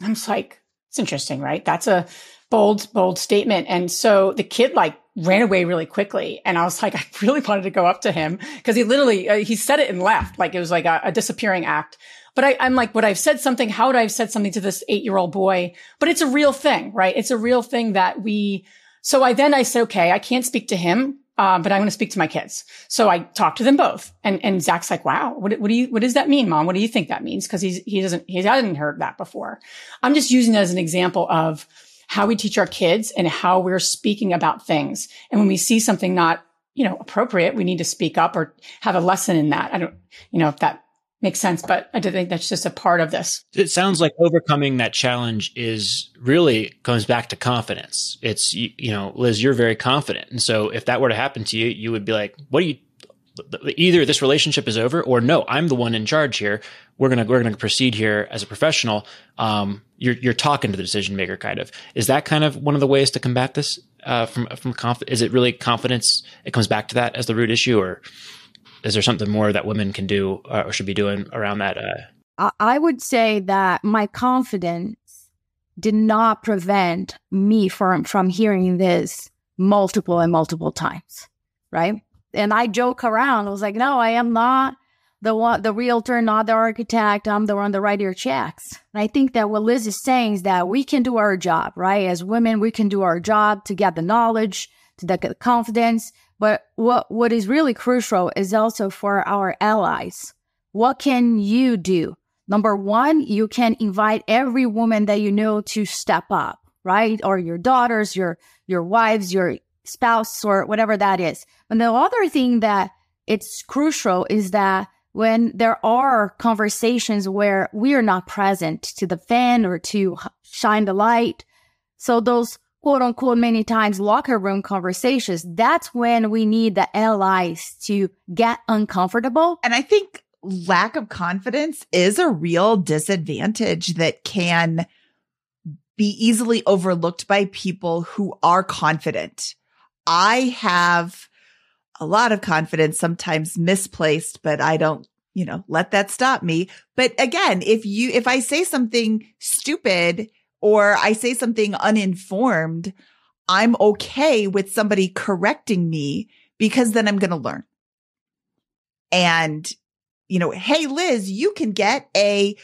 I'm 0.01 0.13
just 0.13 0.27
like, 0.27 0.61
it's 0.89 0.99
interesting, 0.99 1.41
right? 1.41 1.65
That's 1.65 1.87
a 1.87 2.05
bold, 2.51 2.87
bold 2.93 3.17
statement. 3.17 3.65
And 3.69 3.91
so 3.91 4.33
the 4.33 4.43
kid 4.43 4.75
like 4.75 4.95
ran 5.15 5.41
away 5.41 5.65
really 5.65 5.87
quickly. 5.87 6.41
And 6.45 6.59
I 6.59 6.63
was 6.63 6.83
like, 6.83 6.95
I 6.95 7.03
really 7.21 7.41
wanted 7.41 7.63
to 7.63 7.71
go 7.71 7.87
up 7.87 8.01
to 8.01 8.11
him 8.11 8.39
because 8.57 8.75
he 8.75 8.83
literally, 8.83 9.27
uh, 9.27 9.35
he 9.37 9.55
said 9.55 9.79
it 9.79 9.89
and 9.89 10.01
left. 10.01 10.37
Like 10.37 10.53
it 10.53 10.59
was 10.59 10.71
like 10.71 10.85
a, 10.85 11.01
a 11.05 11.11
disappearing 11.11 11.65
act. 11.65 11.97
But 12.35 12.43
I, 12.43 12.51
am 12.59 12.75
like, 12.75 12.93
would 12.93 13.05
I 13.05 13.09
have 13.09 13.17
said 13.17 13.39
something? 13.39 13.69
How 13.69 13.87
would 13.87 13.95
I 13.95 14.01
have 14.01 14.11
said 14.11 14.29
something 14.29 14.51
to 14.51 14.61
this 14.61 14.83
eight 14.89 15.03
year 15.03 15.17
old 15.17 15.31
boy? 15.31 15.73
But 15.99 16.09
it's 16.09 16.21
a 16.21 16.27
real 16.27 16.53
thing, 16.53 16.93
right? 16.93 17.15
It's 17.15 17.31
a 17.31 17.37
real 17.37 17.63
thing 17.63 17.93
that 17.93 18.21
we, 18.21 18.65
so 19.05 19.21
I 19.21 19.33
then 19.33 19.53
I 19.53 19.61
said, 19.61 19.83
okay, 19.83 20.11
I 20.11 20.19
can't 20.19 20.45
speak 20.45 20.67
to 20.69 20.75
him. 20.75 21.19
Uh, 21.37 21.59
but 21.59 21.73
I'm 21.73 21.79
going 21.79 21.87
to 21.87 21.91
speak 21.91 22.11
to 22.11 22.17
my 22.17 22.27
kids. 22.27 22.63
So 22.87 23.09
I 23.09 23.19
talked 23.19 23.57
to 23.57 23.65
them 23.65 23.75
both. 23.75 24.13
And, 24.23 24.39
and 24.41 24.63
Zach's 24.63 24.89
like, 24.89 25.03
wow, 25.03 25.35
what, 25.37 25.59
what 25.59 25.67
do 25.67 25.73
you, 25.75 25.87
what 25.87 26.01
does 26.01 26.13
that 26.13 26.29
mean, 26.29 26.47
mom? 26.47 26.65
What 26.65 26.75
do 26.75 26.81
you 26.81 26.87
think 26.87 27.09
that 27.09 27.25
means? 27.25 27.45
Cause 27.45 27.59
he's, 27.59 27.83
he 27.83 27.99
doesn't, 27.99 28.23
he 28.25 28.41
hasn't 28.41 28.77
heard 28.77 29.01
that 29.01 29.17
before. 29.17 29.59
I'm 30.01 30.13
just 30.13 30.31
using 30.31 30.53
it 30.53 30.59
as 30.59 30.71
an 30.71 30.77
example 30.77 31.27
of, 31.29 31.67
how 32.07 32.27
we 32.27 32.35
teach 32.35 32.57
our 32.57 32.67
kids 32.67 33.11
and 33.11 33.27
how 33.27 33.59
we're 33.59 33.79
speaking 33.79 34.33
about 34.33 34.65
things. 34.65 35.07
And 35.31 35.39
when 35.39 35.47
we 35.47 35.57
see 35.57 35.79
something 35.79 36.13
not, 36.13 36.45
you 36.73 36.85
know, 36.85 36.97
appropriate, 36.99 37.55
we 37.55 37.63
need 37.63 37.79
to 37.79 37.83
speak 37.83 38.17
up 38.17 38.35
or 38.35 38.53
have 38.81 38.95
a 38.95 38.99
lesson 38.99 39.35
in 39.35 39.49
that. 39.49 39.73
I 39.73 39.77
don't, 39.77 39.95
you 40.31 40.39
know, 40.39 40.49
if 40.49 40.59
that 40.59 40.84
makes 41.21 41.39
sense, 41.39 41.61
but 41.61 41.89
I 41.93 41.99
do 41.99 42.11
think 42.11 42.29
that's 42.29 42.49
just 42.49 42.65
a 42.65 42.69
part 42.69 43.01
of 43.01 43.09
this. 43.11 43.43
It 43.53 43.71
sounds 43.71 43.99
like 43.99 44.13
overcoming 44.19 44.77
that 44.77 44.93
challenge 44.93 45.51
is 45.55 46.11
really 46.19 46.73
comes 46.83 47.05
back 47.05 47.29
to 47.29 47.35
confidence. 47.35 48.17
It's, 48.21 48.53
you, 48.53 48.71
you 48.77 48.91
know, 48.91 49.11
Liz, 49.15 49.41
you're 49.41 49.53
very 49.53 49.75
confident. 49.75 50.29
And 50.29 50.41
so 50.41 50.69
if 50.69 50.85
that 50.85 51.01
were 51.01 51.09
to 51.09 51.15
happen 51.15 51.43
to 51.45 51.57
you, 51.57 51.67
you 51.67 51.91
would 51.91 52.05
be 52.05 52.11
like, 52.11 52.35
what 52.49 52.61
do 52.61 52.67
you, 52.67 52.77
either 53.75 54.05
this 54.05 54.21
relationship 54.21 54.67
is 54.67 54.77
over 54.77 55.01
or 55.01 55.19
no, 55.19 55.43
I'm 55.47 55.67
the 55.67 55.75
one 55.75 55.95
in 55.95 56.05
charge 56.05 56.37
here. 56.37 56.61
We're 56.97 57.09
going 57.09 57.19
to, 57.19 57.25
we're 57.25 57.41
going 57.41 57.51
to 57.51 57.57
proceed 57.57 57.95
here 57.95 58.27
as 58.29 58.43
a 58.43 58.47
professional. 58.47 59.05
Um, 59.37 59.81
you're, 59.97 60.13
you're 60.15 60.33
talking 60.33 60.71
to 60.71 60.77
the 60.77 60.83
decision 60.83 61.15
maker 61.15 61.37
kind 61.37 61.59
of. 61.59 61.71
Is 61.95 62.07
that 62.07 62.25
kind 62.25 62.43
of 62.43 62.55
one 62.57 62.75
of 62.75 62.81
the 62.81 62.87
ways 62.87 63.11
to 63.11 63.19
combat 63.19 63.53
this? 63.53 63.79
Uh, 64.03 64.27
from, 64.27 64.45
from 64.57 64.71
conf- 64.71 65.01
is 65.07 65.23
it 65.23 65.31
really 65.31 65.51
confidence? 65.51 66.23
It 66.45 66.51
comes 66.51 66.67
back 66.67 66.89
to 66.89 66.95
that 66.95 67.15
as 67.15 67.25
the 67.25 67.33
root 67.33 67.49
issue 67.49 67.79
or 67.79 68.01
is 68.85 68.93
there 68.93 69.03
something 69.03 69.29
more 69.29 69.51
that 69.51 69.65
women 69.65 69.91
can 69.91 70.07
do 70.07 70.41
uh, 70.49 70.63
or 70.65 70.71
should 70.71 70.85
be 70.85 70.93
doing 70.93 71.27
around 71.33 71.59
that? 71.59 71.77
Uh? 71.77 72.51
I 72.59 72.77
would 72.77 73.01
say 73.01 73.39
that 73.41 73.83
my 73.83 74.07
confidence 74.07 75.29
did 75.77 75.95
not 75.95 76.43
prevent 76.43 77.17
me 77.31 77.67
from, 77.67 78.03
from 78.03 78.29
hearing 78.29 78.77
this 78.77 79.29
multiple 79.57 80.19
and 80.19 80.31
multiple 80.31 80.71
times. 80.71 81.27
Right 81.71 82.01
and 82.35 82.53
I 82.53 82.67
joke 82.67 83.03
around. 83.03 83.47
I 83.47 83.51
was 83.51 83.61
like, 83.61 83.75
no, 83.75 83.99
I 83.99 84.11
am 84.11 84.33
not 84.33 84.75
the 85.21 85.33
one, 85.33 85.61
the 85.61 85.73
realtor, 85.73 86.21
not 86.21 86.45
the 86.45 86.53
architect. 86.53 87.27
I'm 87.27 87.45
the 87.45 87.55
one 87.55 87.71
that 87.71 87.81
write 87.81 88.01
your 88.01 88.13
checks. 88.13 88.63
And 88.93 89.01
I 89.01 89.07
think 89.07 89.33
that 89.33 89.49
what 89.49 89.63
Liz 89.63 89.87
is 89.87 90.01
saying 90.01 90.33
is 90.33 90.43
that 90.43 90.67
we 90.67 90.83
can 90.83 91.01
do 91.01 91.17
our 91.17 91.35
job, 91.37 91.73
right? 91.75 92.07
As 92.07 92.23
women, 92.23 92.59
we 92.59 92.71
can 92.71 92.89
do 92.89 93.01
our 93.01 93.19
job 93.19 93.65
to 93.65 93.73
get 93.73 93.95
the 93.95 94.01
knowledge, 94.01 94.69
to 94.97 95.05
get 95.05 95.21
the 95.21 95.33
confidence. 95.33 96.11
But 96.39 96.63
what, 96.75 97.11
what 97.11 97.31
is 97.31 97.47
really 97.47 97.73
crucial 97.73 98.31
is 98.35 98.53
also 98.53 98.89
for 98.89 99.27
our 99.27 99.55
allies. 99.61 100.33
What 100.71 100.99
can 100.99 101.39
you 101.39 101.77
do? 101.77 102.15
Number 102.47 102.75
one, 102.75 103.21
you 103.21 103.47
can 103.47 103.75
invite 103.79 104.23
every 104.27 104.65
woman 104.65 105.05
that 105.05 105.21
you 105.21 105.31
know 105.31 105.61
to 105.61 105.85
step 105.85 106.25
up, 106.29 106.59
right? 106.83 107.19
Or 107.23 107.37
your 107.37 107.57
daughters, 107.57 108.15
your, 108.15 108.37
your 108.67 108.83
wives, 108.83 109.33
your 109.33 109.57
spouse 109.85 110.43
or 110.43 110.65
whatever 110.65 110.97
that 110.97 111.19
is. 111.19 111.45
And 111.69 111.79
the 111.79 111.91
other 111.91 112.27
thing 112.29 112.59
that 112.59 112.91
it's 113.25 113.63
crucial 113.63 114.27
is 114.29 114.51
that 114.51 114.87
when 115.13 115.53
there 115.55 115.83
are 115.85 116.31
conversations 116.37 117.29
where 117.29 117.69
we 117.71 117.93
are 117.93 118.01
not 118.01 118.27
present 118.27 118.81
to 118.83 119.07
defend 119.07 119.65
or 119.65 119.79
to 119.79 120.17
shine 120.43 120.85
the 120.85 120.93
light, 120.93 121.45
so 121.97 122.19
those 122.19 122.59
quote 122.85 123.01
unquote 123.01 123.39
many 123.39 123.63
times 123.63 123.99
locker 123.99 124.37
room 124.37 124.61
conversations, 124.61 125.43
that's 125.55 125.91
when 125.91 126.29
we 126.29 126.45
need 126.45 126.75
the 126.75 126.95
allies 126.95 127.75
to 127.81 128.11
get 128.31 128.59
uncomfortable. 128.67 129.57
And 129.63 129.73
I 129.73 129.81
think 129.81 130.23
lack 130.43 130.95
of 130.95 131.09
confidence 131.09 131.87
is 131.91 132.19
a 132.19 132.29
real 132.29 132.77
disadvantage 132.77 133.95
that 133.95 134.23
can 134.23 134.85
be 135.97 136.09
easily 136.09 136.61
overlooked 136.67 137.27
by 137.27 137.45
people 137.45 138.03
who 138.03 138.37
are 138.43 138.63
confident. 138.63 139.55
I 140.05 140.53
have 140.59 141.27
a 141.99 142.05
lot 142.05 142.31
of 142.31 142.41
confidence, 142.41 142.99
sometimes 142.99 143.57
misplaced, 143.57 144.43
but 144.43 144.61
I 144.61 144.77
don't, 144.77 145.07
you 145.33 145.45
know, 145.45 145.63
let 145.67 145.89
that 145.89 146.11
stop 146.11 146.43
me. 146.43 146.69
But 146.95 147.19
again, 147.19 147.63
if 147.65 147.83
you, 147.83 148.11
if 148.11 148.27
I 148.27 148.41
say 148.41 148.63
something 148.63 149.25
stupid 149.39 150.29
or 150.61 150.95
I 150.95 151.13
say 151.13 151.33
something 151.33 151.75
uninformed, 151.75 152.93
I'm 153.47 153.75
okay 153.79 154.47
with 154.47 154.73
somebody 154.73 155.09
correcting 155.09 155.89
me 155.89 156.29
because 156.57 156.91
then 156.91 157.07
I'm 157.07 157.19
going 157.19 157.31
to 157.31 157.35
learn. 157.35 157.63
And, 159.11 159.69
you 160.27 160.39
know, 160.39 160.51
Hey, 160.51 160.87
Liz, 160.87 161.29
you 161.29 161.51
can 161.53 161.71
get 161.71 162.09
a, 162.15 162.55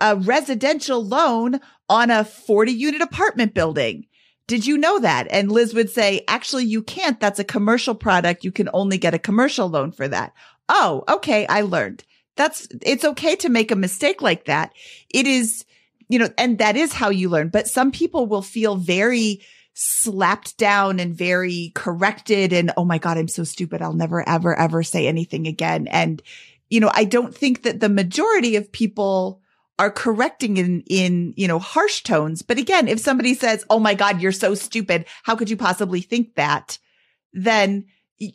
a 0.00 0.16
residential 0.16 1.04
loan 1.04 1.60
on 1.88 2.10
a 2.10 2.24
40 2.24 2.72
unit 2.72 3.02
apartment 3.02 3.54
building. 3.54 4.06
Did 4.46 4.66
you 4.66 4.76
know 4.76 4.98
that? 5.00 5.28
And 5.30 5.50
Liz 5.50 5.74
would 5.74 5.90
say, 5.90 6.24
actually, 6.28 6.64
you 6.64 6.82
can't. 6.82 7.20
That's 7.20 7.38
a 7.38 7.44
commercial 7.44 7.94
product. 7.94 8.44
You 8.44 8.52
can 8.52 8.68
only 8.72 8.98
get 8.98 9.14
a 9.14 9.18
commercial 9.18 9.68
loan 9.68 9.92
for 9.92 10.08
that. 10.08 10.32
Oh, 10.68 11.04
okay. 11.08 11.46
I 11.46 11.62
learned. 11.62 12.04
That's, 12.36 12.66
it's 12.82 13.04
okay 13.04 13.36
to 13.36 13.48
make 13.48 13.70
a 13.70 13.76
mistake 13.76 14.22
like 14.22 14.46
that. 14.46 14.72
It 15.12 15.26
is, 15.26 15.64
you 16.12 16.18
know, 16.18 16.28
and 16.36 16.58
that 16.58 16.76
is 16.76 16.92
how 16.92 17.08
you 17.08 17.30
learn. 17.30 17.48
But 17.48 17.66
some 17.66 17.90
people 17.90 18.26
will 18.26 18.42
feel 18.42 18.76
very 18.76 19.40
slapped 19.72 20.58
down 20.58 21.00
and 21.00 21.14
very 21.14 21.72
corrected 21.74 22.52
and, 22.52 22.70
oh 22.76 22.84
my 22.84 22.98
God, 22.98 23.16
I'm 23.16 23.28
so 23.28 23.44
stupid. 23.44 23.80
I'll 23.80 23.94
never, 23.94 24.28
ever, 24.28 24.54
ever 24.54 24.82
say 24.82 25.06
anything 25.06 25.46
again. 25.46 25.86
And, 25.86 26.20
you 26.68 26.80
know, 26.80 26.90
I 26.92 27.04
don't 27.04 27.34
think 27.34 27.62
that 27.62 27.80
the 27.80 27.88
majority 27.88 28.56
of 28.56 28.70
people 28.70 29.40
are 29.78 29.90
correcting 29.90 30.58
in, 30.58 30.82
in, 30.86 31.32
you 31.38 31.48
know, 31.48 31.58
harsh 31.58 32.02
tones. 32.02 32.42
But 32.42 32.58
again, 32.58 32.88
if 32.88 33.00
somebody 33.00 33.32
says, 33.32 33.64
Oh 33.70 33.78
my 33.78 33.94
God, 33.94 34.20
you're 34.20 34.32
so 34.32 34.54
stupid. 34.54 35.06
How 35.22 35.34
could 35.34 35.48
you 35.48 35.56
possibly 35.56 36.02
think 36.02 36.34
that? 36.34 36.78
Then 37.32 37.86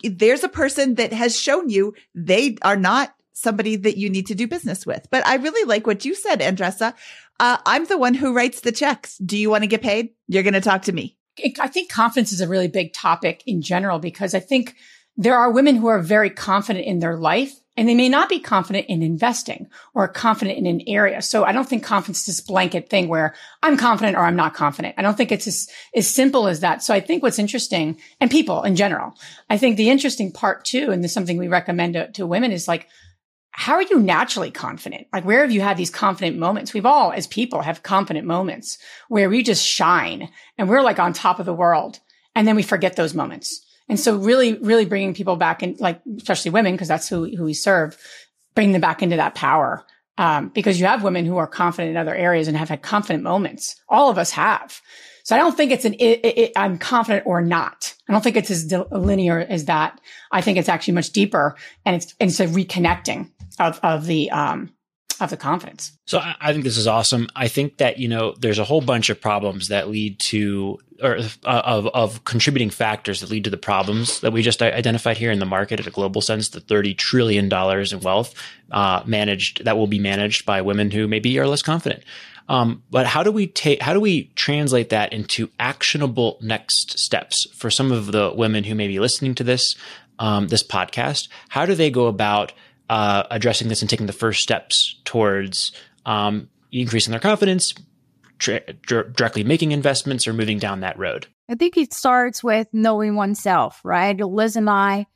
there's 0.04 0.44
a 0.44 0.50
person 0.50 0.96
that 0.96 1.14
has 1.14 1.40
shown 1.40 1.70
you 1.70 1.94
they 2.16 2.58
are 2.64 2.76
not 2.76 3.14
somebody 3.38 3.76
that 3.76 3.98
you 3.98 4.10
need 4.10 4.28
to 4.28 4.36
do 4.36 4.48
business 4.48 4.86
with. 4.86 5.08
But 5.12 5.26
I 5.26 5.36
really 5.36 5.68
like 5.68 5.86
what 5.86 6.06
you 6.06 6.16
said, 6.16 6.40
Andresa. 6.40 6.94
Uh, 7.40 7.58
I'm 7.66 7.86
the 7.86 7.98
one 7.98 8.16
who 8.16 8.34
writes 8.34 8.62
the 8.62 8.72
checks. 8.72 9.18
Do 9.20 9.38
you 9.38 9.50
want 9.50 9.64
to 9.64 9.68
get 9.68 9.82
paid? 9.82 10.10
You're 10.28 10.44
going 10.44 10.54
to 10.54 10.62
talk 10.62 10.84
to 10.84 10.92
me. 10.92 11.18
I 11.60 11.68
think 11.68 11.92
confidence 11.92 12.32
is 12.32 12.42
a 12.42 12.48
really 12.48 12.68
big 12.68 12.94
topic 12.94 13.44
in 13.46 13.62
general 13.62 14.00
because 14.00 14.34
I 14.34 14.40
think 14.40 14.76
there 15.18 15.38
are 15.38 15.52
women 15.52 15.76
who 15.76 15.88
are 15.88 16.00
very 16.00 16.32
confident 16.32 16.86
in 16.86 17.00
their 17.00 17.16
life 17.16 17.54
and 17.76 17.88
they 17.88 17.94
may 17.94 18.10
not 18.10 18.28
be 18.28 18.40
confident 18.40 18.88
in 18.88 19.04
investing 19.04 19.68
or 19.94 20.08
confident 20.08 20.58
in 20.58 20.66
an 20.66 20.82
area. 20.88 21.22
So 21.22 21.44
I 21.44 21.52
don't 21.52 21.70
think 21.70 21.84
confidence 21.84 22.22
is 22.22 22.26
this 22.26 22.42
blanket 22.42 22.90
thing 22.90 23.08
where 23.08 23.36
I'm 23.62 23.78
confident 23.78 24.18
or 24.18 24.22
I'm 24.22 24.36
not 24.36 24.56
confident. 24.56 24.96
I 24.98 25.04
don't 25.04 25.16
think 25.16 25.32
it's 25.32 25.46
as, 25.46 25.70
as 25.96 26.08
simple 26.08 26.48
as 26.48 26.62
that. 26.62 26.82
So 26.82 26.92
I 26.92 27.00
think 27.00 27.22
what's 27.22 27.38
interesting 27.38 28.00
and 28.20 28.32
people 28.32 28.64
in 28.64 28.76
general, 28.76 29.14
I 29.48 29.60
think 29.60 29.78
the 29.78 29.92
interesting 29.92 30.32
part 30.32 30.66
too, 30.66 30.90
and 30.90 31.04
this 31.04 31.12
is 31.12 31.14
something 31.14 31.38
we 31.38 31.48
recommend 31.48 31.94
to, 31.94 32.12
to 32.14 32.26
women 32.26 32.52
is 32.52 32.68
like, 32.68 32.88
how 33.60 33.74
are 33.74 33.82
you 33.82 34.00
naturally 34.00 34.52
confident? 34.52 35.08
Like, 35.12 35.26
where 35.26 35.42
have 35.42 35.52
you 35.52 35.62
had 35.62 35.78
these 35.78 35.90
confident 35.90 36.38
moments? 36.38 36.76
We've 36.76 36.86
all, 36.86 37.12
as 37.12 37.26
people, 37.26 37.64
have 37.64 37.82
confident 37.82 38.28
moments 38.28 38.78
where 39.10 39.32
we 39.32 39.42
just 39.42 39.66
shine 39.66 40.30
and 40.60 40.70
we're 40.70 40.84
like 40.84 41.00
on 41.00 41.12
top 41.12 41.40
of 41.40 41.48
the 41.48 41.56
world. 41.56 42.00
And 42.36 42.48
then 42.48 42.56
we 42.56 42.62
forget 42.62 42.96
those 42.96 43.16
moments. 43.16 43.66
And 43.90 44.00
so 44.00 44.16
really, 44.16 44.60
really 44.60 44.86
bringing 44.86 45.16
people 45.16 45.38
back 45.38 45.64
and 45.64 45.78
like, 45.80 46.00
especially 46.18 46.52
women, 46.52 46.74
because 46.76 46.88
that's 46.88 47.10
who, 47.10 47.36
who 47.36 47.46
we 47.46 47.56
serve, 47.56 47.98
bring 48.54 48.74
them 48.74 48.82
back 48.82 49.02
into 49.02 49.16
that 49.16 49.34
power. 49.34 49.84
Um, 50.20 50.50
because 50.50 50.80
you 50.80 50.86
have 50.86 51.02
women 51.02 51.26
who 51.26 51.38
are 51.38 51.48
confident 51.48 51.90
in 51.90 51.98
other 51.98 52.14
areas 52.14 52.48
and 52.48 52.56
have 52.56 52.70
had 52.70 52.84
confident 52.84 53.24
moments. 53.24 53.76
All 53.90 54.12
of 54.12 54.20
us 54.20 54.30
have. 54.32 54.80
So 55.28 55.36
I 55.36 55.40
don't 55.40 55.58
think 55.58 55.74
it's 55.74 55.84
an 55.84 55.94
it, 55.96 56.22
it, 56.24 56.52
I'm 56.56 56.78
confident 56.78 57.28
or 57.28 57.42
not. 57.42 57.94
I 58.08 58.14
don't 58.14 58.24
think 58.24 58.38
it's 58.38 58.50
as 58.50 58.72
linear 58.92 59.40
as 59.40 59.66
that. 59.66 60.00
I 60.32 60.40
think 60.40 60.58
it's 60.58 60.70
actually 60.70 60.94
much 60.94 61.10
deeper 61.12 61.58
and 61.86 61.98
it's, 61.98 62.16
and 62.22 62.30
it's 62.30 62.40
a 62.40 62.48
reconnecting 62.48 63.30
of 63.60 63.78
of 63.84 64.06
the 64.06 64.32
um 64.32 64.72
of 65.20 65.30
the 65.30 65.36
confidence. 65.36 65.92
So 66.06 66.22
I, 66.24 66.54
think 66.54 66.64
this 66.64 66.78
is 66.78 66.88
awesome. 66.88 67.28
I 67.36 67.50
think 67.50 67.78
that 67.80 67.98
you 67.98 68.08
know 68.08 68.36
there's 68.40 68.60
a 68.60 68.64
whole 68.64 68.80
bunch 68.80 69.10
of 69.10 69.20
problems 69.20 69.68
that 69.68 69.90
lead 69.90 70.18
to 70.20 70.78
or 71.04 71.18
uh, 71.44 71.62
of 71.66 71.88
of 71.88 72.24
contributing 72.24 72.70
factors 72.70 73.20
that 73.20 73.30
lead 73.30 73.44
to 73.44 73.50
the 73.50 73.58
problems 73.58 74.22
that 74.22 74.32
we 74.32 74.42
just 74.42 74.62
identified 74.62 75.18
here 75.18 75.32
in 75.32 75.40
the 75.40 75.46
market 75.46 75.82
at 75.82 75.88
a 75.88 75.92
global 75.92 76.22
sense. 76.22 76.48
The 76.48 76.62
thirty 76.62 76.94
trillion 76.94 77.50
dollars 77.50 77.92
in 77.92 78.00
wealth 78.00 78.34
uh, 78.72 79.04
managed 79.06 79.66
that 79.66 79.76
will 79.76 79.88
be 79.88 80.00
managed 80.00 80.46
by 80.46 80.62
women 80.62 80.90
who 80.90 81.06
maybe 81.10 81.38
are 81.38 81.48
less 81.48 81.62
confident. 81.62 82.06
Um, 82.50 82.84
but 82.90 83.06
how 83.06 83.24
do 83.24 83.32
we 83.32 83.48
take 83.48 83.82
how 83.82 83.94
do 83.94 84.00
we 84.00 84.32
translate 84.36 84.90
that 84.90 85.12
into 85.12 85.50
actionable 85.60 86.38
next 86.42 86.98
steps 86.98 87.46
for 87.54 87.70
some 87.70 87.92
of 87.92 88.12
the 88.12 88.32
women 88.34 88.64
who 88.64 88.76
may 88.76 88.88
be 88.88 89.00
listening 89.00 89.36
to 89.36 89.44
this 89.44 89.76
um, 90.20 90.48
this 90.48 90.64
podcast? 90.64 91.28
How 91.50 91.66
do 91.66 91.76
they 91.76 91.90
go 91.90 92.08
about 92.08 92.54
uh, 92.90 93.24
addressing 93.30 93.68
this 93.68 93.82
and 93.82 93.90
taking 93.90 94.08
the 94.08 94.14
first 94.14 94.42
steps 94.42 95.00
towards 95.04 95.72
um, 96.06 96.50
increasing 96.72 97.12
their 97.12 97.20
confidence, 97.20 97.74
tra- 98.40 98.74
directly 98.86 99.44
making 99.44 99.72
investments, 99.72 100.28
or 100.28 100.34
moving 100.34 100.58
down 100.58 100.80
that 100.82 100.98
road? 100.98 101.28
I 101.50 101.56
think 101.56 101.78
it 101.78 101.94
starts 101.94 102.44
with 102.44 102.68
knowing 102.74 103.16
oneself, 103.16 103.82
right? 103.84 104.18
Liz 104.18 104.56
and 104.56 104.70
I 104.70 105.08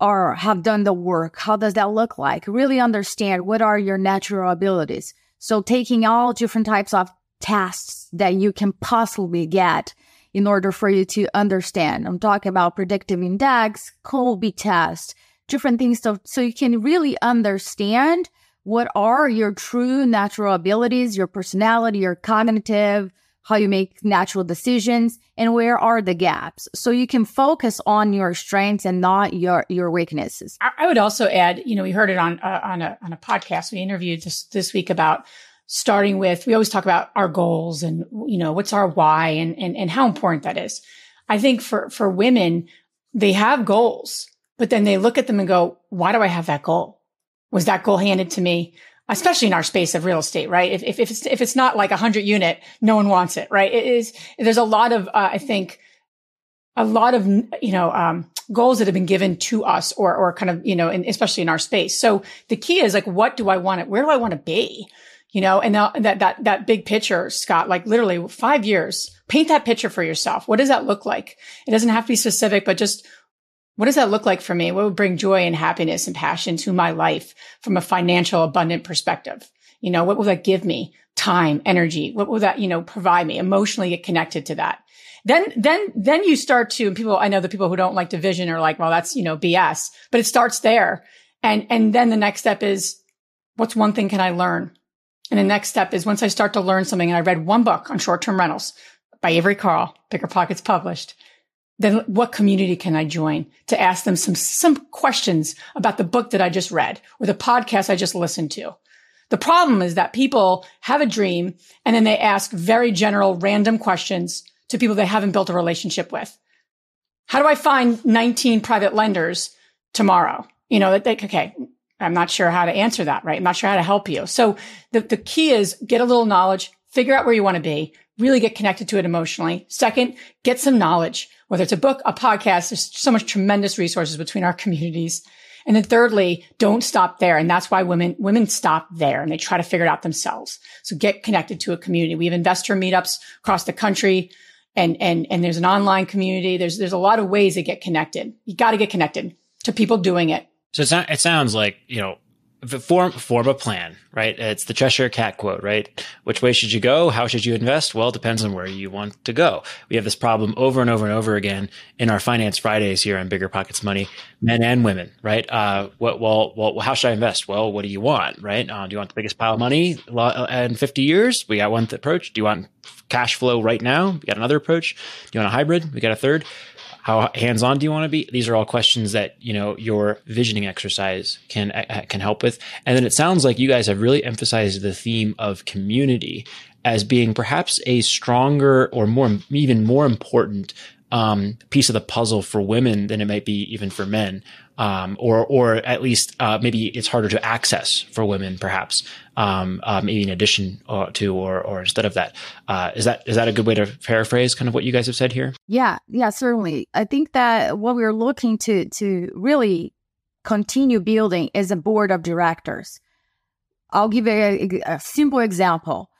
are 0.00 0.34
have 0.34 0.62
done 0.62 0.84
the 0.84 0.92
work. 0.92 1.38
How 1.38 1.56
does 1.56 1.74
that 1.74 1.90
look 1.90 2.18
like? 2.18 2.46
Really 2.46 2.80
understand 2.80 3.46
what 3.46 3.62
are 3.62 3.78
your 3.78 3.96
natural 3.96 4.50
abilities. 4.50 5.14
So 5.44 5.60
taking 5.60 6.06
all 6.06 6.32
different 6.32 6.66
types 6.66 6.94
of 6.94 7.10
tasks 7.38 8.08
that 8.14 8.32
you 8.32 8.50
can 8.50 8.72
possibly 8.72 9.44
get 9.44 9.92
in 10.32 10.46
order 10.46 10.72
for 10.72 10.88
you 10.88 11.04
to 11.04 11.28
understand. 11.34 12.08
I'm 12.08 12.18
talking 12.18 12.48
about 12.48 12.76
predictive 12.76 13.22
index, 13.22 13.92
Kolbe 14.02 14.54
test, 14.56 15.14
different 15.46 15.78
things 15.78 16.00
so, 16.00 16.16
so 16.24 16.40
you 16.40 16.54
can 16.54 16.80
really 16.80 17.18
understand 17.20 18.30
what 18.62 18.90
are 18.94 19.28
your 19.28 19.52
true 19.52 20.06
natural 20.06 20.54
abilities, 20.54 21.14
your 21.14 21.26
personality, 21.26 21.98
your 21.98 22.14
cognitive, 22.14 23.12
how 23.44 23.56
you 23.56 23.68
make 23.68 24.04
natural 24.04 24.44
decisions, 24.44 25.18
and 25.36 25.54
where 25.54 25.78
are 25.78 26.02
the 26.02 26.14
gaps. 26.14 26.68
So 26.74 26.90
you 26.90 27.06
can 27.06 27.24
focus 27.24 27.80
on 27.86 28.12
your 28.12 28.34
strengths 28.34 28.84
and 28.84 29.00
not 29.00 29.34
your 29.34 29.64
your 29.68 29.90
weaknesses. 29.90 30.58
I 30.60 30.86
would 30.86 30.98
also 30.98 31.28
add, 31.28 31.62
you 31.64 31.76
know, 31.76 31.82
we 31.82 31.92
heard 31.92 32.10
it 32.10 32.18
on 32.18 32.40
uh, 32.40 32.60
on 32.62 32.82
a 32.82 32.98
on 33.02 33.12
a 33.12 33.16
podcast 33.16 33.72
we 33.72 33.78
interviewed 33.78 34.22
this 34.22 34.44
this 34.44 34.72
week 34.72 34.90
about 34.90 35.26
starting 35.66 36.18
with. 36.18 36.46
We 36.46 36.54
always 36.54 36.68
talk 36.68 36.84
about 36.84 37.10
our 37.16 37.28
goals 37.28 37.82
and 37.82 38.04
you 38.26 38.38
know 38.38 38.52
what's 38.52 38.72
our 38.72 38.88
why 38.88 39.28
and 39.28 39.58
and 39.58 39.76
and 39.76 39.90
how 39.90 40.06
important 40.06 40.42
that 40.42 40.58
is. 40.58 40.82
I 41.28 41.38
think 41.38 41.62
for 41.62 41.88
for 41.90 42.10
women, 42.10 42.68
they 43.14 43.32
have 43.32 43.64
goals 43.64 44.28
but 44.58 44.70
then 44.70 44.84
they 44.84 44.98
look 44.98 45.18
at 45.18 45.26
them 45.26 45.40
and 45.40 45.48
go, 45.48 45.78
why 45.90 46.12
do 46.12 46.22
I 46.22 46.26
have 46.26 46.46
that 46.46 46.62
goal? 46.62 47.00
Was 47.50 47.64
that 47.66 47.82
goal 47.82 47.98
handed 47.98 48.30
to 48.32 48.40
me? 48.40 48.74
Especially 49.06 49.48
in 49.48 49.52
our 49.52 49.62
space 49.62 49.94
of 49.94 50.06
real 50.06 50.20
estate, 50.20 50.48
right? 50.48 50.72
If, 50.72 50.82
if, 50.82 50.98
if 50.98 51.10
it's, 51.10 51.26
if 51.26 51.42
it's 51.42 51.54
not 51.54 51.76
like 51.76 51.90
a 51.90 51.96
hundred 51.96 52.24
unit, 52.24 52.62
no 52.80 52.96
one 52.96 53.08
wants 53.08 53.36
it, 53.36 53.48
right? 53.50 53.70
It 53.72 53.84
is, 53.84 54.14
there's 54.38 54.56
a 54.56 54.64
lot 54.64 54.92
of, 54.92 55.08
uh, 55.08 55.28
I 55.32 55.38
think, 55.38 55.78
a 56.74 56.84
lot 56.84 57.12
of, 57.12 57.26
you 57.26 57.72
know, 57.72 57.92
um, 57.92 58.30
goals 58.50 58.78
that 58.78 58.86
have 58.86 58.94
been 58.94 59.06
given 59.06 59.36
to 59.36 59.64
us 59.64 59.92
or, 59.92 60.14
or 60.14 60.32
kind 60.32 60.50
of, 60.50 60.66
you 60.66 60.74
know, 60.74 60.88
in, 60.88 61.04
especially 61.06 61.42
in 61.42 61.50
our 61.50 61.58
space. 61.58 62.00
So 62.00 62.22
the 62.48 62.56
key 62.56 62.80
is 62.80 62.94
like, 62.94 63.06
what 63.06 63.36
do 63.36 63.50
I 63.50 63.58
want 63.58 63.82
it? 63.82 63.88
Where 63.88 64.02
do 64.02 64.10
I 64.10 64.16
want 64.16 64.32
to 64.32 64.38
be? 64.38 64.88
You 65.32 65.40
know, 65.40 65.60
and 65.60 65.74
that, 65.74 66.02
that, 66.02 66.18
that, 66.20 66.44
that 66.44 66.66
big 66.66 66.86
picture, 66.86 67.28
Scott, 67.28 67.68
like 67.68 67.86
literally 67.86 68.26
five 68.28 68.64
years, 68.64 69.14
paint 69.28 69.48
that 69.48 69.64
picture 69.64 69.90
for 69.90 70.02
yourself. 70.02 70.48
What 70.48 70.58
does 70.58 70.68
that 70.68 70.86
look 70.86 71.04
like? 71.04 71.36
It 71.66 71.72
doesn't 71.72 71.88
have 71.90 72.04
to 72.04 72.08
be 72.08 72.16
specific, 72.16 72.64
but 72.64 72.78
just 72.78 73.06
what 73.76 73.86
does 73.86 73.96
that 73.96 74.10
look 74.10 74.24
like 74.24 74.40
for 74.40 74.54
me? 74.54 74.70
What 74.70 74.84
would 74.84 74.96
bring 74.96 75.16
joy 75.16 75.40
and 75.40 75.56
happiness 75.56 76.06
and 76.06 76.14
passion 76.14 76.56
to 76.58 76.72
my 76.72 76.92
life 76.92 77.34
from 77.60 77.76
a 77.76 77.82
financial 77.82 78.42
abundant 78.42 78.84
perspective? 78.84 79.50
You 79.80 79.90
know, 79.90 80.04
what 80.04 80.16
will 80.16 80.24
that 80.24 80.44
give 80.44 80.64
me? 80.64 80.94
Time, 81.16 81.60
energy. 81.64 82.12
What 82.12 82.28
will 82.28 82.40
that, 82.40 82.58
you 82.58 82.68
know, 82.68 82.82
provide 82.82 83.26
me? 83.26 83.38
Emotionally 83.38 83.90
get 83.90 84.04
connected 84.04 84.46
to 84.46 84.54
that. 84.56 84.78
Then, 85.24 85.52
then, 85.56 85.92
then 85.96 86.24
you 86.24 86.36
start 86.36 86.70
to, 86.70 86.86
and 86.86 86.96
people, 86.96 87.16
I 87.16 87.28
know 87.28 87.40
the 87.40 87.48
people 87.48 87.68
who 87.68 87.76
don't 87.76 87.94
like 87.94 88.10
division 88.10 88.48
are 88.50 88.60
like, 88.60 88.78
well, 88.78 88.90
that's, 88.90 89.16
you 89.16 89.22
know, 89.22 89.36
BS, 89.36 89.90
but 90.10 90.20
it 90.20 90.26
starts 90.26 90.60
there. 90.60 91.04
And, 91.42 91.66
and 91.70 91.94
then 91.94 92.10
the 92.10 92.16
next 92.16 92.40
step 92.40 92.62
is, 92.62 93.00
what's 93.56 93.74
one 93.74 93.92
thing 93.92 94.08
can 94.08 94.20
I 94.20 94.30
learn? 94.30 94.76
And 95.30 95.40
the 95.40 95.44
next 95.44 95.70
step 95.70 95.94
is 95.94 96.04
once 96.04 96.22
I 96.22 96.28
start 96.28 96.52
to 96.52 96.60
learn 96.60 96.84
something 96.84 97.10
and 97.10 97.16
I 97.16 97.20
read 97.20 97.46
one 97.46 97.64
book 97.64 97.90
on 97.90 97.98
short-term 97.98 98.38
rentals 98.38 98.74
by 99.22 99.30
Avery 99.30 99.54
Carl, 99.54 99.94
BiggerPockets 100.10 100.62
published 100.62 101.14
then 101.78 101.98
what 102.06 102.32
community 102.32 102.76
can 102.76 102.94
I 102.94 103.04
join 103.04 103.46
to 103.66 103.80
ask 103.80 104.04
them 104.04 104.16
some, 104.16 104.34
some 104.34 104.76
questions 104.86 105.56
about 105.74 105.98
the 105.98 106.04
book 106.04 106.30
that 106.30 106.40
I 106.40 106.48
just 106.48 106.70
read 106.70 107.00
or 107.18 107.26
the 107.26 107.34
podcast 107.34 107.90
I 107.90 107.96
just 107.96 108.14
listened 108.14 108.52
to? 108.52 108.76
The 109.30 109.38
problem 109.38 109.82
is 109.82 109.94
that 109.94 110.12
people 110.12 110.64
have 110.80 111.00
a 111.00 111.06
dream 111.06 111.54
and 111.84 111.96
then 111.96 112.04
they 112.04 112.18
ask 112.18 112.52
very 112.52 112.92
general 112.92 113.36
random 113.36 113.78
questions 113.78 114.44
to 114.68 114.78
people 114.78 114.94
they 114.94 115.06
haven't 115.06 115.32
built 115.32 115.50
a 115.50 115.54
relationship 115.54 116.12
with. 116.12 116.36
How 117.26 117.40
do 117.40 117.48
I 117.48 117.54
find 117.54 118.04
19 118.04 118.60
private 118.60 118.94
lenders 118.94 119.50
tomorrow? 119.92 120.46
You 120.68 120.78
know, 120.78 120.92
that 120.92 121.04
they, 121.04 121.12
okay, 121.12 121.54
I'm 121.98 122.14
not 122.14 122.30
sure 122.30 122.50
how 122.50 122.66
to 122.66 122.72
answer 122.72 123.04
that, 123.04 123.24
right? 123.24 123.38
I'm 123.38 123.42
not 123.42 123.56
sure 123.56 123.70
how 123.70 123.76
to 123.76 123.82
help 123.82 124.08
you. 124.08 124.26
So 124.26 124.56
the, 124.92 125.00
the 125.00 125.16
key 125.16 125.50
is 125.50 125.76
get 125.84 126.00
a 126.00 126.04
little 126.04 126.26
knowledge, 126.26 126.70
figure 126.90 127.14
out 127.14 127.24
where 127.24 127.34
you 127.34 127.42
want 127.42 127.56
to 127.56 127.62
be, 127.62 127.94
really 128.18 128.40
get 128.40 128.54
connected 128.54 128.88
to 128.88 128.98
it 128.98 129.04
emotionally. 129.04 129.66
Second, 129.68 130.16
get 130.42 130.60
some 130.60 130.78
knowledge 130.78 131.28
whether 131.48 131.62
it's 131.62 131.72
a 131.72 131.76
book, 131.76 132.00
a 132.04 132.12
podcast, 132.12 132.70
there's 132.70 132.96
so 132.96 133.10
much 133.10 133.26
tremendous 133.26 133.78
resources 133.78 134.16
between 134.16 134.44
our 134.44 134.52
communities. 134.52 135.26
And 135.66 135.76
then 135.76 135.82
thirdly, 135.82 136.44
don't 136.58 136.84
stop 136.84 137.18
there. 137.18 137.38
And 137.38 137.48
that's 137.48 137.70
why 137.70 137.82
women, 137.82 138.16
women 138.18 138.46
stop 138.46 138.88
there 138.92 139.22
and 139.22 139.32
they 139.32 139.36
try 139.36 139.56
to 139.56 139.62
figure 139.62 139.86
it 139.86 139.88
out 139.88 140.02
themselves. 140.02 140.58
So 140.82 140.96
get 140.96 141.22
connected 141.22 141.60
to 141.60 141.72
a 141.72 141.78
community. 141.78 142.14
We 142.14 142.26
have 142.26 142.34
investor 142.34 142.74
meetups 142.76 143.18
across 143.38 143.64
the 143.64 143.72
country 143.72 144.30
and, 144.76 145.00
and, 145.00 145.26
and 145.30 145.42
there's 145.42 145.56
an 145.56 145.64
online 145.64 146.06
community. 146.06 146.56
There's, 146.56 146.78
there's 146.78 146.92
a 146.92 146.98
lot 146.98 147.18
of 147.18 147.28
ways 147.28 147.54
to 147.54 147.62
get 147.62 147.80
connected. 147.80 148.34
You 148.44 148.56
got 148.56 148.72
to 148.72 148.76
get 148.76 148.90
connected 148.90 149.36
to 149.64 149.72
people 149.72 149.98
doing 149.98 150.30
it. 150.30 150.46
So 150.72 150.82
it 151.08 151.20
sounds 151.20 151.54
like, 151.54 151.76
you 151.86 152.00
know, 152.00 152.18
form 152.66 153.12
form 153.12 153.48
a 153.48 153.54
plan, 153.54 153.96
right? 154.12 154.38
It's 154.38 154.64
the 154.64 154.74
Cheshire 154.74 155.08
Cat 155.08 155.36
quote, 155.36 155.62
right? 155.62 155.88
Which 156.24 156.42
way 156.42 156.52
should 156.52 156.72
you 156.72 156.80
go? 156.80 157.10
How 157.10 157.26
should 157.26 157.44
you 157.44 157.54
invest? 157.54 157.94
Well, 157.94 158.08
it 158.08 158.12
depends 158.12 158.44
on 158.44 158.52
where 158.52 158.66
you 158.66 158.90
want 158.90 159.22
to 159.24 159.32
go. 159.32 159.62
We 159.88 159.96
have 159.96 160.04
this 160.04 160.16
problem 160.16 160.54
over 160.56 160.80
and 160.80 160.90
over 160.90 161.04
and 161.04 161.14
over 161.14 161.36
again 161.36 161.70
in 161.98 162.10
our 162.10 162.20
Finance 162.20 162.58
Fridays 162.58 163.02
here 163.02 163.18
on 163.18 163.28
BiggerPockets 163.28 163.82
Money, 163.82 164.08
men 164.40 164.62
and 164.62 164.84
women, 164.84 165.10
right? 165.22 165.50
Uh, 165.50 165.90
what, 165.98 166.20
well, 166.20 166.52
well, 166.56 166.80
how 166.80 166.94
should 166.94 167.08
I 167.08 167.12
invest? 167.12 167.48
Well, 167.48 167.72
what 167.72 167.82
do 167.82 167.88
you 167.88 168.00
want, 168.00 168.42
right? 168.42 168.68
Uh, 168.68 168.86
do 168.86 168.94
you 168.94 168.98
want 168.98 169.10
the 169.10 169.14
biggest 169.14 169.38
pile 169.38 169.54
of 169.54 169.60
money 169.60 169.98
in 170.50 170.74
50 170.74 171.02
years? 171.02 171.44
We 171.48 171.58
got 171.58 171.70
one 171.70 171.88
approach. 171.92 172.32
Do 172.32 172.40
you 172.40 172.44
want 172.44 172.68
cash 173.08 173.34
flow 173.34 173.62
right 173.62 173.80
now? 173.80 174.10
We 174.10 174.20
got 174.20 174.36
another 174.36 174.56
approach. 174.56 174.94
Do 175.30 175.38
you 175.38 175.40
want 175.42 175.52
a 175.52 175.56
hybrid? 175.56 175.92
We 175.92 176.00
got 176.00 176.12
a 176.12 176.16
third 176.16 176.44
how 177.04 177.30
hands-on 177.34 177.76
do 177.76 177.84
you 177.84 177.90
want 177.90 178.04
to 178.04 178.08
be? 178.08 178.26
These 178.32 178.48
are 178.48 178.56
all 178.56 178.64
questions 178.64 179.12
that 179.12 179.36
you 179.38 179.52
know 179.52 179.76
your 179.76 180.20
visioning 180.26 180.66
exercise 180.66 181.38
can 181.48 181.70
can 182.08 182.20
help 182.20 182.42
with. 182.42 182.58
And 182.86 182.96
then 182.96 183.04
it 183.04 183.12
sounds 183.12 183.44
like 183.44 183.58
you 183.58 183.68
guys 183.68 183.88
have 183.88 184.00
really 184.00 184.24
emphasized 184.24 184.80
the 184.80 184.94
theme 184.94 185.34
of 185.38 185.66
community 185.66 186.46
as 186.82 187.04
being 187.04 187.34
perhaps 187.34 187.78
a 187.84 188.00
stronger 188.00 188.88
or 188.90 189.06
more 189.06 189.36
even 189.50 189.84
more 189.84 190.06
important 190.06 190.72
um, 191.12 191.58
piece 191.68 191.90
of 191.90 191.92
the 191.92 192.00
puzzle 192.00 192.40
for 192.40 192.62
women 192.62 193.08
than 193.08 193.20
it 193.20 193.26
might 193.26 193.44
be 193.44 193.64
even 193.74 193.90
for 193.90 194.06
men 194.06 194.42
um, 194.78 195.16
or 195.20 195.46
or 195.46 195.76
at 195.76 196.02
least 196.02 196.34
uh, 196.40 196.58
maybe 196.60 196.86
it's 196.86 197.08
harder 197.08 197.28
to 197.28 197.44
access 197.44 198.00
for 198.00 198.24
women, 198.24 198.58
perhaps 198.58 199.02
um, 199.36 199.80
uh, 199.82 200.00
maybe 200.02 200.22
in 200.22 200.28
addition 200.28 200.82
uh, 200.88 201.06
to 201.14 201.34
or 201.34 201.60
or 201.60 201.80
instead 201.80 202.04
of 202.04 202.14
that. 202.14 202.36
Uh, 202.68 202.90
is 202.94 203.04
that 203.04 203.22
is 203.26 203.36
that 203.36 203.48
a 203.48 203.52
good 203.52 203.66
way 203.66 203.74
to 203.74 203.86
paraphrase 204.04 204.54
kind 204.54 204.68
of 204.68 204.74
what 204.74 204.84
you 204.84 204.92
guys 204.92 205.06
have 205.06 205.16
said 205.16 205.32
here? 205.32 205.54
Yeah, 205.66 205.98
yeah, 206.08 206.30
certainly. 206.30 206.88
I 206.94 207.04
think 207.04 207.32
that 207.32 207.78
what 207.78 207.96
we're 207.96 208.12
looking 208.12 208.58
to 208.58 208.88
to 208.90 209.30
really 209.34 209.94
continue 210.44 211.00
building 211.00 211.50
is 211.54 211.70
a 211.70 211.76
board 211.76 212.10
of 212.10 212.22
directors. 212.22 213.00
I'll 213.90 214.08
give 214.08 214.26
a, 214.26 214.80
a 214.86 214.98
simple 215.00 215.38
example 215.38 216.10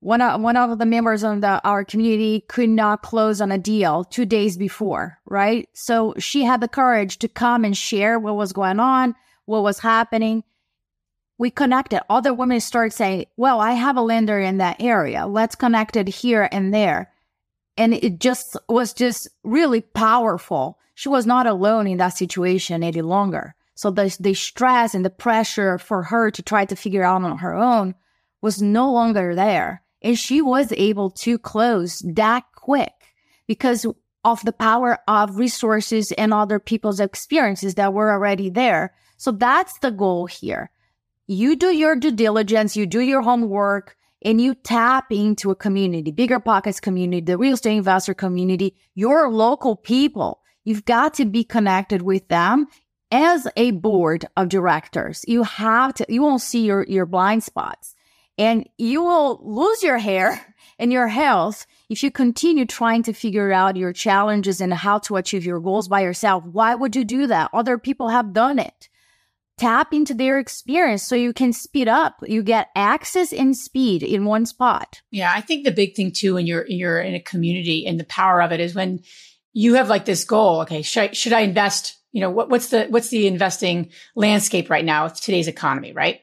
one 0.00 0.20
of 0.20 0.40
one 0.40 0.56
of 0.56 0.78
the 0.78 0.86
members 0.86 1.24
of 1.24 1.40
the, 1.40 1.60
our 1.64 1.84
community 1.84 2.44
could 2.48 2.68
not 2.68 3.02
close 3.02 3.40
on 3.40 3.50
a 3.50 3.58
deal 3.58 4.04
two 4.04 4.24
days 4.24 4.56
before, 4.56 5.18
right? 5.26 5.68
So 5.72 6.14
she 6.18 6.44
had 6.44 6.60
the 6.60 6.68
courage 6.68 7.18
to 7.18 7.28
come 7.28 7.64
and 7.64 7.76
share 7.76 8.18
what 8.18 8.36
was 8.36 8.52
going 8.52 8.78
on, 8.78 9.14
what 9.46 9.62
was 9.62 9.80
happening. 9.80 10.44
We 11.38 11.50
connected. 11.50 12.00
Other 12.08 12.32
women 12.32 12.60
started 12.60 12.94
saying, 12.94 13.26
"Well, 13.36 13.60
I 13.60 13.72
have 13.72 13.96
a 13.96 14.02
lender 14.02 14.40
in 14.40 14.58
that 14.58 14.80
area. 14.80 15.26
Let's 15.26 15.54
connect 15.54 15.96
it 15.96 16.08
here 16.08 16.48
and 16.50 16.72
there," 16.72 17.12
and 17.76 17.92
it 17.94 18.20
just 18.20 18.56
was 18.68 18.92
just 18.92 19.28
really 19.44 19.80
powerful. 19.80 20.78
She 20.94 21.08
was 21.08 21.26
not 21.26 21.46
alone 21.46 21.86
in 21.86 21.98
that 21.98 22.16
situation 22.16 22.82
any 22.82 23.02
longer. 23.02 23.54
So 23.74 23.90
the 23.90 24.16
the 24.18 24.34
stress 24.34 24.94
and 24.94 25.04
the 25.04 25.10
pressure 25.10 25.78
for 25.78 26.04
her 26.04 26.30
to 26.30 26.42
try 26.42 26.64
to 26.64 26.76
figure 26.76 27.04
out 27.04 27.22
on 27.22 27.38
her 27.38 27.54
own 27.54 27.94
was 28.40 28.62
no 28.62 28.90
longer 28.90 29.34
there 29.34 29.82
and 30.06 30.18
she 30.18 30.40
was 30.40 30.72
able 30.76 31.10
to 31.10 31.36
close 31.36 31.98
that 32.06 32.44
quick 32.54 32.92
because 33.48 33.86
of 34.24 34.44
the 34.44 34.52
power 34.52 34.98
of 35.08 35.36
resources 35.36 36.12
and 36.12 36.32
other 36.32 36.58
people's 36.58 37.00
experiences 37.00 37.74
that 37.74 37.92
were 37.92 38.12
already 38.12 38.48
there. 38.48 38.92
So 39.16 39.32
that's 39.32 39.78
the 39.80 39.90
goal 39.90 40.26
here. 40.26 40.70
You 41.26 41.56
do 41.56 41.74
your 41.74 41.96
due 41.96 42.12
diligence, 42.12 42.76
you 42.76 42.86
do 42.86 43.00
your 43.00 43.22
homework, 43.22 43.96
and 44.22 44.40
you 44.40 44.54
tap 44.54 45.10
into 45.10 45.50
a 45.50 45.56
community, 45.56 46.12
BiggerPockets 46.12 46.80
community, 46.80 47.20
the 47.20 47.36
real 47.36 47.54
estate 47.54 47.76
investor 47.76 48.14
community, 48.14 48.76
your 48.94 49.30
local 49.30 49.76
people. 49.76 50.40
You've 50.64 50.84
got 50.84 51.14
to 51.14 51.24
be 51.24 51.44
connected 51.44 52.02
with 52.02 52.28
them 52.28 52.66
as 53.10 53.46
a 53.56 53.72
board 53.72 54.26
of 54.36 54.48
directors. 54.48 55.24
You 55.28 55.42
have 55.44 55.94
to, 55.94 56.06
you 56.08 56.22
won't 56.22 56.42
see 56.42 56.64
your, 56.64 56.84
your 56.84 57.06
blind 57.06 57.44
spots 57.44 57.94
and 58.38 58.68
you 58.76 59.02
will 59.02 59.40
lose 59.42 59.82
your 59.82 59.98
hair 59.98 60.54
and 60.78 60.92
your 60.92 61.08
health 61.08 61.66
if 61.88 62.02
you 62.02 62.10
continue 62.10 62.66
trying 62.66 63.02
to 63.04 63.12
figure 63.12 63.52
out 63.52 63.76
your 63.76 63.92
challenges 63.92 64.60
and 64.60 64.74
how 64.74 64.98
to 64.98 65.16
achieve 65.16 65.44
your 65.44 65.60
goals 65.60 65.88
by 65.88 66.00
yourself. 66.02 66.44
Why 66.44 66.74
would 66.74 66.94
you 66.94 67.04
do 67.04 67.26
that? 67.28 67.50
Other 67.52 67.78
people 67.78 68.08
have 68.08 68.32
done 68.32 68.58
it. 68.58 68.88
Tap 69.58 69.94
into 69.94 70.12
their 70.12 70.38
experience 70.38 71.02
so 71.02 71.14
you 71.14 71.32
can 71.32 71.52
speed 71.52 71.88
up. 71.88 72.16
You 72.26 72.42
get 72.42 72.68
access 72.76 73.32
and 73.32 73.56
speed 73.56 74.02
in 74.02 74.26
one 74.26 74.44
spot. 74.44 75.00
Yeah, 75.10 75.32
I 75.34 75.40
think 75.40 75.64
the 75.64 75.70
big 75.70 75.94
thing 75.94 76.12
too 76.12 76.34
when 76.34 76.46
you're 76.46 76.66
you're 76.66 77.00
in 77.00 77.14
a 77.14 77.20
community 77.20 77.86
and 77.86 77.98
the 77.98 78.04
power 78.04 78.42
of 78.42 78.52
it 78.52 78.60
is 78.60 78.74
when 78.74 79.00
you 79.54 79.74
have 79.74 79.88
like 79.88 80.04
this 80.04 80.24
goal. 80.24 80.60
Okay, 80.62 80.82
should 80.82 81.02
I, 81.04 81.12
should 81.12 81.32
I 81.32 81.40
invest? 81.40 81.96
You 82.12 82.20
know, 82.20 82.30
what, 82.30 82.50
what's 82.50 82.68
the 82.68 82.86
what's 82.86 83.08
the 83.08 83.26
investing 83.26 83.90
landscape 84.14 84.68
right 84.68 84.84
now 84.84 85.04
with 85.04 85.20
today's 85.20 85.48
economy, 85.48 85.92
right? 85.92 86.20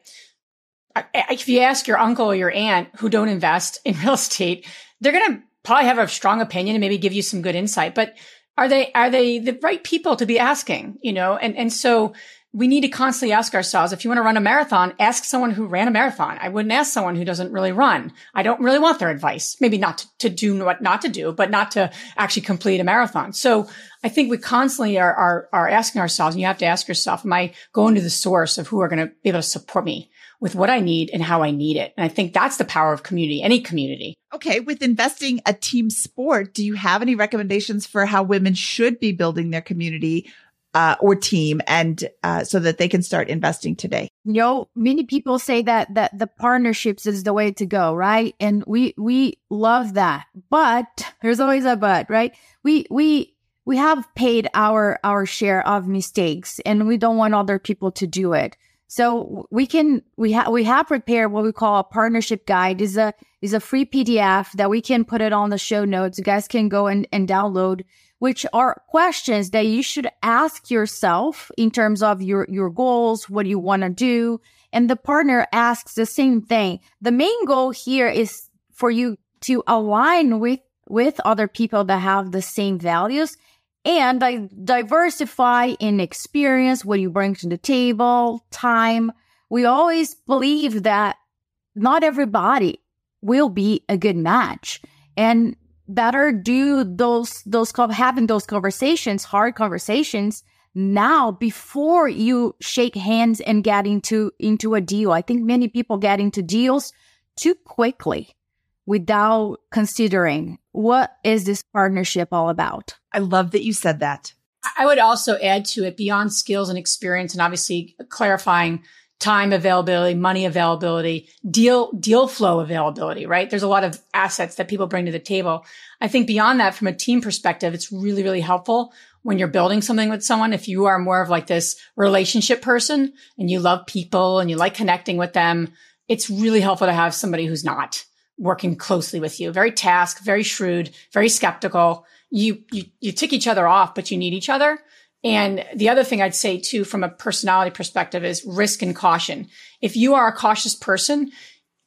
if 1.16 1.50
you 1.50 1.60
ask 1.62 1.88
your 1.88 1.98
uncle 1.98 2.28
or 2.28 2.36
your 2.36 2.52
aunt 2.52 2.90
who 3.00 3.10
don't 3.10 3.30
invest 3.30 3.80
in 3.86 3.98
real 4.04 4.14
estate, 4.14 4.68
they're 5.02 5.12
going 5.12 5.36
to 5.36 5.44
probably 5.64 5.86
have 5.86 5.98
a 5.98 6.08
strong 6.08 6.42
opinion 6.42 6.76
and 6.76 6.82
maybe 6.82 6.98
give 6.98 7.14
you 7.14 7.22
some 7.22 7.42
good 7.42 7.56
insight. 7.56 7.96
But 7.96 8.16
are 8.58 8.68
they 8.68 8.92
are 8.94 9.10
they 9.10 9.40
the 9.40 9.58
right 9.62 9.84
people 9.84 10.16
to 10.18 10.26
be 10.26 10.40
asking? 10.40 10.98
You 11.02 11.14
know, 11.14 11.36
and 11.36 11.58
and 11.58 11.74
so 11.74 12.14
we 12.56 12.68
need 12.68 12.82
to 12.82 12.88
constantly 12.88 13.34
ask 13.34 13.56
ourselves 13.56 13.92
if 13.92 14.04
you 14.04 14.10
want 14.10 14.20
to 14.20 14.24
run 14.24 14.38
a 14.38 14.42
marathon, 14.42 14.94
ask 15.00 15.24
someone 15.24 15.50
who 15.50 15.66
ran 15.66 15.88
a 15.88 15.92
marathon. 15.92 16.38
I 16.40 16.50
wouldn't 16.50 16.72
ask 16.72 16.94
someone 16.94 17.16
who 17.16 17.26
doesn't 17.26 17.52
really 17.52 17.72
run. 17.72 18.14
I 18.36 18.44
don't 18.44 18.62
really 18.62 18.78
want 18.78 19.00
their 19.00 19.10
advice. 19.10 19.58
Maybe 19.60 19.80
not 19.80 19.98
to, 19.98 20.08
to 20.20 20.30
do 20.30 20.64
what 20.64 20.82
not 20.82 21.02
to 21.02 21.10
do, 21.10 21.32
but 21.32 21.50
not 21.50 21.72
to 21.72 21.92
actually 22.16 22.44
complete 22.44 22.80
a 22.80 22.84
marathon. 22.84 23.34
So 23.34 23.68
I 24.04 24.10
think 24.10 24.30
we 24.30 24.38
constantly 24.38 25.00
are, 25.00 25.14
are, 25.14 25.50
are 25.52 25.68
asking 25.68 26.02
ourselves, 26.02 26.36
and 26.36 26.42
you 26.42 26.48
have 26.48 26.60
to 26.60 26.66
ask 26.66 26.88
yourself, 26.88 27.26
am 27.26 27.34
I 27.34 27.54
going 27.74 27.96
to 27.96 28.02
the 28.02 28.10
source 28.12 28.60
of 28.60 28.68
who 28.68 28.82
are 28.82 28.88
going 28.88 29.08
to 29.08 29.14
be 29.24 29.30
able 29.30 29.40
to 29.40 29.44
support 29.44 29.84
me 29.84 30.12
with 30.40 30.54
what 30.54 30.70
I 30.70 30.80
need 30.80 31.10
and 31.12 31.24
how 31.24 31.42
I 31.42 31.50
need 31.50 31.78
it? 31.78 31.94
And 31.98 32.06
I 32.06 32.08
think 32.08 32.34
that's 32.34 32.58
the 32.58 32.66
power 32.66 32.94
of 32.94 33.02
community, 33.02 33.42
any 33.42 33.62
community. 33.62 34.14
Okay. 34.34 34.60
With 34.60 34.82
investing 34.82 35.42
a 35.46 35.54
team 35.54 35.90
sport, 35.90 36.54
do 36.54 36.66
you 36.66 36.74
have 36.74 37.02
any 37.02 37.16
recommendations 37.16 37.86
for 37.86 38.06
how 38.06 38.24
women 38.24 38.54
should 38.54 39.00
be 39.00 39.12
building 39.12 39.50
their 39.50 39.62
community 39.62 40.32
uh, 40.74 40.96
or 41.00 41.16
team 41.16 41.62
and 41.68 42.10
uh, 42.24 42.44
so 42.44 42.60
that 42.60 42.78
they 42.78 42.88
can 42.88 43.02
start 43.02 43.30
investing 43.30 43.76
today. 43.76 44.10
You 44.26 44.34
know 44.34 44.70
many 44.76 45.04
people 45.04 45.40
say 45.40 45.62
that 45.64 45.94
that 45.94 46.18
the 46.18 46.28
partnerships 46.28 47.06
is 47.06 47.24
the 47.24 47.34
way 47.34 47.52
to 47.52 47.66
go 47.66 47.94
right? 47.94 48.36
And 48.40 48.64
we 48.66 48.94
we 48.98 49.40
love 49.50 49.94
that. 49.96 50.26
But 50.50 51.14
there's 51.22 51.40
always 51.40 51.66
a 51.66 51.76
but 51.76 52.10
right? 52.10 52.36
We 52.64 52.86
we 52.90 53.36
we 53.66 53.78
have 53.78 54.08
paid 54.16 54.48
our 54.54 55.00
our 55.04 55.26
share 55.26 55.66
of 55.68 55.88
mistakes 55.88 56.60
and 56.66 56.88
we 56.88 56.98
don't 56.98 57.18
want 57.18 57.34
other 57.34 57.60
people 57.60 57.92
to 57.94 58.08
do 58.08 58.34
it. 58.34 58.58
So 58.88 59.48
we 59.50 59.66
can 59.66 60.04
we 60.18 60.34
have 60.34 60.52
we 60.52 60.64
have 60.66 60.88
prepared 60.88 61.32
what 61.32 61.44
we 61.44 61.52
call 61.52 61.80
a 61.80 61.84
partnership 61.84 62.46
guide. 62.46 62.82
Is 62.82 62.98
a 62.98 63.14
is 63.42 63.54
a 63.54 63.60
free 63.60 63.86
pdf 63.86 64.52
that 64.52 64.70
we 64.70 64.82
can 64.82 65.04
put 65.04 65.20
it 65.22 65.34
on 65.34 65.50
the 65.50 65.58
show 65.58 65.84
notes. 65.84 66.18
You 66.18 66.24
guys 66.24 66.48
can 66.48 66.70
go 66.70 66.88
and, 66.88 67.08
and 67.12 67.28
download 67.28 67.86
which 68.24 68.46
are 68.54 68.82
questions 68.88 69.50
that 69.50 69.66
you 69.66 69.84
should 69.84 70.08
ask 70.22 70.72
yourself 70.72 71.52
in 71.58 71.70
terms 71.70 72.02
of 72.02 72.22
your, 72.22 72.48
your 72.48 72.70
goals, 72.70 73.30
what 73.30 73.46
you 73.46 73.60
want 73.60 73.82
to 73.82 73.90
do. 73.90 74.40
And 74.72 74.90
the 74.90 74.96
partner 74.96 75.46
asks 75.52 75.96
the 75.96 76.06
same 76.06 76.42
thing. 76.42 76.80
The 77.02 77.12
main 77.12 77.46
goal 77.46 77.72
here 77.72 78.08
is 78.08 78.48
for 78.72 78.90
you 78.90 79.18
to 79.42 79.62
align 79.68 80.40
with, 80.40 80.62
with 80.88 81.20
other 81.26 81.50
people 81.50 81.84
that 81.84 82.00
have 82.00 82.32
the 82.32 82.42
same 82.42 82.80
values 82.80 83.36
and 83.84 84.22
di- 84.22 84.48
diversify 84.64 85.74
in 85.82 86.00
experience, 86.00 86.86
what 86.86 87.02
you 87.02 87.10
bring 87.10 87.36
to 87.36 87.50
the 87.50 87.58
table, 87.58 88.46
time. 88.52 89.12
We 89.50 89.66
always 89.66 90.16
believe 90.16 90.84
that 90.84 91.18
not 91.76 92.06
everybody 92.06 92.80
will 93.22 93.50
be 93.50 93.84
a 93.90 93.98
good 93.98 94.16
match. 94.16 94.82
And 95.18 95.58
better 95.88 96.32
do 96.32 96.84
those 96.84 97.44
those 97.46 97.72
having 97.92 98.28
those 98.28 98.46
conversations, 98.46 99.24
hard 99.24 99.56
conversations 99.56 100.44
now 100.76 101.32
before 101.32 102.08
you 102.08 102.56
shake 102.60 102.96
hands 102.96 103.40
and 103.42 103.64
get 103.64 103.86
into 103.86 104.32
into 104.40 104.76
a 104.76 104.82
deal. 104.82 105.12
I 105.12 105.22
think 105.22 105.44
many 105.44 105.68
people 105.68 105.98
get 105.98 106.20
into 106.20 106.42
deals 106.42 106.94
too 107.36 107.56
quickly 107.56 108.36
without 108.86 109.58
considering 109.72 110.58
what 110.72 111.16
is 111.24 111.46
this 111.46 111.64
partnership 111.64 112.30
all 112.32 112.50
about. 112.50 112.96
I 113.12 113.20
love 113.20 113.52
that 113.52 113.64
you 113.64 113.74
said 113.74 114.00
that. 114.00 114.34
I 114.78 114.86
would 114.86 115.00
also 115.00 115.38
add 115.40 115.66
to 115.66 115.84
it 115.84 115.98
beyond 115.98 116.34
skills 116.34 116.70
and 116.70 116.78
experience 116.78 117.34
and 117.34 117.42
obviously 117.42 117.96
clarifying 118.10 118.84
time 119.24 119.54
availability, 119.54 120.16
money 120.16 120.44
availability, 120.44 121.30
deal, 121.50 121.94
deal 121.94 122.28
flow 122.28 122.60
availability, 122.60 123.26
right? 123.26 123.50
There's 123.50 123.64
a 123.64 123.70
lot 123.70 123.86
of 123.86 123.98
assets 124.14 124.56
that 124.56 124.68
people 124.68 124.86
bring 124.86 125.06
to 125.06 125.14
the 125.14 125.20
table. 125.20 125.66
I 126.02 126.10
think 126.10 126.28
beyond 126.28 126.60
that, 126.60 126.76
from 126.76 126.88
a 126.88 126.94
team 126.94 127.22
perspective, 127.22 127.74
it's 127.74 127.90
really, 127.90 128.22
really 128.22 128.42
helpful 128.42 128.94
when 129.22 129.40
you're 129.40 129.48
building 129.48 129.82
something 129.82 130.10
with 130.10 130.26
someone. 130.26 130.52
If 130.52 130.68
you 130.68 130.86
are 130.86 131.00
more 131.00 131.22
of 131.22 131.30
like 131.30 131.48
this 131.48 131.78
relationship 131.96 132.62
person 132.62 133.14
and 133.38 133.50
you 133.50 133.62
love 133.62 133.88
people 133.88 134.40
and 134.40 134.50
you 134.50 134.58
like 134.58 134.74
connecting 134.74 135.16
with 135.16 135.32
them, 135.32 135.72
it's 136.10 136.30
really 136.30 136.60
helpful 136.60 136.88
to 136.88 136.94
have 136.94 137.16
somebody 137.16 137.46
who's 137.46 137.64
not 137.64 138.04
working 138.38 138.76
closely 138.76 139.22
with 139.22 139.40
you. 139.40 139.54
Very 139.54 139.72
task, 139.72 140.22
very 140.22 140.44
shrewd, 140.44 140.90
very 141.14 141.30
skeptical. 141.30 142.06
You, 142.30 142.66
you, 142.74 142.88
you 143.00 143.14
tick 143.14 143.32
each 143.32 143.48
other 143.48 143.66
off, 143.70 143.96
but 143.96 144.12
you 144.12 144.18
need 144.18 144.34
each 144.34 144.50
other 144.50 144.80
And 145.24 145.66
the 145.76 145.90
other 145.90 146.04
thing 146.04 146.22
I'd 146.22 146.36
say 146.36 146.60
too, 146.60 146.84
from 146.84 147.04
a 147.04 147.10
personality 147.10 147.72
perspective 147.72 148.26
is 148.26 148.44
risk 148.46 148.82
and 148.82 148.96
caution. 148.96 149.48
If 149.82 149.96
you 149.96 150.16
are 150.16 150.28
a 150.28 150.36
cautious 150.36 150.76
person, 150.76 151.32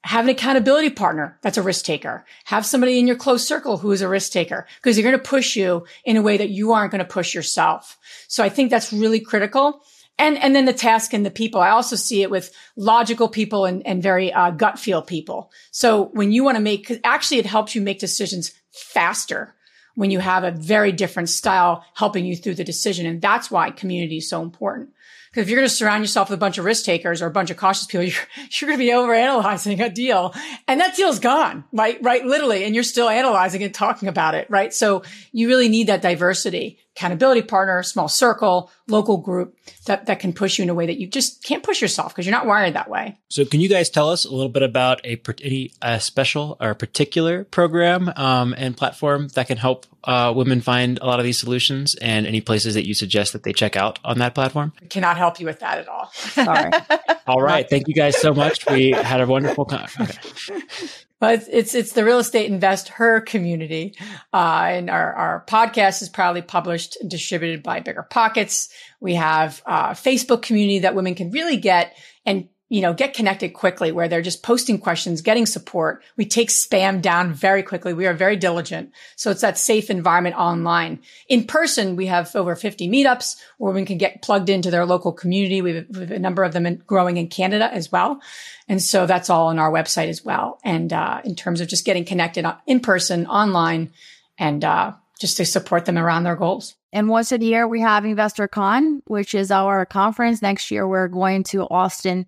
have 0.05 0.25
an 0.25 0.31
accountability 0.31 0.91
partner 0.91 1.39
that's 1.43 1.59
a 1.59 1.63
risk 1.63 1.85
taker. 1.85 2.25
Have 2.45 2.65
somebody 2.65 2.99
in 2.99 3.07
your 3.07 3.17
close 3.17 3.47
circle 3.47 3.77
who 3.77 3.91
is 3.91 4.03
a 4.03 4.09
risk 4.09 4.33
taker 4.33 4.67
because 4.77 4.97
they're 4.97 5.03
going 5.03 5.19
to 5.19 5.31
push 5.31 5.57
you 5.57 5.85
in 6.05 6.17
a 6.17 6.23
way 6.23 6.37
that 6.37 6.51
you 6.51 6.73
aren't 6.73 6.93
going 6.93 7.05
to 7.05 7.05
push 7.05 7.35
yourself. 7.35 7.99
So 8.29 8.45
I 8.45 8.49
think 8.49 8.71
that's 8.71 8.93
really 8.93 9.21
critical. 9.21 9.83
And, 10.19 10.39
and 10.39 10.55
then 10.55 10.65
the 10.65 10.73
task 10.73 11.13
and 11.13 11.27
the 11.27 11.31
people. 11.31 11.61
I 11.61 11.71
also 11.71 11.97
see 11.97 12.23
it 12.23 12.31
with 12.31 12.55
logical 12.77 13.29
people 13.29 13.67
and, 13.67 13.87
and 13.87 14.03
very 14.03 14.33
uh, 14.33 14.53
gut 14.53 14.79
feel 14.79 15.03
people. 15.03 15.51
So 15.73 16.05
when 16.13 16.33
you 16.33 16.43
want 16.43 16.57
to 16.57 16.63
make, 16.63 17.01
actually 17.05 17.39
it 17.39 17.47
helps 17.47 17.75
you 17.75 17.83
make 17.83 17.99
decisions 17.99 18.53
faster 18.73 19.55
when 19.97 20.11
you 20.11 20.21
have 20.21 20.45
a 20.45 20.53
very 20.53 20.93
different 20.93 21.29
style 21.29 21.85
helping 21.95 22.25
you 22.25 22.37
through 22.37 22.55
the 22.55 22.65
decision. 22.65 23.07
And 23.07 23.21
that's 23.21 23.51
why 23.51 23.71
community 23.71 24.19
is 24.19 24.31
so 24.31 24.43
important. 24.43 24.91
Because 25.31 25.43
if 25.43 25.51
you're 25.51 25.59
going 25.59 25.69
to 25.69 25.75
surround 25.75 26.05
yourself 26.05 26.31
with 26.31 26.39
a 26.39 26.41
bunch 26.41 26.57
of 26.59 26.65
risk 26.65 26.85
takers 26.85 27.21
or 27.21 27.27
a 27.27 27.31
bunch 27.31 27.51
of 27.51 27.57
cautious 27.57 27.87
people, 27.87 28.05
you're, 28.05 28.15
you're 28.51 28.69
going 28.69 28.79
to 28.79 28.85
be 28.85 28.91
overanalyzing 28.91 29.85
a 29.85 29.91
deal 29.91 30.35
and 30.69 30.81
that 30.81 30.95
deal's 30.95 31.19
gone, 31.19 31.65
right? 31.73 31.99
Right. 32.03 32.25
Literally. 32.25 32.65
And 32.65 32.75
you're 32.75 32.85
still 32.85 33.09
analyzing 33.09 33.63
and 33.63 33.75
talking 33.75 34.09
about 34.09 34.35
it, 34.35 34.49
right? 34.49 34.73
So 34.73 35.03
you 35.33 35.49
really 35.49 35.69
need 35.69 35.89
that 35.89 36.03
diversity 36.03 36.79
accountability 36.97 37.43
partner, 37.43 37.83
small 37.83 38.09
circle, 38.09 38.71
local 38.89 39.19
group 39.19 39.57
that, 39.85 40.07
that 40.07 40.19
can 40.19 40.33
push 40.33 40.59
you 40.59 40.63
in 40.63 40.71
a 40.71 40.75
way 40.75 40.87
that 40.87 40.99
you 40.99 41.07
just 41.07 41.45
can't 41.45 41.63
push 41.63 41.83
yourself 41.83 42.13
because 42.13 42.25
you're 42.25 42.35
not 42.35 42.47
wired 42.47 42.75
that 42.75 42.89
way. 42.89 43.19
So 43.29 43.45
can 43.45 43.61
you 43.61 43.69
guys 43.69 43.91
tell 43.91 44.09
us 44.09 44.25
a 44.25 44.31
little 44.31 44.49
bit 44.49 44.63
about 44.63 45.05
a, 45.05 45.21
any 45.43 45.73
a 45.83 46.01
special 46.01 46.57
or 46.59 46.75
particular 46.75 47.45
program 47.45 48.11
um, 48.17 48.55
and 48.57 48.77
platform 48.77 49.29
that 49.35 49.47
can 49.47 49.59
help 49.59 49.85
uh, 50.05 50.33
women 50.35 50.61
find 50.61 50.99
a 51.03 51.07
lot 51.07 51.19
of 51.19 51.25
these 51.25 51.39
solutions 51.39 51.95
and 51.97 52.27
any 52.27 52.41
places 52.41 52.75
that 52.75 52.87
you 52.87 52.95
suggest 52.95 53.33
that 53.35 53.43
they 53.43 53.53
check 53.53 53.77
out 53.77 53.99
on 54.05 54.19
that 54.19 54.35
platform? 54.35 54.73
I 54.83 54.87
cannot 54.87 55.19
help 55.19 55.39
you 55.39 55.47
with 55.47 55.61
that 55.61 55.79
at 55.79 55.89
all. 55.89 56.11
Sorry. 56.13 56.71
all 57.27 57.43
right. 57.43 57.69
Thank 57.69 57.89
you 57.89 57.95
guys 57.95 58.17
so 58.17 58.33
much. 58.33 58.67
We 58.71 58.93
had 58.93 59.21
a 59.21 59.27
wonderful 59.27 59.67
con- 59.67 59.89
okay. 60.01 60.19
But 61.19 61.35
it's, 61.35 61.49
it's, 61.49 61.75
it's 61.75 61.93
the 61.93 62.05
real 62.05 62.19
estate 62.19 62.51
InvestHER 62.51 63.25
community. 63.25 63.97
Uh, 64.35 64.67
and 64.69 64.91
our, 64.91 65.15
our 65.15 65.45
podcast 65.49 66.03
is 66.03 66.09
proudly 66.11 66.43
published 66.43 66.86
and 67.01 67.11
distributed 67.11 67.63
by 67.63 67.81
BiggerPockets. 67.81 68.69
We 69.01 69.15
have 69.15 69.63
a 69.67 69.91
Facebook 69.91 70.43
community 70.43 70.81
that 70.81 70.95
women 70.95 71.15
can 71.15 71.31
really 71.31 71.57
get 71.57 71.97
and 72.25 72.49
you 72.69 72.81
know, 72.81 72.93
get 72.93 73.15
connected 73.15 73.55
quickly 73.55 73.93
where 73.93 74.09
they're 74.09 74.23
just 74.23 74.43
posting 74.43 74.79
questions, 74.79 75.23
getting 75.23 75.47
support. 75.47 76.03
We 76.17 76.27
take 76.27 76.49
spam 76.49 77.01
down 77.01 77.33
very 77.33 77.63
quickly. 77.63 77.95
We 77.95 78.07
are 78.07 78.15
very 78.15 78.35
diligent. 78.35 78.91
So 79.15 79.31
it's 79.31 79.43
that 79.43 79.57
safe 79.57 79.89
environment 79.89 80.35
online. 80.35 80.99
In 81.29 81.45
person, 81.45 81.95
we 81.95 82.07
have 82.07 82.35
over 82.35 82.57
50 82.57 82.89
meetups 82.89 83.37
where 83.59 83.71
women 83.71 83.87
can 83.87 83.99
get 83.99 84.21
plugged 84.21 84.51
into 84.51 84.73
their 84.73 84.85
local 84.85 85.13
community. 85.13 85.63
We 85.63 85.77
have, 85.77 85.87
we 85.91 86.01
have 86.01 86.11
a 86.11 86.19
number 86.19 86.43
of 86.43 86.53
them 86.53 86.67
in, 86.67 86.83
growing 86.87 87.19
in 87.19 87.29
Canada 87.29 87.73
as 87.73 87.93
well. 87.93 88.21
And 88.69 88.83
so 88.83 89.07
that's 89.07 89.31
all 89.31 89.47
on 89.47 89.61
our 89.61 89.71
website 89.71 90.09
as 90.09 90.25
well. 90.25 90.59
And, 90.65 90.93
uh, 90.93 91.21
in 91.25 91.37
terms 91.37 91.61
of 91.61 91.69
just 91.69 91.85
getting 91.85 92.05
connected 92.05 92.45
in 92.67 92.81
person, 92.81 93.27
online, 93.27 93.93
and, 94.39 94.65
uh, 94.65 94.95
just 95.19 95.37
to 95.39 95.45
support 95.45 95.87
them 95.87 95.99
around 95.99 96.25
their 96.25 96.37
goals. 96.37 96.75
And 96.93 97.09
once 97.09 97.33
a 97.33 97.39
year, 97.39 97.67
we 97.67 97.81
have 97.81 98.05
InvestHER 98.05 98.51
CON, 98.51 99.03
which 99.07 99.35
is 99.35 99.51
our 99.51 99.87
conference. 99.87 100.43
Next 100.43 100.71
year, 100.71 100.87
we're 100.87 101.09
going 101.09 101.43
to 101.45 101.63
Austin, 101.63 102.27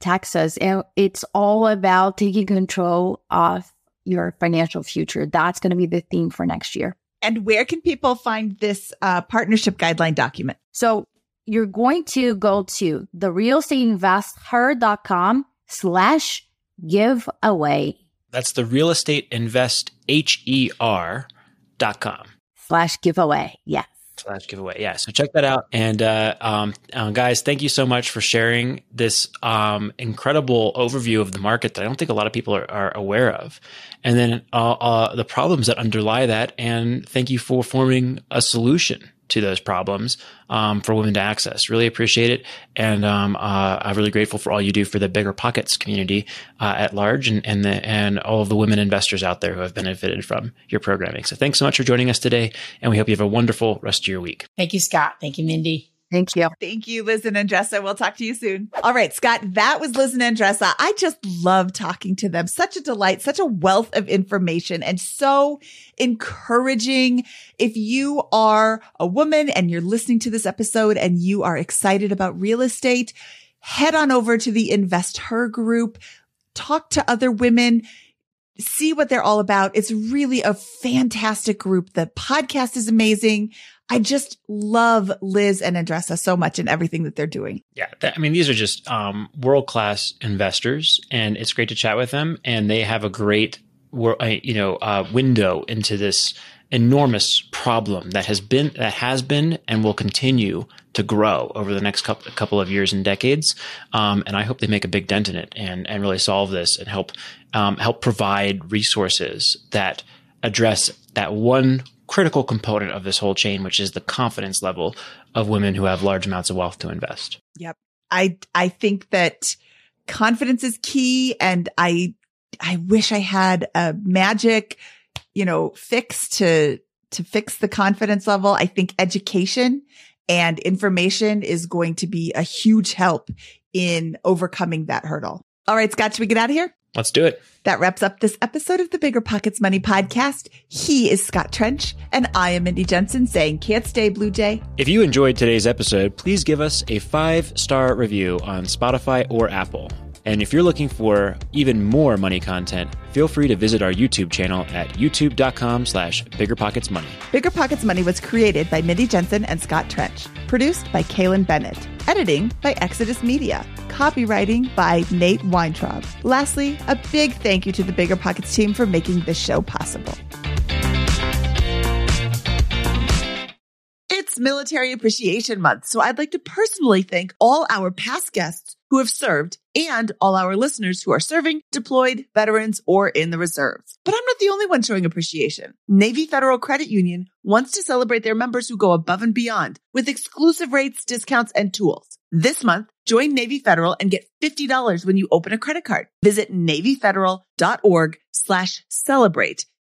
Texas. 0.00 0.56
And 0.56 0.82
it's 0.96 1.24
all 1.34 1.66
about 1.66 2.18
taking 2.18 2.46
control 2.46 3.22
of 3.30 3.72
your 4.04 4.34
financial 4.40 4.82
future. 4.82 5.26
That's 5.26 5.60
going 5.60 5.70
to 5.70 5.76
be 5.76 5.86
the 5.86 6.00
theme 6.00 6.30
for 6.30 6.46
next 6.46 6.74
year. 6.74 6.96
And 7.22 7.44
where 7.44 7.64
can 7.64 7.80
people 7.82 8.14
find 8.14 8.56
this 8.58 8.92
uh, 9.02 9.20
partnership 9.22 9.76
guideline 9.76 10.14
document? 10.14 10.58
So 10.72 11.06
you're 11.44 11.66
going 11.66 12.04
to 12.04 12.34
go 12.36 12.62
to 12.62 13.06
the 13.12 13.30
realestateinvesther.com 13.30 15.44
slash 15.66 16.48
giveaway. 16.86 17.98
That's 18.30 18.52
the 18.52 18.64
real 18.64 18.90
estate 18.90 19.28
invest 19.30 19.90
H 20.08 20.42
E 20.46 20.70
R 20.80 21.26
dot 21.28 21.34
com 22.00 22.26
slash 22.56 23.00
giveaway. 23.00 23.58
Yes 23.64 23.86
slash 24.20 24.46
giveaway. 24.46 24.76
Yeah. 24.78 24.96
So 24.96 25.12
check 25.12 25.32
that 25.32 25.44
out. 25.44 25.66
And, 25.72 26.00
uh, 26.02 26.36
um, 26.40 26.74
uh, 26.92 27.10
guys, 27.10 27.42
thank 27.42 27.62
you 27.62 27.68
so 27.68 27.86
much 27.86 28.10
for 28.10 28.20
sharing 28.20 28.82
this, 28.92 29.28
um, 29.42 29.92
incredible 29.98 30.72
overview 30.76 31.20
of 31.20 31.32
the 31.32 31.38
market 31.38 31.74
that 31.74 31.82
I 31.82 31.84
don't 31.84 31.96
think 31.96 32.10
a 32.10 32.14
lot 32.14 32.26
of 32.26 32.32
people 32.32 32.54
are, 32.54 32.70
are 32.70 32.96
aware 32.96 33.32
of. 33.32 33.60
And 34.04 34.16
then, 34.16 34.42
uh, 34.52 34.72
uh, 34.72 35.14
the 35.14 35.24
problems 35.24 35.66
that 35.66 35.78
underlie 35.78 36.26
that. 36.26 36.52
And 36.58 37.08
thank 37.08 37.30
you 37.30 37.38
for 37.38 37.64
forming 37.64 38.20
a 38.30 38.42
solution 38.42 39.10
to 39.30 39.40
those 39.40 39.60
problems 39.60 40.16
um, 40.48 40.80
for 40.80 40.94
women 40.94 41.14
to 41.14 41.20
access. 41.20 41.68
Really 41.70 41.86
appreciate 41.86 42.30
it, 42.30 42.46
and 42.76 43.04
um, 43.04 43.36
uh, 43.36 43.78
I'm 43.80 43.96
really 43.96 44.10
grateful 44.10 44.38
for 44.38 44.52
all 44.52 44.60
you 44.60 44.72
do 44.72 44.84
for 44.84 44.98
the 44.98 45.08
BiggerPockets 45.08 45.78
community 45.78 46.26
uh, 46.60 46.74
at 46.76 46.94
large, 46.94 47.28
and 47.28 47.44
and, 47.46 47.64
the, 47.64 47.86
and 47.86 48.18
all 48.20 48.42
of 48.42 48.48
the 48.48 48.56
women 48.56 48.78
investors 48.78 49.22
out 49.22 49.40
there 49.40 49.54
who 49.54 49.60
have 49.60 49.74
benefited 49.74 50.24
from 50.24 50.52
your 50.68 50.80
programming. 50.80 51.24
So 51.24 51.36
thanks 51.36 51.58
so 51.58 51.64
much 51.64 51.76
for 51.76 51.84
joining 51.84 52.10
us 52.10 52.18
today, 52.18 52.52
and 52.82 52.90
we 52.90 52.98
hope 52.98 53.08
you 53.08 53.12
have 53.12 53.20
a 53.20 53.26
wonderful 53.26 53.78
rest 53.82 54.04
of 54.04 54.08
your 54.08 54.20
week. 54.20 54.46
Thank 54.56 54.72
you, 54.72 54.80
Scott. 54.80 55.14
Thank 55.20 55.38
you, 55.38 55.44
Mindy. 55.44 55.90
Thank 56.10 56.34
you. 56.34 56.48
Thank 56.60 56.88
you, 56.88 57.04
Liz 57.04 57.24
and 57.24 57.36
Andresa. 57.36 57.82
We'll 57.82 57.94
talk 57.94 58.16
to 58.16 58.24
you 58.24 58.34
soon. 58.34 58.70
All 58.82 58.92
right, 58.92 59.12
Scott, 59.12 59.40
that 59.54 59.78
was 59.80 59.94
Liz 59.94 60.12
and 60.12 60.22
Andresa. 60.22 60.74
I 60.78 60.92
just 60.98 61.18
love 61.24 61.72
talking 61.72 62.16
to 62.16 62.28
them. 62.28 62.48
Such 62.48 62.76
a 62.76 62.80
delight, 62.80 63.22
such 63.22 63.38
a 63.38 63.44
wealth 63.44 63.94
of 63.96 64.08
information 64.08 64.82
and 64.82 65.00
so 65.00 65.60
encouraging. 65.98 67.24
If 67.58 67.76
you 67.76 68.24
are 68.32 68.82
a 68.98 69.06
woman 69.06 69.50
and 69.50 69.70
you're 69.70 69.80
listening 69.80 70.18
to 70.20 70.30
this 70.30 70.46
episode 70.46 70.96
and 70.96 71.18
you 71.18 71.44
are 71.44 71.56
excited 71.56 72.10
about 72.10 72.40
real 72.40 72.60
estate, 72.60 73.12
head 73.60 73.94
on 73.94 74.10
over 74.10 74.36
to 74.36 74.50
the 74.50 74.70
InvestHER 74.70 75.50
group, 75.52 75.98
talk 76.54 76.90
to 76.90 77.08
other 77.08 77.30
women 77.30 77.82
see 78.58 78.92
what 78.92 79.08
they're 79.08 79.22
all 79.22 79.40
about. 79.40 79.74
It's 79.74 79.90
really 79.90 80.42
a 80.42 80.54
fantastic 80.54 81.58
group. 81.58 81.94
The 81.94 82.10
podcast 82.14 82.76
is 82.76 82.88
amazing. 82.88 83.52
I 83.90 83.98
just 83.98 84.38
love 84.48 85.10
Liz 85.20 85.60
and 85.60 85.76
Andresa 85.76 86.16
so 86.16 86.36
much 86.36 86.60
and 86.60 86.68
everything 86.68 87.02
that 87.02 87.16
they're 87.16 87.26
doing. 87.26 87.62
Yeah, 87.74 87.88
that, 88.00 88.14
I 88.16 88.20
mean, 88.20 88.32
these 88.32 88.48
are 88.48 88.54
just 88.54 88.88
um, 88.88 89.28
world 89.40 89.66
class 89.66 90.14
investors, 90.20 91.00
and 91.10 91.36
it's 91.36 91.52
great 91.52 91.68
to 91.70 91.74
chat 91.74 91.96
with 91.96 92.12
them. 92.12 92.38
And 92.44 92.70
they 92.70 92.82
have 92.82 93.02
a 93.02 93.10
great, 93.10 93.58
you 93.92 94.54
know, 94.54 94.76
uh, 94.76 95.08
window 95.12 95.64
into 95.66 95.96
this 95.96 96.34
enormous 96.70 97.42
problem 97.50 98.10
that 98.10 98.26
has 98.26 98.40
been 98.40 98.70
that 98.76 98.94
has 98.94 99.22
been 99.22 99.58
and 99.66 99.82
will 99.82 99.94
continue 99.94 100.64
to 100.92 101.02
grow 101.02 101.50
over 101.56 101.74
the 101.74 101.80
next 101.80 102.02
couple, 102.02 102.30
couple 102.32 102.60
of 102.60 102.70
years 102.70 102.92
and 102.92 103.04
decades. 103.04 103.56
Um, 103.92 104.22
and 104.26 104.36
I 104.36 104.42
hope 104.42 104.60
they 104.60 104.68
make 104.68 104.84
a 104.84 104.88
big 104.88 105.08
dent 105.08 105.28
in 105.28 105.34
it 105.34 105.52
and 105.56 105.88
and 105.88 106.00
really 106.00 106.18
solve 106.18 106.50
this 106.50 106.78
and 106.78 106.86
help 106.86 107.10
um, 107.54 107.76
help 107.76 108.00
provide 108.00 108.70
resources 108.70 109.56
that 109.72 110.04
address 110.44 110.92
that 111.14 111.34
one 111.34 111.82
critical 112.10 112.42
component 112.42 112.90
of 112.90 113.04
this 113.04 113.18
whole 113.18 113.36
chain, 113.36 113.62
which 113.62 113.78
is 113.78 113.92
the 113.92 114.00
confidence 114.00 114.64
level 114.64 114.96
of 115.36 115.48
women 115.48 115.76
who 115.76 115.84
have 115.84 116.02
large 116.02 116.26
amounts 116.26 116.50
of 116.50 116.56
wealth 116.56 116.76
to 116.76 116.90
invest. 116.90 117.40
Yep. 117.56 117.76
I, 118.10 118.36
I 118.52 118.68
think 118.68 119.08
that 119.10 119.54
confidence 120.08 120.64
is 120.64 120.76
key. 120.82 121.36
And 121.40 121.68
I, 121.78 122.14
I 122.60 122.78
wish 122.78 123.12
I 123.12 123.20
had 123.20 123.68
a 123.76 123.94
magic, 124.02 124.76
you 125.34 125.44
know, 125.44 125.70
fix 125.76 126.28
to, 126.38 126.80
to 127.12 127.22
fix 127.22 127.58
the 127.58 127.68
confidence 127.68 128.26
level. 128.26 128.54
I 128.54 128.66
think 128.66 128.92
education 128.98 129.82
and 130.28 130.58
information 130.58 131.44
is 131.44 131.66
going 131.66 131.94
to 131.94 132.08
be 132.08 132.32
a 132.32 132.42
huge 132.42 132.92
help 132.92 133.30
in 133.72 134.18
overcoming 134.24 134.86
that 134.86 135.04
hurdle. 135.04 135.42
All 135.68 135.76
right, 135.76 135.92
Scott, 135.92 136.14
should 136.14 136.20
we 136.20 136.26
get 136.26 136.38
out 136.38 136.50
of 136.50 136.56
here? 136.56 136.74
Let's 136.94 137.10
do 137.10 137.24
it. 137.24 137.40
That 137.64 137.78
wraps 137.78 138.02
up 138.02 138.20
this 138.20 138.38
episode 138.40 138.80
of 138.80 138.90
the 138.90 138.98
BiggerPockets 138.98 139.60
Money 139.60 139.80
podcast. 139.80 140.48
He 140.68 141.10
is 141.10 141.24
Scott 141.24 141.52
Trench, 141.52 141.94
and 142.10 142.28
I 142.34 142.50
am 142.50 142.64
Mindy 142.64 142.84
Jensen 142.84 143.26
saying, 143.26 143.58
Can't 143.58 143.86
stay, 143.86 144.08
Blue 144.08 144.30
Jay. 144.30 144.62
If 144.78 144.88
you 144.88 145.02
enjoyed 145.02 145.36
today's 145.36 145.66
episode, 145.66 146.16
please 146.16 146.42
give 146.42 146.60
us 146.60 146.82
a 146.88 146.98
five 146.98 147.52
star 147.58 147.94
review 147.94 148.40
on 148.42 148.64
Spotify 148.64 149.26
or 149.30 149.50
Apple. 149.50 149.90
And 150.24 150.42
if 150.42 150.52
you're 150.52 150.62
looking 150.62 150.88
for 150.88 151.36
even 151.52 151.84
more 151.84 152.16
money 152.16 152.40
content, 152.40 152.94
feel 153.12 153.26
free 153.26 153.48
to 153.48 153.56
visit 153.56 153.80
our 153.80 153.92
YouTube 153.92 154.30
channel 154.30 154.66
at 154.72 154.90
youtube.com 154.90 155.86
slash 155.86 156.24
biggerpocketsmoney. 156.24 157.08
BiggerPockets 157.32 157.84
Money 157.84 158.02
was 158.02 158.20
created 158.20 158.68
by 158.70 158.82
Mindy 158.82 159.06
Jensen 159.06 159.44
and 159.46 159.62
Scott 159.62 159.88
Trench. 159.88 160.26
Produced 160.46 160.92
by 160.92 161.02
Kailyn 161.04 161.46
Bennett. 161.46 161.88
Editing 162.06 162.52
by 162.62 162.72
Exodus 162.74 163.22
Media. 163.22 163.64
Copywriting 163.88 164.74
by 164.74 165.04
Nate 165.10 165.42
Weintraub. 165.44 166.04
Lastly, 166.22 166.78
a 166.88 166.98
big 167.10 167.32
thank 167.34 167.64
you 167.64 167.72
to 167.72 167.82
the 167.82 167.92
BiggerPockets 167.92 168.54
team 168.54 168.74
for 168.74 168.84
making 168.84 169.20
this 169.20 169.38
show 169.38 169.62
possible. 169.62 170.14
It's 174.10 174.38
Military 174.38 174.92
Appreciation 174.92 175.60
Month, 175.60 175.86
so 175.86 176.00
I'd 176.00 176.18
like 176.18 176.32
to 176.32 176.38
personally 176.38 177.02
thank 177.02 177.34
all 177.40 177.66
our 177.70 177.90
past 177.90 178.32
guests 178.32 178.76
who 178.90 178.98
have 178.98 179.08
served 179.08 179.58
and 179.74 180.12
all 180.20 180.36
our 180.36 180.56
listeners 180.56 181.02
who 181.02 181.12
are 181.12 181.20
serving, 181.20 181.62
deployed, 181.70 182.24
veterans, 182.34 182.80
or 182.86 183.08
in 183.08 183.30
the 183.30 183.38
reserves. 183.38 183.98
But 184.04 184.14
I'm 184.14 184.24
not 184.26 184.38
the 184.38 184.48
only 184.48 184.66
one 184.66 184.82
showing 184.82 185.06
appreciation. 185.06 185.74
Navy 185.88 186.26
Federal 186.26 186.58
Credit 186.58 186.88
Union 186.88 187.26
wants 187.42 187.72
to 187.72 187.82
celebrate 187.82 188.24
their 188.24 188.34
members 188.34 188.68
who 188.68 188.76
go 188.76 188.92
above 188.92 189.22
and 189.22 189.32
beyond 189.32 189.78
with 189.94 190.08
exclusive 190.08 190.72
rates, 190.72 191.04
discounts, 191.04 191.52
and 191.52 191.72
tools. 191.72 192.18
This 192.32 192.62
month, 192.62 192.88
join 193.06 193.34
Navy 193.34 193.58
Federal 193.58 193.96
and 193.98 194.10
get 194.10 194.26
$50 194.42 195.04
when 195.04 195.16
you 195.16 195.28
open 195.30 195.52
a 195.52 195.58
credit 195.58 195.84
card. 195.84 196.06
Visit 196.22 196.52
NavyFederal.org 196.52 198.18
slash 198.32 198.84
celebrate 198.88 199.66